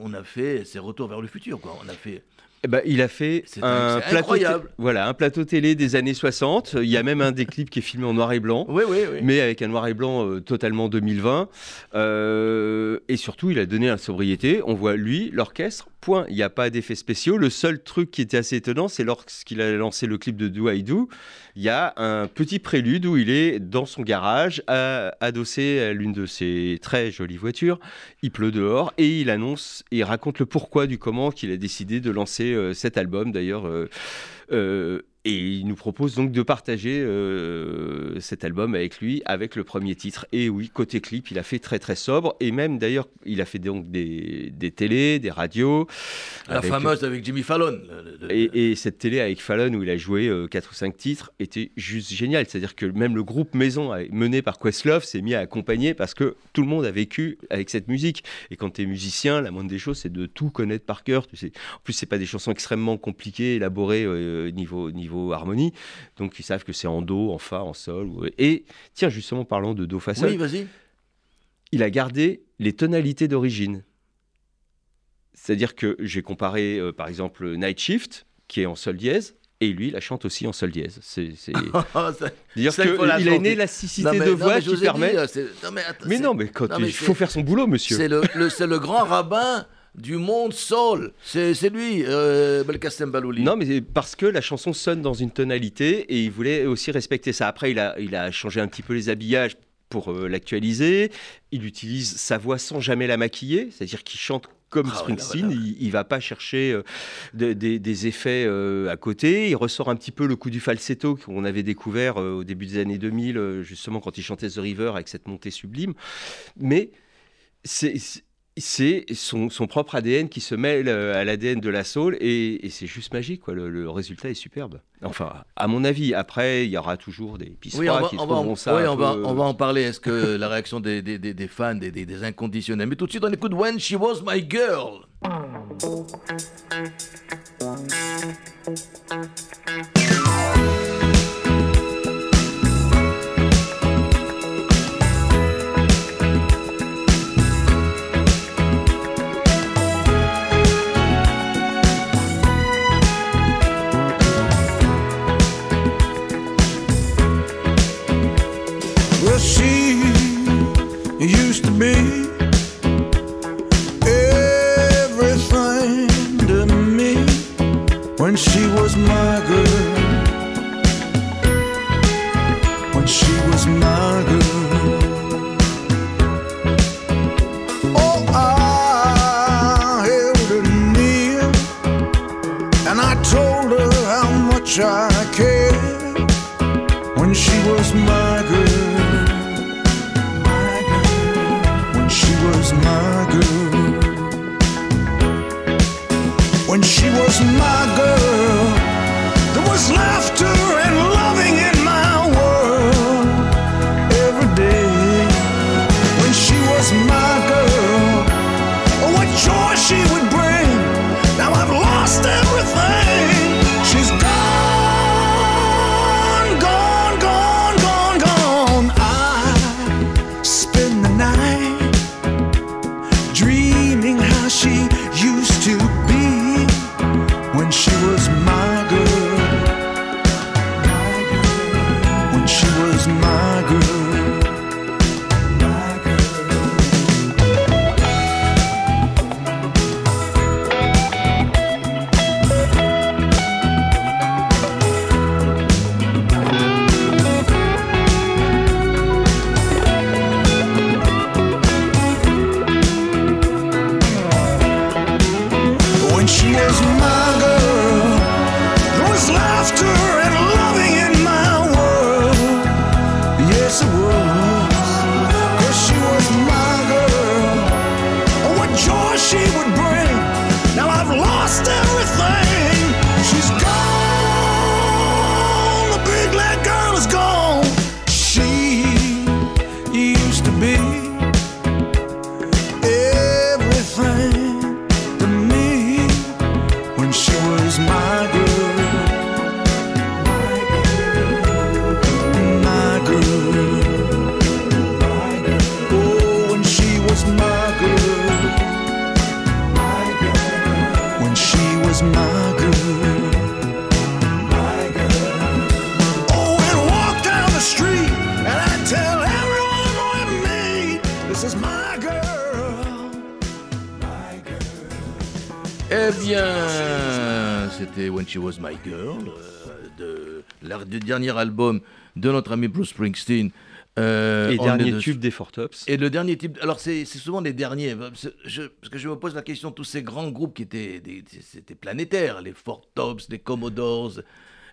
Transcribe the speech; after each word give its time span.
on 0.02 0.14
a 0.14 0.24
fait, 0.24 0.64
c'est 0.66 0.80
retour 0.80 1.08
vers 1.08 1.22
le 1.22 1.28
futur, 1.28 1.60
quoi. 1.60 1.78
On 1.86 1.90
a 1.90 1.94
fait. 1.94 2.24
Eh 2.64 2.68
ben, 2.68 2.82
il 2.86 3.02
a 3.02 3.08
fait 3.08 3.46
un 3.62 4.02
plateau, 4.02 4.36
voilà, 4.78 5.08
un 5.08 5.14
plateau 5.14 5.46
télé 5.46 5.76
des 5.76 5.96
années 5.96 6.14
60. 6.14 6.76
Il 6.82 6.90
y 6.90 6.98
a 6.98 7.04
même 7.04 7.22
un 7.22 7.32
des 7.32 7.46
clips 7.46 7.70
qui 7.70 7.80
est 7.80 7.82
filmé 7.82 8.06
en 8.06 8.14
noir 8.14 8.34
et 8.34 8.42
blanc. 8.42 8.66
Oui, 8.68 8.84
oui, 8.86 8.98
oui. 9.10 9.20
mais 9.24 9.40
avec 9.40 9.62
un 9.62 9.70
noir 9.70 9.88
et 9.88 9.94
blanc 9.94 10.28
euh, 10.28 10.42
totalement 10.42 10.90
2020. 10.90 11.48
Euh, 11.96 13.00
et 13.08 13.16
surtout, 13.16 13.50
il 13.50 13.60
a 13.60 13.66
donné 13.66 13.88
la 13.88 13.98
sobriété. 13.98 14.62
On 14.66 14.74
voit 14.74 14.98
lui, 14.98 15.30
l'orchestre, 15.32 15.88
point. 16.00 16.26
Il 16.30 16.36
n'y 16.36 16.44
a 16.44 16.50
pas 16.50 16.70
d'effets 16.70 16.96
spéciaux. 16.96 17.38
Le 17.38 17.50
seul 17.50 17.82
truc 17.82 18.12
qui 18.12 18.22
était 18.22 18.38
assez 18.38 18.56
étonnant, 18.56 18.88
c'est 18.88 19.04
lorsqu'il 19.04 19.62
a 19.62 19.72
lancé 19.74 20.08
le 20.08 20.18
clip 20.18 20.38
de 20.38 20.48
Do 20.48 20.70
I 20.70 20.84
Do, 20.84 21.10
il 21.56 21.64
y 21.64 21.70
a 21.70 21.94
un 21.98 22.28
petit 22.28 22.60
prélude 22.60 23.06
où 23.06 23.18
il 23.18 23.30
est 23.30 23.60
dans 23.60 23.86
son 23.86 24.02
garage, 24.02 24.64
à- 24.68 25.14
adossé 25.20 25.80
à 25.80 25.94
l'une 25.94 26.14
de 26.14 26.26
ses 26.26 26.80
très 26.82 27.12
jolies 27.12 27.38
voitures. 27.38 27.80
Il 28.22 28.32
pleut 28.32 28.52
dehors 28.52 28.94
et 28.98 29.22
il 29.22 29.30
annonce 29.30 29.84
et 29.92 30.04
raconte 30.04 30.40
le 30.40 30.46
pourquoi 30.46 30.88
du 30.88 30.98
comment 30.98 31.32
qu'il 31.32 31.52
a 31.52 31.58
décidé 31.58 32.00
de 32.00 32.12
lancer 32.12 32.54
euh, 32.54 32.74
cet 32.74 32.98
album. 32.98 33.32
D'ailleurs, 33.32 33.68
euh, 33.68 33.90
euh, 34.52 35.02
et 35.26 35.34
il 35.34 35.68
nous 35.68 35.76
propose 35.76 36.16
donc 36.16 36.32
de 36.32 36.42
partager 36.42 37.02
euh, 37.02 38.20
cet 38.20 38.44
album 38.46 38.74
avec 38.74 39.00
lui, 39.02 39.22
avec 39.26 39.56
le 39.56 39.64
premier 39.66 39.96
titre. 39.96 40.26
Et 40.32 40.48
oui, 40.50 40.70
côté 40.74 41.02
clip, 41.02 41.30
il 41.32 41.38
a 41.38 41.44
fait 41.44 41.60
très 41.60 41.78
très 41.78 41.96
sobre. 41.96 42.36
Et 42.40 42.52
même 42.52 42.78
d'ailleurs, 42.80 43.08
il 43.26 43.42
a 43.42 43.46
fait 43.46 43.60
donc 43.60 43.92
des, 43.92 44.52
des 44.56 44.72
télés, 44.72 45.20
des 45.20 45.30
radios. 45.30 45.88
La 46.48 46.58
avec- 46.60 46.70
fameuse 46.72 47.04
avec 47.04 47.24
Jimmy 47.26 47.44
Fallon. 47.44 47.80
Et, 48.30 48.72
et 48.72 48.76
cette 48.76 48.98
télé 48.98 49.20
avec 49.20 49.42
Fallon, 49.42 49.74
où 49.74 49.84
il 49.84 49.90
a 49.90 49.98
joué 49.98 50.32
4 50.50 50.72
ou 50.72 50.74
5 50.74 50.96
titres, 50.96 51.32
était 51.40 51.72
juste 51.76 52.12
génial. 52.14 52.46
C'est-à-dire 52.48 52.76
que 52.76 52.86
même 52.86 53.16
le 53.16 53.24
groupe 53.24 53.54
Maison, 53.56 53.92
mené 54.12 54.42
par 54.42 54.58
Questlove, 54.58 55.04
s'est 55.04 55.22
mis 55.22 55.34
à 55.34 55.40
accompagner 55.40 55.94
parce 55.94 56.14
que 56.14 56.36
tout 56.54 56.62
le 56.62 56.68
monde 56.68 56.86
a 56.86 56.92
vécu 56.92 57.38
avec 57.50 57.70
cette 57.70 57.88
musique. 57.90 58.24
Et 58.52 58.56
quand 58.56 58.70
tu 58.70 58.84
es 58.84 58.86
musicien, 58.86 59.42
la 59.42 59.52
moindre 59.52 59.70
des 59.70 59.80
choses, 59.80 59.98
c'est 59.98 60.12
de 60.14 60.26
tout 60.28 60.50
connaître 60.50 60.86
par 60.86 61.04
cœur. 61.04 61.28
Tu 61.28 61.36
sais. 61.36 61.52
En 61.76 61.80
plus, 61.84 61.94
c'est 61.94 62.06
pas 62.06 62.18
des 62.18 62.26
chansons 62.26 62.52
extrêmement 62.52 62.98
compliquées, 62.98 63.56
élaborées 63.56 64.06
euh, 64.06 64.50
niveau, 64.52 64.92
niveau 64.92 65.09
harmonie. 65.34 65.74
Donc, 66.18 66.40
ils 66.40 66.44
savent 66.44 66.64
que 66.64 66.74
c'est 66.74 66.88
en 66.88 67.02
Do, 67.02 67.32
en 67.32 67.38
Fa, 67.38 67.62
en 67.64 67.74
Sol. 67.74 68.08
ou- 68.08 68.26
Et 68.38 68.66
tiens, 68.94 69.10
justement, 69.10 69.46
parlant 69.46 69.74
de 69.74 69.86
Do, 69.86 70.00
Fa, 70.00 70.14
Sol, 70.16 70.30
Oui, 70.30 70.38
vas-y. 70.38 70.68
il 71.72 71.84
a 71.84 71.90
gardé 71.90 72.44
les 72.60 72.74
tonalités 72.74 73.28
d'origine. 73.28 73.84
C'est-à-dire 75.34 75.76
que 75.76 75.96
j'ai 76.00 76.22
comparé, 76.22 76.78
euh, 76.78 76.92
par 76.92 77.08
exemple, 77.08 77.56
Night 77.56 77.80
Shift, 77.80 78.26
qui 78.48 78.62
est 78.62 78.66
en 78.66 78.76
sol 78.76 78.98
dièse, 78.98 79.36
et 79.62 79.72
lui, 79.72 79.88
il 79.88 79.94
la 79.94 80.00
chante 80.00 80.26
aussi 80.26 80.48
en 80.48 80.54
sol 80.54 80.72
dièse. 80.72 81.00
C'est, 81.02 81.28
dire 82.56 82.74
qu'il 82.74 83.12
a 83.12 83.20
une 83.20 83.46
élasticité 83.46 84.10
mais- 84.20 84.26
de 84.26 84.32
voix 84.32 84.60
qui 84.60 84.76
permet. 84.78 85.12
dit, 85.12 85.40
non, 85.64 85.72
mais 85.72 85.84
attends, 85.84 86.06
mais 86.08 86.18
c'est- 86.18 86.22
non, 86.24 86.34
mais 86.34 86.48
quand 86.50 86.70
non, 86.70 86.80
il 86.80 86.92
faut 86.94 87.14
faire 87.14 87.32
son 87.32 87.42
boulot, 87.42 87.68
monsieur. 87.68 87.96
C'est 87.98 88.08
le, 88.08 88.22
le- 88.36 88.50
c'est 88.50 88.68
le 88.68 88.80
grand 88.80 89.04
rabbin 89.06 89.66
du 90.02 90.16
monde 90.18 90.54
soul. 90.54 91.14
C'est 91.24 91.70
lui, 91.70 92.04
euh, 92.06 92.64
Belkacem 92.64 93.12
Balouli. 93.12 93.44
Non, 93.44 93.56
mais 93.56 93.82
parce 93.82 94.16
que 94.16 94.26
la 94.26 94.42
chanson 94.42 94.74
sonne 94.74 95.02
dans 95.02 95.14
une 95.14 95.32
tonalité 95.32 96.02
et 96.14 96.24
il 96.24 96.32
voulait 96.32 96.66
aussi 96.66 96.92
respecter 96.92 97.34
ça. 97.34 97.48
Après, 97.48 97.72
il 97.72 97.80
a, 97.80 98.00
il 98.00 98.16
a 98.16 98.32
changé 98.32 98.62
un 98.62 98.68
petit 98.68 98.82
peu 98.82 98.94
les 98.94 99.10
habillages 99.10 99.58
pour 99.90 100.12
euh, 100.12 100.28
l'actualiser. 100.28 101.12
Il 101.52 101.66
utilise 101.66 102.16
sa 102.18 102.38
voix 102.38 102.58
sans 102.58 102.80
jamais 102.80 103.08
la 103.08 103.18
maquiller, 103.18 103.70
c'est-à-dire 103.72 104.04
qu'il 104.04 104.20
chante 104.20 104.48
comme 104.70 104.92
Ah 104.94 104.98
Springsteen. 105.00 105.42
là, 105.42 105.48
là, 105.50 105.56
là. 105.56 105.62
Il, 105.66 105.82
il 105.84 105.92
va 105.92 106.04
pas 106.04 106.20
chercher 106.20 106.72
euh, 106.74 106.84
de- 107.34 107.54
des- 107.54 107.80
des 107.80 108.06
effets 108.06 108.46
euh, 108.48 108.88
à 108.92 108.98
côté. 108.98 109.50
Il 109.50 109.56
ressort 109.56 109.90
un 109.90 109.96
petit 109.96 110.12
peu 110.12 110.28
le 110.28 110.36
coup 110.36 110.52
du 110.52 110.60
falsetto 110.60 111.16
qu'on 111.16 111.44
avait 111.44 111.64
découvert 111.64 112.22
euh, 112.22 112.34
au 112.34 112.44
début 112.44 112.68
des 112.68 112.78
années 112.78 113.00
2000, 113.00 113.38
euh, 113.40 113.64
justement 113.64 114.00
quand 114.00 114.16
il 114.20 114.22
chantait 114.24 114.48
The 114.50 114.58
River 114.60 114.92
avec 114.94 115.08
cette 115.08 115.28
montée 115.28 115.50
sublime. 115.50 115.96
Mais 116.60 116.92
c'est 117.64 117.96
c'est 118.60 119.06
son, 119.14 119.50
son 119.50 119.68
propre 119.68 119.96
ADN 119.96 120.30
qui 120.30 120.42
se 120.42 120.56
mêle 120.56 120.88
euh, 120.88 121.16
à 121.20 121.24
l'ADN 121.24 121.60
de 121.60 121.70
la 121.70 121.84
soul 121.84 122.18
et, 122.20 122.66
et 122.66 122.70
c'est 122.70 122.88
juste 122.88 123.14
magique 123.14 123.42
quoi. 123.42 123.54
Le, 123.54 123.70
le 123.70 123.90
résultat 123.90 124.30
est 124.30 124.34
superbe. 124.34 124.82
Enfin, 125.04 125.32
à 125.56 125.68
mon 125.68 125.84
avis, 125.84 126.14
après 126.14 126.66
il 126.66 126.72
y 126.72 126.78
aura 126.78 126.98
toujours 126.98 127.38
des 127.38 127.50
pistes 127.50 127.78
Oui, 127.80 127.86
qui 127.86 127.92
on 127.92 127.96
en, 127.96 128.08
trouveront 128.08 128.56
ça. 128.56 128.76
oui, 128.76 128.84
on 128.88 128.96
va- 128.96 129.16
on 129.16 129.34
va 129.34 129.44
en 129.46 129.54
parler. 129.54 129.82
Est-ce 129.84 130.00
que 130.00 130.36
la 130.36 130.48
réaction 130.50 130.80
des, 130.80 131.02
des- 131.02 131.20
des- 131.20 131.34
des 131.34 131.48
fans, 131.48 131.76
des 131.76 132.24
inconditionnels 132.24 132.88
Mais 132.90 132.96
tout 132.96 133.06
de 133.06 133.12
suite, 133.12 133.24
on 133.24 133.32
écoute 133.32 133.54
When 133.54 133.80
She 133.80 133.94
Was 133.94 134.22
My 134.26 134.46
Girl. 134.50 135.06
try 184.80 185.09
she 224.60 224.99
She 318.30 318.38
Was 318.38 318.60
My 318.62 318.78
Girl, 318.86 319.24
euh, 320.00 320.44
de, 320.62 320.86
du 320.86 321.00
dernier 321.00 321.36
album 321.36 321.82
de 322.16 322.32
notre 322.32 322.52
ami 322.52 322.68
Bruce 322.68 322.90
Springsteen. 322.90 323.50
euh, 323.98 324.52
Et 324.52 324.58
dernier 324.58 324.92
de- 324.92 325.00
tube 325.00 325.20
des 325.20 325.32
Four 325.32 325.52
Tops. 325.52 325.84
Et 325.88 325.98
le 325.98 326.10
dernier 326.12 326.38
type. 326.38 326.58
Alors, 326.62 326.80
c'est 326.80 327.06
souvent 327.06 327.42
les 327.42 327.54
derniers. 327.54 327.96
parce 327.96 328.28
que 328.28 328.34
Je, 328.46 328.62
parce 328.64 328.90
que 328.92 328.98
je 329.00 329.10
me 329.10 329.16
pose 329.16 329.34
la 329.34 329.42
question, 329.42 329.72
tous 329.72 329.84
ces 329.84 330.04
grands 330.04 330.30
groupes 330.30 330.54
qui 330.56 330.62
étaient, 330.62 331.00
des- 331.00 331.24
c'était 331.42 331.74
planétaires, 331.76 332.42
les 332.42 332.54
Four 332.54 332.82
Tops, 332.94 333.28
les 333.30 333.40
Commodores. 333.40 334.22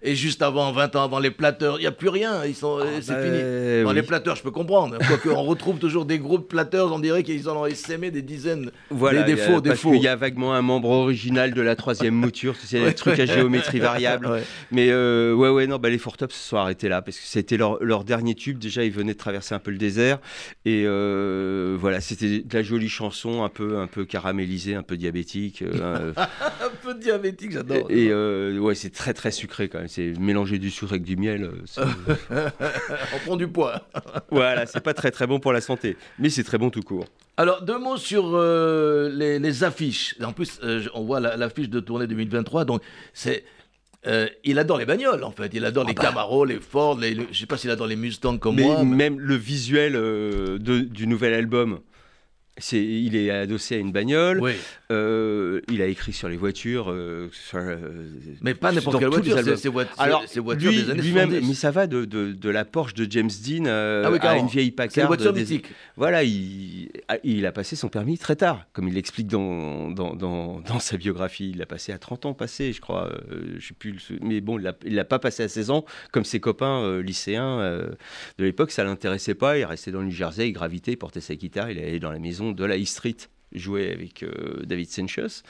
Et 0.03 0.15
juste 0.15 0.43
avant, 0.43 0.73
20 0.73 0.95
ans 0.97 1.05
avant 1.05 1.19
les 1.19 1.31
Platters, 1.31 1.77
il 1.79 1.81
n'y 1.81 1.87
a 1.87 1.93
plus 1.93 2.09
rien. 2.09 2.45
Ils 2.45 2.55
sont, 2.55 2.79
c'est 3.01 3.13
bah, 3.13 3.23
fini. 3.23 3.83
Dans 3.85 3.89
oui. 3.91 3.95
les 3.95 4.03
Platters, 4.03 4.37
je 4.37 4.43
peux 4.43 4.51
comprendre. 4.51 4.99
Quoique, 5.07 5.29
on 5.31 5.43
retrouve 5.43 5.79
toujours 5.79 6.05
des 6.05 6.19
groupes 6.19 6.49
Platters, 6.49 6.93
on 6.93 6.99
dirait 6.99 7.23
qu'ils 7.23 7.49
en 7.49 7.57
ont 7.63 7.67
essaimé 7.67 8.11
des 8.11 8.23
dizaines. 8.23 8.71
Voilà, 8.91 9.23
des 9.23 9.33
il 9.33 9.39
y 9.39 9.41
a- 9.41 9.47
défauts, 9.47 9.61
des 9.61 9.71
parce 9.71 9.81
faux. 9.81 9.93
qu'il 9.93 10.03
y 10.03 10.09
a 10.09 10.17
vaguement 10.17 10.55
un 10.55 10.63
membre 10.63 10.91
original 10.91 11.55
de 11.55 11.63
la 11.63 11.77
troisième 11.77 12.15
mouture, 12.15 12.57
tu 12.59 12.67
sais, 12.67 12.79
les 12.85 12.95
trucs 12.95 13.19
à 13.19 13.27
géométrie 13.27 13.79
variable. 13.81 14.27
Ouais. 14.37 14.43
Mais 14.73 14.89
euh, 14.91 15.33
ouais, 15.35 15.49
ouais, 15.51 15.67
non, 15.67 15.79
bah, 15.79 15.89
les 15.89 15.99
Four 15.99 16.17
Tops 16.17 16.35
se 16.35 16.49
sont 16.49 16.57
arrêtés 16.57 16.89
là 16.89 17.01
parce 17.01 17.17
que 17.19 17.25
c'était 17.27 17.57
leur, 17.57 17.83
leur 17.83 18.05
dernier 18.05 18.35
tube. 18.35 18.59
Déjà, 18.59 18.83
ils 18.85 18.91
venaient 18.91 19.13
de 19.15 19.19
traverser 19.19 19.55
un 19.55 19.59
peu 19.59 19.71
le 19.71 19.79
désert 19.79 20.19
et 20.65 20.85
euh, 20.87 21.77
voilà, 21.79 22.01
c'était 22.01 22.41
de 22.41 22.55
la 22.55 22.63
jolie 22.63 22.89
chanson, 22.89 23.45
un 23.45 23.49
peu, 23.49 23.79
un 23.79 23.87
peu 23.87 24.05
caramélisée, 24.05 24.75
un 24.75 24.83
peu 24.83 24.97
diabétique. 24.97 25.63
euh, 25.63 26.13
Un 26.17 26.71
peu 26.83 26.95
diabétique, 26.95 27.53
j'adore. 27.53 27.87
et 27.91 28.09
euh, 28.11 28.59
ouais, 28.59 28.75
c'est 28.75 28.91
très 28.91 29.15
très 29.15 29.31
sucré 29.31 29.69
quand 29.69 29.79
même. 29.79 29.89
C'est 29.97 30.13
mélanger 30.21 30.59
du 30.59 30.71
sucre 30.71 30.93
avec 30.93 31.05
du 31.05 31.17
miel. 31.17 31.45
euh, 31.79 31.91
On 33.15 33.19
prend 33.25 33.37
du 33.37 33.49
poids. 33.49 33.81
voilà, 34.31 34.67
c'est 34.67 34.83
pas 34.83 34.93
très 34.93 35.11
très 35.11 35.27
bon 35.27 35.41
pour 35.41 35.55
la 35.55 35.63
santé, 35.63 35.97
mais 36.19 36.29
c'est 36.29 36.45
très 36.45 36.59
bon 36.59 36.69
tout 36.69 36.83
court. 36.83 37.07
Alors, 37.39 37.63
deux 37.63 37.79
mots 37.79 37.97
sur 37.97 38.33
euh, 38.35 39.09
les, 39.11 39.39
les 39.39 39.65
affiches. 39.65 40.15
En 40.23 40.35
plus, 40.35 40.61
euh, 40.63 40.83
on 40.93 41.05
voit 41.05 41.19
la- 41.19 41.39
l'affiche 41.39 41.71
de 41.71 41.81
tournée 41.81 42.07
2023. 42.07 42.67
Donc, 42.67 42.83
c'est. 43.15 43.45
euh, 44.07 44.29
il 44.45 44.59
adore 44.59 44.77
les 44.77 44.85
bagnoles, 44.85 45.25
en 45.25 45.31
fait. 45.31 45.51
Il 45.55 45.65
adore 45.65 45.87
les 45.87 45.95
Camaro, 45.95 46.45
les 46.45 46.61
Ford. 46.61 46.99
Les, 46.99 47.15
le- 47.15 47.29
je 47.33 47.39
sais 47.39 47.47
pas 47.47 47.57
s'il 47.57 47.71
adore 47.71 47.87
les 47.87 47.97
Mustangs 47.97 48.37
comme 48.37 48.57
Mais 48.57 48.65
moi. 48.65 48.85
mais- 48.85 48.97
même 48.97 49.19
le 49.19 49.35
visuel 49.37 49.95
de- 49.95 50.81
du 50.81 51.07
nouvel 51.07 51.33
album, 51.33 51.79
c'est, 52.59 52.83
il 52.83 53.17
est 53.17 53.31
adossé 53.31 53.75
à 53.77 53.79
une 53.79 53.93
bagnole. 53.93 54.41
Oui, 54.41 54.53
Euh, 54.93 55.61
il 55.69 55.83
a 55.83 55.87
écrit 55.87 56.13
sur 56.13 56.29
les 56.29 56.37
voitures. 56.37 56.91
euh, 56.93 57.29
sur, 57.33 57.59
euh, 57.59 57.77
mais 58.41 58.55
pas 58.55 58.71
n'importe 58.71 59.01
quelle 59.01 59.09
voiture. 59.09 59.37
C'est 59.39 59.57
c'est 59.57 59.69
c'est- 59.71 59.87
Alors, 59.99 60.23
c'est 60.29 60.39
voitures 60.39 60.71
lui, 60.71 60.83
des 60.85 60.91
années 60.91 61.03
lui-même, 61.03 61.29
70. 61.31 61.49
mais 61.49 61.55
ça 61.55 61.71
va 61.73 61.87
de, 61.89 62.05
de- 62.05 62.33
de 62.33 62.51
la 62.51 62.65
Porsche 62.65 62.95
de 62.95 63.11
James 63.11 63.29
Dean 63.45 63.65
euh, 63.67 64.05
Ah 64.07 64.11
oui, 64.13 64.19
à 64.23 64.37
une 64.39 64.47
vieille 64.47 64.67
C'est 64.67 64.71
une 64.71 64.75
Packard. 64.77 65.07
voiture 65.09 65.33
des- 65.33 65.41
mythique. 65.41 65.67
Voilà, 65.97 66.23
il, 66.23 66.89
a- 67.09 67.19
il 67.25 67.45
a 67.47 67.53
passé 67.53 67.75
son 67.75 67.89
permis 67.89 68.17
très 68.17 68.37
tard, 68.37 68.65
comme 68.73 68.87
il 68.87 68.95
l'explique 68.95 69.27
dans, 69.27 69.91
dans, 69.91 70.15
dans, 70.15 70.61
dans 70.61 70.79
sa 70.79 70.97
biographie. 70.97 71.51
Il 71.51 71.59
l'a 71.59 71.67
passé 71.67 71.91
à 71.93 71.99
30 71.99 72.27
ans 72.27 72.35
passé, 72.35 72.73
je 72.73 72.81
crois. 72.81 73.11
euh, 73.33 73.57
je 73.59 73.67
sais 73.69 73.75
plus, 73.75 73.97
mais 74.23 74.41
bon, 74.41 74.59
il 74.59 74.63
l'a- 74.63 74.77
il 74.85 74.95
l'a 74.95 75.05
pas 75.05 75.19
passé 75.19 75.43
à 75.43 75.49
16 75.49 75.71
ans, 75.71 75.85
comme 76.13 76.25
ses 76.25 76.39
copains 76.41 77.01
lycéens 77.03 77.59
de 78.39 78.45
l'époque. 78.45 78.71
Ça 78.71 78.85
l'intéressait 78.85 79.35
pas. 79.35 79.59
Il 79.59 79.65
restait 79.65 79.91
dans 79.91 80.01
le 80.01 80.07
New 80.07 80.13
Jersey, 80.13 80.49
il 80.49 80.53
gravitait, 80.53 80.93
il 80.93 80.97
portait 80.97 81.21
sa 81.21 81.35
guitare, 81.35 81.71
il 81.73 81.79
allait 81.79 81.99
dans 81.99 82.13
la 82.13 82.19
maison 82.21 82.46
de 82.53 82.65
la 82.65 82.77
E 82.79 82.85
Street 82.85 83.17
jouer 83.53 83.91
avec 83.93 84.23
euh, 84.23 84.63
David 84.65 84.91
Sanchez. 84.91 85.43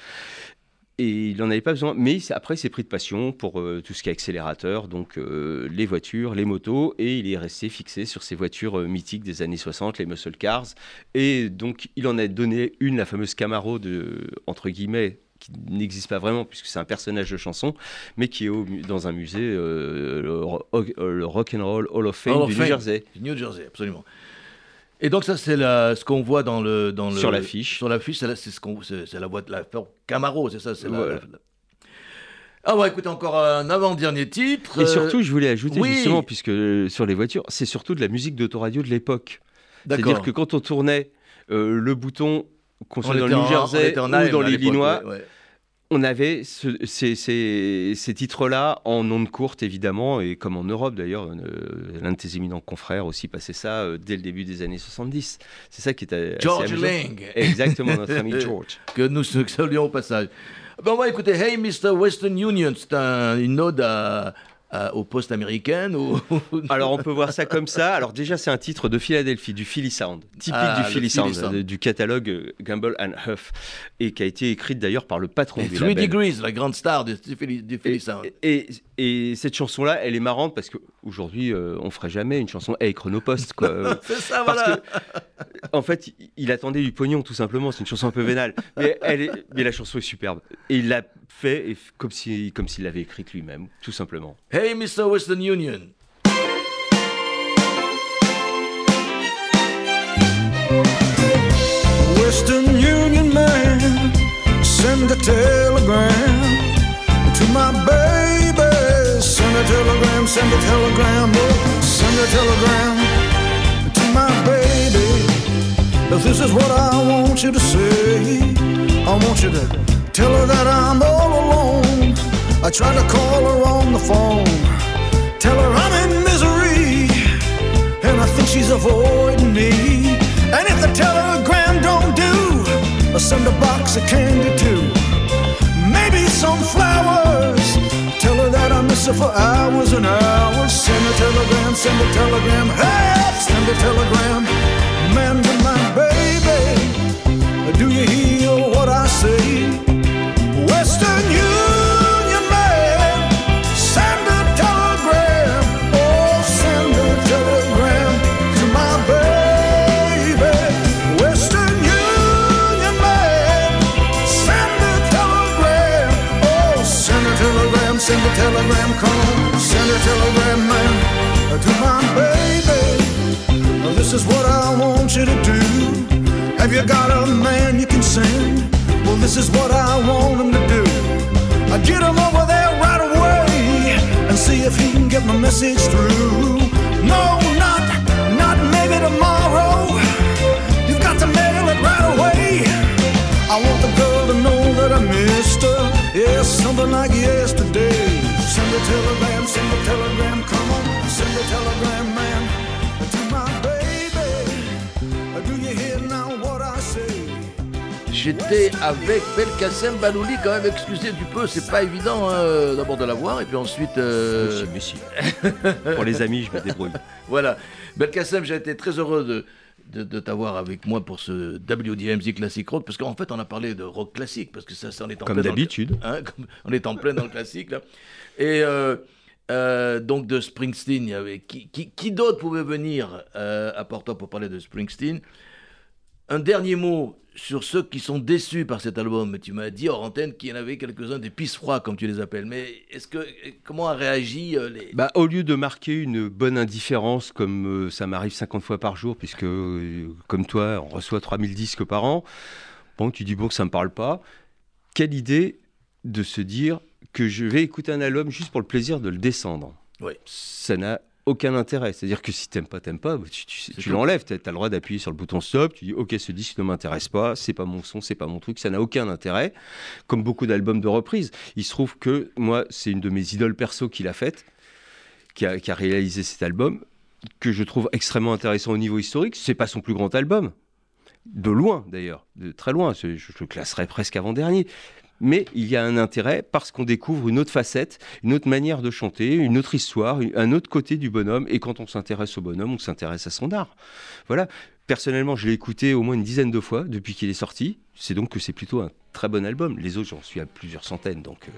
Et 0.98 1.28
il 1.30 1.36
n'en 1.36 1.50
avait 1.50 1.60
pas 1.60 1.72
besoin. 1.72 1.92
Mais 1.94 2.20
c'est- 2.20 2.32
après, 2.32 2.54
il 2.54 2.58
s'est 2.58 2.70
pris 2.70 2.82
de 2.82 2.88
passion 2.88 3.30
pour 3.32 3.60
euh, 3.60 3.82
tout 3.84 3.92
ce 3.92 4.02
qui 4.02 4.08
est 4.08 4.12
accélérateur, 4.12 4.88
donc 4.88 5.18
euh, 5.18 5.68
les 5.70 5.84
voitures, 5.84 6.34
les 6.34 6.46
motos, 6.46 6.94
et 6.98 7.18
il 7.18 7.30
est 7.30 7.36
resté 7.36 7.68
fixé 7.68 8.06
sur 8.06 8.22
ces 8.22 8.34
voitures 8.34 8.78
euh, 8.78 8.86
mythiques 8.86 9.22
des 9.22 9.42
années 9.42 9.58
60, 9.58 9.98
les 9.98 10.06
muscle 10.06 10.30
cars. 10.38 10.64
Et 11.12 11.50
donc, 11.50 11.88
il 11.96 12.06
en 12.06 12.16
a 12.16 12.26
donné 12.28 12.72
une, 12.80 12.96
la 12.96 13.04
fameuse 13.04 13.34
Camaro, 13.34 13.78
de, 13.78 14.26
entre 14.46 14.70
guillemets, 14.70 15.18
qui 15.38 15.52
n'existe 15.68 16.08
pas 16.08 16.18
vraiment 16.18 16.46
puisque 16.46 16.64
c'est 16.64 16.78
un 16.78 16.86
personnage 16.86 17.30
de 17.30 17.36
chanson, 17.36 17.74
mais 18.16 18.28
qui 18.28 18.46
est 18.46 18.48
au 18.48 18.64
dans 18.88 19.06
un 19.06 19.12
musée, 19.12 19.38
le, 19.52 20.40
ro- 20.42 20.64
le 20.96 21.26
Rock 21.26 21.52
and 21.52 21.62
Roll 21.62 21.88
Hall 21.90 22.06
of 22.06 22.16
Fame 22.16 22.36
Hall 22.36 22.42
of 22.44 22.48
du 22.48 22.54
Fame. 22.54 22.64
New 22.64 22.68
Jersey. 22.72 23.04
New 23.20 23.36
Jersey, 23.36 23.66
absolument. 23.66 24.02
Et 25.00 25.10
donc 25.10 25.24
ça 25.24 25.36
c'est 25.36 25.56
ce 25.56 26.04
qu'on 26.04 26.22
voit 26.22 26.42
dans 26.42 26.60
le 26.60 26.90
dans 26.92 27.10
le 27.10 27.16
Sur 27.16 27.30
l'affiche. 27.30 27.76
Sur 27.76 27.88
l'affiche, 27.88 28.18
c'est 28.18 28.34
ce 28.36 28.60
qu'on 28.60 28.80
c'est 28.82 29.12
la 29.14 29.26
voie 29.26 29.42
de 29.42 29.52
la 29.52 29.62
Ford 29.64 29.88
Camaro, 30.06 30.48
c'est 30.50 30.58
ça, 30.58 30.74
c'est 30.74 30.88
la- 30.88 30.96
Voilà. 30.96 31.14
la- 31.14 31.20
la- 31.20 31.38
Ah 32.64 32.74
bon, 32.74 32.84
écoute 32.84 33.06
encore 33.06 33.38
un 33.38 33.70
avant-dernier 33.70 34.28
titre. 34.28 34.80
Et 34.82 34.86
surtout, 34.86 35.22
je 35.22 35.30
voulais 35.30 35.48
ajouter 35.48 35.78
oui. 35.80 35.92
justement, 35.94 36.22
puisque 36.24 36.48
euh, 36.48 36.88
sur 36.88 37.06
les 37.06 37.14
voitures, 37.14 37.44
c'est 37.48 37.66
surtout 37.66 37.94
de 37.94 38.00
la 38.00 38.08
musique 38.08 38.34
d'autoradio 38.34 38.82
de 38.82 38.88
l'époque. 38.88 39.40
d'accord. 39.84 40.04
C'est-à-dire 40.06 40.22
que 40.24 40.30
quand 40.32 40.52
on 40.54 40.60
tournait 40.60 41.10
euh, 41.52 41.78
le 41.78 41.94
bouton, 41.94 42.44
qu'on 42.88 43.00
On 43.00 43.04
soit 43.04 43.14
dans 43.16 43.26
le 43.28 43.34
New 43.34 43.46
Jersey 43.48 43.96
en 43.98 44.08
ou 44.08 44.28
dans 44.30 44.40
l'Illinois, 44.40 45.02
ouais, 45.04 45.10
ouais. 45.10 45.26
On 45.90 46.02
avait 46.02 46.42
ce- 46.42 46.84
ces, 46.84 47.14
ces- 47.14 47.92
ces 47.94 48.14
titres-là 48.14 48.80
en 48.84 49.08
ondes 49.10 49.30
courtes, 49.30 49.62
évidemment, 49.62 50.20
et 50.20 50.34
comme 50.36 50.56
en 50.56 50.64
Europe 50.64 50.94
d'ailleurs, 50.96 51.28
euh, 51.30 52.00
l'un 52.02 52.12
de 52.12 52.16
tes 52.16 52.36
éminents 52.36 52.60
confrères 52.60 53.06
aussi 53.06 53.28
passait 53.28 53.52
ça 53.52 53.82
euh, 53.82 53.96
dès 53.98 54.16
le 54.16 54.22
début 54.22 54.44
des 54.44 54.62
années 54.62 54.78
70. 54.78 55.38
C'est 55.70 55.82
ça 55.82 55.94
qui 55.94 56.04
était 56.04 56.32
assez 56.32 56.38
George. 56.40 56.74
Lang. 56.74 57.22
Exactement, 57.36 57.94
notre 57.96 58.14
ami 58.18 58.32
George. 58.40 58.78
que 58.94 59.02
nous 59.06 59.22
saluons 59.22 59.84
au 59.84 59.88
passage. 59.88 60.28
Ben, 60.84 60.92
on 60.92 60.96
va 60.96 61.08
écouter 61.08 61.30
Hey 61.32 61.56
Mr. 61.56 61.90
Western 61.90 62.36
Union, 62.38 62.72
c'est 62.76 62.92
un- 62.92 63.38
une 63.38 63.60
ode 63.60 63.80
à, 63.80 64.34
à- 64.76 64.94
aux 64.94 65.04
postes 65.04 65.32
américaines 65.32 65.94
ou... 65.96 66.20
Alors 66.68 66.92
on 66.92 66.98
peut 66.98 67.10
voir 67.10 67.32
ça 67.32 67.46
comme 67.46 67.66
ça. 67.66 67.94
Alors 67.94 68.12
déjà 68.12 68.36
c'est 68.36 68.50
un 68.50 68.58
titre 68.58 68.88
de 68.88 68.98
Philadelphie, 68.98 69.54
du 69.54 69.64
Philly 69.64 69.90
Sound, 69.90 70.22
typique 70.38 70.54
Ah, 70.54 70.82
du 70.84 70.92
Philly 70.92 71.10
Sound, 71.10 71.34
Sound. 71.34 71.54
euh, 71.54 71.62
du 71.62 71.78
catalogue 71.78 72.28
euh, 72.30 72.52
Gamble 72.62 72.94
and 72.98 73.12
Huff, 73.26 73.52
et 74.00 74.12
qui 74.12 74.22
a 74.22 74.26
été 74.26 74.50
écrite 74.50 74.78
d'ailleurs 74.78 75.06
par 75.06 75.18
le 75.18 75.28
patron 75.28 75.60
Et 75.62 75.68
du 75.68 75.76
Three 75.76 75.88
label. 75.94 76.04
Degrees, 76.08 76.34
la 76.42 76.52
grande 76.52 76.74
star 76.74 77.04
du, 77.04 77.14
du 77.14 77.36
Philly, 77.36 77.62
du 77.62 77.78
Philly 77.78 77.96
Et, 77.96 78.00
Sound. 78.00 78.26
et- 78.42 78.66
et 78.98 79.34
cette 79.36 79.54
chanson-là, 79.54 80.00
elle 80.02 80.16
est 80.16 80.20
marrante 80.20 80.54
parce 80.54 80.70
qu'aujourd'hui, 80.70 81.52
euh, 81.52 81.76
on 81.82 81.90
ferait 81.90 82.08
jamais 82.08 82.38
une 82.38 82.48
chanson 82.48 82.76
Hey 82.80 82.94
Chronopost. 82.94 83.52
Quoi. 83.52 83.68
Euh, 83.68 83.94
C'est 84.02 84.14
ça, 84.14 84.42
parce 84.46 84.58
voilà. 84.62 84.76
que, 84.78 84.82
en 85.76 85.82
fait, 85.82 86.14
il- 86.38 86.50
attendait 86.50 86.80
du 86.82 86.92
pognon, 86.92 87.20
tout 87.22 87.34
simplement. 87.34 87.72
C'est 87.72 87.80
une 87.80 87.86
chanson 87.86 88.06
un 88.06 88.10
peu 88.10 88.22
vénale. 88.22 88.54
Mais, 88.78 88.98
elle 89.02 89.20
est, 89.20 89.30
mais 89.54 89.64
la 89.64 89.72
chanson 89.72 89.98
est 89.98 90.00
superbe. 90.00 90.40
Et 90.70 90.76
il 90.78 90.88
l'a 90.88 91.02
fait 91.28 91.70
et 91.72 91.76
comme 91.98 92.10
s'il 92.10 92.52
comme 92.54 92.66
l'avait 92.78 93.02
écrite 93.02 93.34
lui-même, 93.34 93.66
tout 93.82 93.92
simplement. 93.92 94.34
Hey 94.50 94.65
Mr. 94.74 95.08
Western 95.08 95.40
Union. 95.40 95.94
Western 102.20 102.66
Union 102.80 103.32
man, 103.32 103.80
send 104.64 105.10
a 105.10 105.16
telegram 105.16 106.42
to 107.34 107.44
my 107.52 107.70
baby. 107.86 109.20
Send 109.20 109.56
a 109.56 109.64
telegram, 109.68 110.26
send 110.26 110.52
a 110.52 110.60
telegram, 110.70 111.30
oh, 111.34 111.80
send 111.80 112.16
a 112.18 112.26
telegram 112.36 112.94
to 113.92 114.02
my 114.12 114.30
baby. 114.44 115.08
This 116.24 116.40
is 116.40 116.52
what 116.52 116.70
I 116.70 117.02
want 117.08 117.42
you 117.44 117.52
to 117.52 117.60
say. 117.60 118.40
I 119.04 119.12
want 119.24 119.42
you 119.42 119.50
to 119.50 119.64
tell 120.12 120.32
her 120.34 120.46
that 120.46 120.66
I'm 120.66 121.02
all 121.02 121.32
alone. 121.44 121.85
I 122.62 122.70
tried 122.70 122.96
to 123.00 123.08
call 123.08 123.42
her 123.50 123.62
on 123.64 123.92
the 123.92 123.98
phone, 123.98 124.44
tell 125.38 125.56
her 125.56 125.72
I'm 125.84 126.10
in 126.10 126.24
misery 126.24 127.08
and 128.02 128.20
I 128.20 128.26
think 128.26 128.48
she's 128.48 128.70
avoiding 128.70 129.52
me. 129.52 129.70
And 130.56 130.64
if 130.72 130.78
the 130.80 130.92
telegram 130.92 131.82
don't 131.82 132.14
do, 132.14 132.34
I'll 133.12 133.20
send 133.20 133.46
a 133.46 133.52
box 133.60 133.96
of 133.96 134.04
candy 134.06 134.52
too. 134.56 134.82
Maybe 135.96 136.22
some 136.26 136.60
flowers. 136.74 137.66
Tell 138.22 138.36
her 138.42 138.50
that 138.50 138.70
I 138.72 138.80
miss 138.82 139.06
her 139.06 139.14
for 139.14 139.30
hours 139.30 139.92
and 139.92 140.06
hours. 140.06 140.72
Send 140.72 141.04
a 141.06 141.14
telegram, 141.24 141.74
send 141.74 141.98
a 142.00 142.08
telegram, 142.12 142.68
hey, 142.80 143.32
send 143.46 143.64
a 143.68 143.76
telegram. 143.86 144.42
Man 145.14 145.36
to 145.42 145.54
my 145.68 145.82
baby, 146.00 146.62
do 147.78 147.90
you 147.90 148.06
hear 148.06 148.75
telegram, 168.66 168.90
on, 168.90 169.60
send 169.60 169.90
a 169.90 169.98
telegram, 169.98 170.68
man, 170.68 170.92
uh, 171.52 171.58
to 171.58 171.70
my 171.80 172.02
baby. 172.14 173.84
Uh, 173.84 173.94
this 173.94 174.12
is 174.12 174.24
what 174.26 174.44
I 174.44 174.76
want 174.76 175.14
you 175.14 175.24
to 175.24 175.36
do. 175.42 175.60
Have 176.58 176.72
you 176.72 176.84
got 176.84 177.10
a 177.10 177.26
man 177.26 177.78
you 177.78 177.86
can 177.86 178.02
send? 178.02 178.58
Well, 179.04 179.16
this 179.16 179.36
is 179.36 179.50
what 179.50 179.70
I 179.70 179.98
want 180.08 180.40
him 180.40 180.52
to 180.52 180.66
do. 180.66 180.82
I 181.72 181.78
get 181.78 182.02
him 182.02 182.18
over 182.18 182.44
there 182.46 182.70
right 182.80 183.02
away 183.08 183.98
and 184.28 184.36
see 184.36 184.62
if 184.62 184.76
he 184.76 184.90
can 184.92 185.08
get 185.08 185.24
my 185.26 185.36
message 185.36 185.80
through. 185.92 186.58
No, 187.06 187.38
not, 187.62 187.82
not 188.42 188.56
maybe 188.74 188.98
tomorrow. 188.98 189.86
You've 190.88 191.00
got 191.00 191.18
to 191.20 191.26
mail 191.26 191.68
it 191.68 191.80
right 191.82 192.06
away. 192.14 192.64
I 193.48 193.62
want 193.64 193.80
the 193.82 193.92
girl 194.00 194.26
to 194.26 194.34
know 194.42 194.72
that 194.80 194.92
I 194.92 195.00
missed 195.00 195.62
her. 195.62 196.18
Yeah, 196.18 196.42
something 196.42 196.90
like 196.90 197.12
yesterday. 197.12 198.15
Send 198.66 198.74
a 198.74 198.84
telegram, 198.84 199.46
send 199.46 199.72
a 199.72 199.84
telegram, 199.84 200.42
come 200.44 200.70
on, 200.72 201.08
send 201.08 201.36
a 201.38 201.44
telegram, 201.54 202.14
man, 202.14 202.42
to 203.12 203.20
my 203.30 203.46
baby. 203.62 204.30
Do 205.46 205.52
you 205.64 205.76
hear 205.76 206.00
now 206.08 206.30
what 206.42 206.62
I 206.62 206.80
say? 206.80 207.22
J'étais 208.12 208.70
avec 208.82 209.22
Belkacem 209.36 209.96
Balouli, 209.98 210.34
quand 210.42 210.50
même, 210.50 210.66
excusez 210.66 211.12
du 211.12 211.24
peu, 211.32 211.46
c'est 211.46 211.70
pas 211.70 211.82
évident 211.84 212.28
hein, 212.28 212.74
d'abord 212.74 212.96
de 212.96 213.04
la 213.04 213.14
voir, 213.14 213.40
et 213.40 213.44
puis 213.44 213.56
ensuite. 213.56 213.96
euh, 213.98 214.64
Si, 214.64 214.66
mais 214.72 214.80
si. 214.80 214.94
Pour 215.94 216.02
les 216.04 216.20
amis, 216.22 216.44
je 216.50 216.56
me 216.56 216.62
débrouille. 216.62 216.90
Voilà. 217.28 217.56
Belkacem, 217.96 218.44
j'ai 218.44 218.56
été 218.56 218.76
très 218.76 218.92
heureux 218.98 219.22
de, 219.24 219.44
de, 219.92 220.02
de 220.04 220.20
t'avoir 220.20 220.56
avec 220.56 220.86
moi 220.86 221.04
pour 221.04 221.20
ce 221.20 221.56
WDMZ 221.58 222.34
Classic 222.34 222.68
Rock, 222.68 222.84
parce 222.84 222.96
qu'en 222.98 223.14
fait, 223.14 223.30
on 223.30 223.38
a 223.38 223.44
parlé 223.44 223.74
de 223.74 223.84
rock 223.84 224.12
classique, 224.14 224.50
parce 224.52 224.64
que 224.64 224.74
ça, 224.74 224.90
ça 224.90 225.04
on 225.06 225.10
est 225.10 225.22
en 225.22 225.26
Comme 225.26 225.36
plein 225.36 225.42
dans 225.44 225.50
le- 225.50 225.54
d'habitude. 225.56 225.96
hein, 226.02 226.18
comme- 226.24 226.46
on 226.64 226.72
est 226.72 226.86
en 226.88 226.96
plein 226.96 227.14
dans 227.14 227.22
le 227.24 227.28
classique, 227.30 227.70
là. 227.70 227.80
Et 228.38 228.62
euh, 228.62 228.96
euh, 229.50 230.00
donc, 230.00 230.26
de 230.26 230.40
Springsteen. 230.40 231.40
Qui, 231.46 231.68
qui, 231.68 231.90
qui 231.90 232.12
d'autre 232.12 232.38
pouvait 232.38 232.62
venir 232.62 233.24
euh, 233.34 233.72
à 233.74 233.84
Porto 233.84 234.14
pour 234.14 234.28
parler 234.28 234.48
de 234.48 234.58
Springsteen? 234.58 235.20
Un 236.28 236.40
dernier 236.40 236.74
mot 236.74 237.16
sur 237.36 237.62
ceux 237.62 237.82
qui 237.82 238.00
sont 238.00 238.18
déçus 238.18 238.64
par 238.64 238.80
cet 238.80 238.98
album. 238.98 239.38
Tu 239.38 239.52
m'as 239.52 239.70
dit 239.70 239.88
hors 239.88 240.02
antenne 240.02 240.34
qu'il 240.34 240.48
y 240.48 240.52
en 240.52 240.56
avait 240.56 240.78
quelques-uns 240.78 241.18
des 241.18 241.30
pisse 241.30 241.54
froids, 241.54 241.80
comme 241.80 241.96
tu 241.96 242.06
les 242.06 242.20
appelles. 242.20 242.46
Mais 242.46 242.66
est-ce 242.90 243.06
que. 243.06 243.24
Comment 243.62 243.88
a 243.88 243.94
réagi 243.94 244.56
les. 244.72 244.90
Bah, 244.92 245.10
au 245.14 245.26
lieu 245.26 245.44
de 245.44 245.54
marquer 245.54 245.94
une 245.94 246.28
bonne 246.28 246.58
indifférence, 246.58 247.32
comme 247.32 247.90
ça 247.90 248.06
m'arrive 248.06 248.32
50 248.32 248.62
fois 248.62 248.80
par 248.80 248.96
jour, 248.96 249.16
puisque 249.16 249.46
comme 250.26 250.46
toi, 250.46 250.84
on 250.84 250.88
reçoit 250.88 251.20
3000 251.20 251.54
disques 251.54 251.84
par 251.84 252.04
an, 252.04 252.24
bon, 252.98 253.10
tu 253.10 253.24
dis 253.24 253.36
bon 253.36 253.50
ça 253.50 253.64
me 253.64 253.70
parle 253.70 253.90
pas. 253.90 254.20
Quelle 254.94 255.14
idée 255.14 255.60
de 256.04 256.22
se 256.22 256.40
dire 256.40 256.80
que 257.16 257.28
je 257.28 257.46
vais 257.46 257.62
écouter 257.62 257.92
un 257.92 258.02
album 258.02 258.30
juste 258.30 258.50
pour 258.50 258.60
le 258.60 258.66
plaisir 258.66 259.00
de 259.00 259.08
le 259.08 259.16
descendre. 259.16 259.74
Oui. 260.02 260.12
Ça 260.26 260.76
n'a 260.76 261.00
aucun 261.24 261.54
intérêt. 261.54 261.94
C'est-à-dire 261.94 262.20
que 262.20 262.30
si 262.30 262.46
t'aimes 262.50 262.66
pas, 262.66 262.78
t'aimes 262.78 262.98
pas, 262.98 263.16
bah, 263.16 263.24
tu, 263.30 263.88
l'enlèves. 263.88 264.26
Tu 264.26 264.34
as 264.34 264.36
le 264.36 264.52
droit 264.52 264.68
d'appuyer 264.68 264.98
sur 264.98 265.10
le 265.10 265.16
bouton 265.16 265.40
stop. 265.40 265.72
Tu 265.72 265.86
dis 265.86 265.92
ok, 265.94 266.14
ce 266.18 266.30
disque 266.30 266.58
ne 266.58 266.64
m'intéresse 266.64 267.08
pas, 267.08 267.34
c'est 267.34 267.54
pas 267.54 267.64
mon 267.64 267.82
son, 267.82 268.02
c'est 268.02 268.14
pas 268.14 268.26
mon 268.26 268.38
truc, 268.38 268.58
ça 268.58 268.68
n'a 268.68 268.82
aucun 268.82 269.08
intérêt. 269.08 269.54
Comme 270.08 270.22
beaucoup 270.22 270.46
d'albums 270.46 270.82
de 270.82 270.88
reprise. 270.88 271.30
Il 271.56 271.64
se 271.64 271.70
trouve 271.70 271.96
que 271.96 272.32
moi, 272.36 272.66
c'est 272.68 272.90
une 272.90 273.00
de 273.00 273.08
mes 273.08 273.32
idoles 273.32 273.56
perso 273.56 273.88
qui 273.88 274.02
l'a 274.02 274.12
faite, 274.12 274.44
qui 275.34 275.46
a, 275.46 275.58
qui 275.58 275.70
a 275.70 275.74
réalisé 275.74 276.22
cet 276.22 276.42
album, 276.42 276.84
que 277.40 277.50
je 277.50 277.64
trouve 277.64 277.88
extrêmement 277.92 278.34
intéressant 278.34 278.72
au 278.72 278.78
niveau 278.78 278.98
historique. 278.98 279.36
C'est 279.36 279.54
pas 279.54 279.66
son 279.66 279.80
plus 279.80 279.94
grand 279.94 280.14
album. 280.14 280.52
De 281.24 281.50
loin, 281.50 281.86
d'ailleurs, 281.88 282.26
de 282.36 282.52
très 282.52 282.72
loin. 282.72 282.92
Je 282.92 283.08
le 283.08 283.46
classerais 283.46 283.86
presque 283.86 284.16
avant-dernier. 284.16 284.66
Mais 285.20 285.46
il 285.54 285.66
y 285.66 285.76
a 285.76 285.84
un 285.84 285.96
intérêt 285.96 286.42
parce 286.42 286.70
qu'on 286.70 286.84
découvre 286.84 287.28
une 287.28 287.38
autre 287.38 287.50
facette, 287.50 287.98
une 288.22 288.32
autre 288.32 288.48
manière 288.48 288.82
de 288.82 288.90
chanter, 288.90 289.34
une 289.34 289.56
autre 289.58 289.74
histoire, 289.74 290.20
un 290.34 290.52
autre 290.52 290.68
côté 290.68 290.96
du 290.96 291.10
bonhomme. 291.10 291.46
Et 291.48 291.58
quand 291.58 291.80
on 291.80 291.86
s'intéresse 291.86 292.36
au 292.38 292.40
bonhomme, 292.40 292.74
on 292.74 292.78
s'intéresse 292.78 293.26
à 293.26 293.30
son 293.30 293.52
art. 293.52 293.76
Voilà. 294.28 294.48
Personnellement, 294.86 295.34
je 295.34 295.48
l'ai 295.48 295.52
écouté 295.52 295.94
au 295.94 296.02
moins 296.02 296.14
une 296.14 296.22
dizaine 296.22 296.50
de 296.50 296.60
fois 296.60 296.84
depuis 296.84 297.14
qu'il 297.14 297.28
est 297.28 297.34
sorti. 297.34 297.78
C'est 297.94 298.14
donc 298.14 298.28
que 298.28 298.38
c'est 298.38 298.52
plutôt 298.52 298.80
un 298.80 298.90
très 299.12 299.28
bon 299.28 299.44
album. 299.44 299.78
Les 299.78 299.96
autres, 299.96 300.10
j'en 300.10 300.22
suis 300.22 300.38
à 300.38 300.46
plusieurs 300.46 300.84
centaines. 300.84 301.22
Donc, 301.22 301.38
euh, 301.48 301.52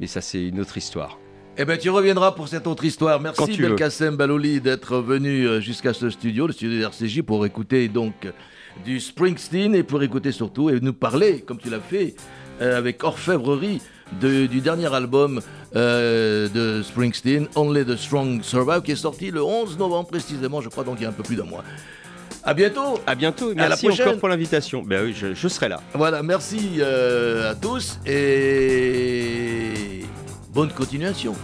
mais 0.00 0.08
ça, 0.08 0.20
c'est 0.20 0.42
une 0.42 0.58
autre 0.58 0.76
histoire. 0.76 1.18
Eh 1.58 1.64
bien, 1.64 1.76
tu 1.76 1.90
reviendras 1.90 2.32
pour 2.32 2.48
cette 2.48 2.66
autre 2.66 2.84
histoire. 2.84 3.20
Merci. 3.20 3.56
Belkacem 3.56 4.16
Balouli 4.16 4.60
d'être 4.60 4.98
venu 4.98 5.46
euh, 5.46 5.60
jusqu'à 5.60 5.92
ce 5.92 6.10
studio, 6.10 6.46
le 6.46 6.52
studio 6.52 6.80
d'RCJ, 6.80 7.22
pour 7.22 7.46
écouter 7.46 7.88
donc 7.88 8.26
du 8.84 9.00
Springsteen 9.00 9.74
et 9.74 9.82
pour 9.82 10.02
écouter 10.02 10.32
surtout 10.32 10.68
et 10.70 10.80
nous 10.80 10.92
parler, 10.92 11.40
comme 11.40 11.58
tu 11.58 11.70
l'as 11.70 11.80
fait, 11.80 12.14
avec 12.60 13.02
orfèvrerie, 13.04 13.80
de- 14.20 14.46
du 14.46 14.60
dernier 14.60 14.92
album 14.94 15.40
euh, 15.74 16.48
de 16.48 16.82
Springsteen, 16.82 17.48
Only 17.56 17.84
the 17.84 17.96
Strong 17.96 18.42
Survive, 18.42 18.82
qui 18.82 18.92
est 18.92 18.96
sorti 18.96 19.30
le 19.30 19.42
11 19.42 19.76
novembre 19.78 20.08
précisément, 20.08 20.60
je 20.60 20.68
crois, 20.68 20.84
donc 20.84 20.96
il 21.00 21.02
y 21.02 21.06
a 21.06 21.08
un 21.08 21.12
peu 21.12 21.22
plus 21.24 21.36
d'un 21.36 21.44
mois. 21.44 21.64
À 22.44 22.54
bientôt 22.54 23.00
À 23.06 23.14
bientôt. 23.16 23.50
À 23.50 23.54
la 23.54 23.68
Merci 23.70 23.86
prochaine. 23.88 24.06
encore 24.08 24.20
pour 24.20 24.28
l'invitation. 24.28 24.82
Ben 24.86 25.04
oui, 25.04 25.14
je, 25.18 25.34
je 25.34 25.48
serai 25.48 25.68
là. 25.68 25.80
Voilà, 25.94 26.22
merci 26.22 26.76
euh, 26.78 27.50
à 27.50 27.54
tous 27.56 27.98
et 28.06 30.04
bonne 30.54 30.70
continuation. 30.70 31.34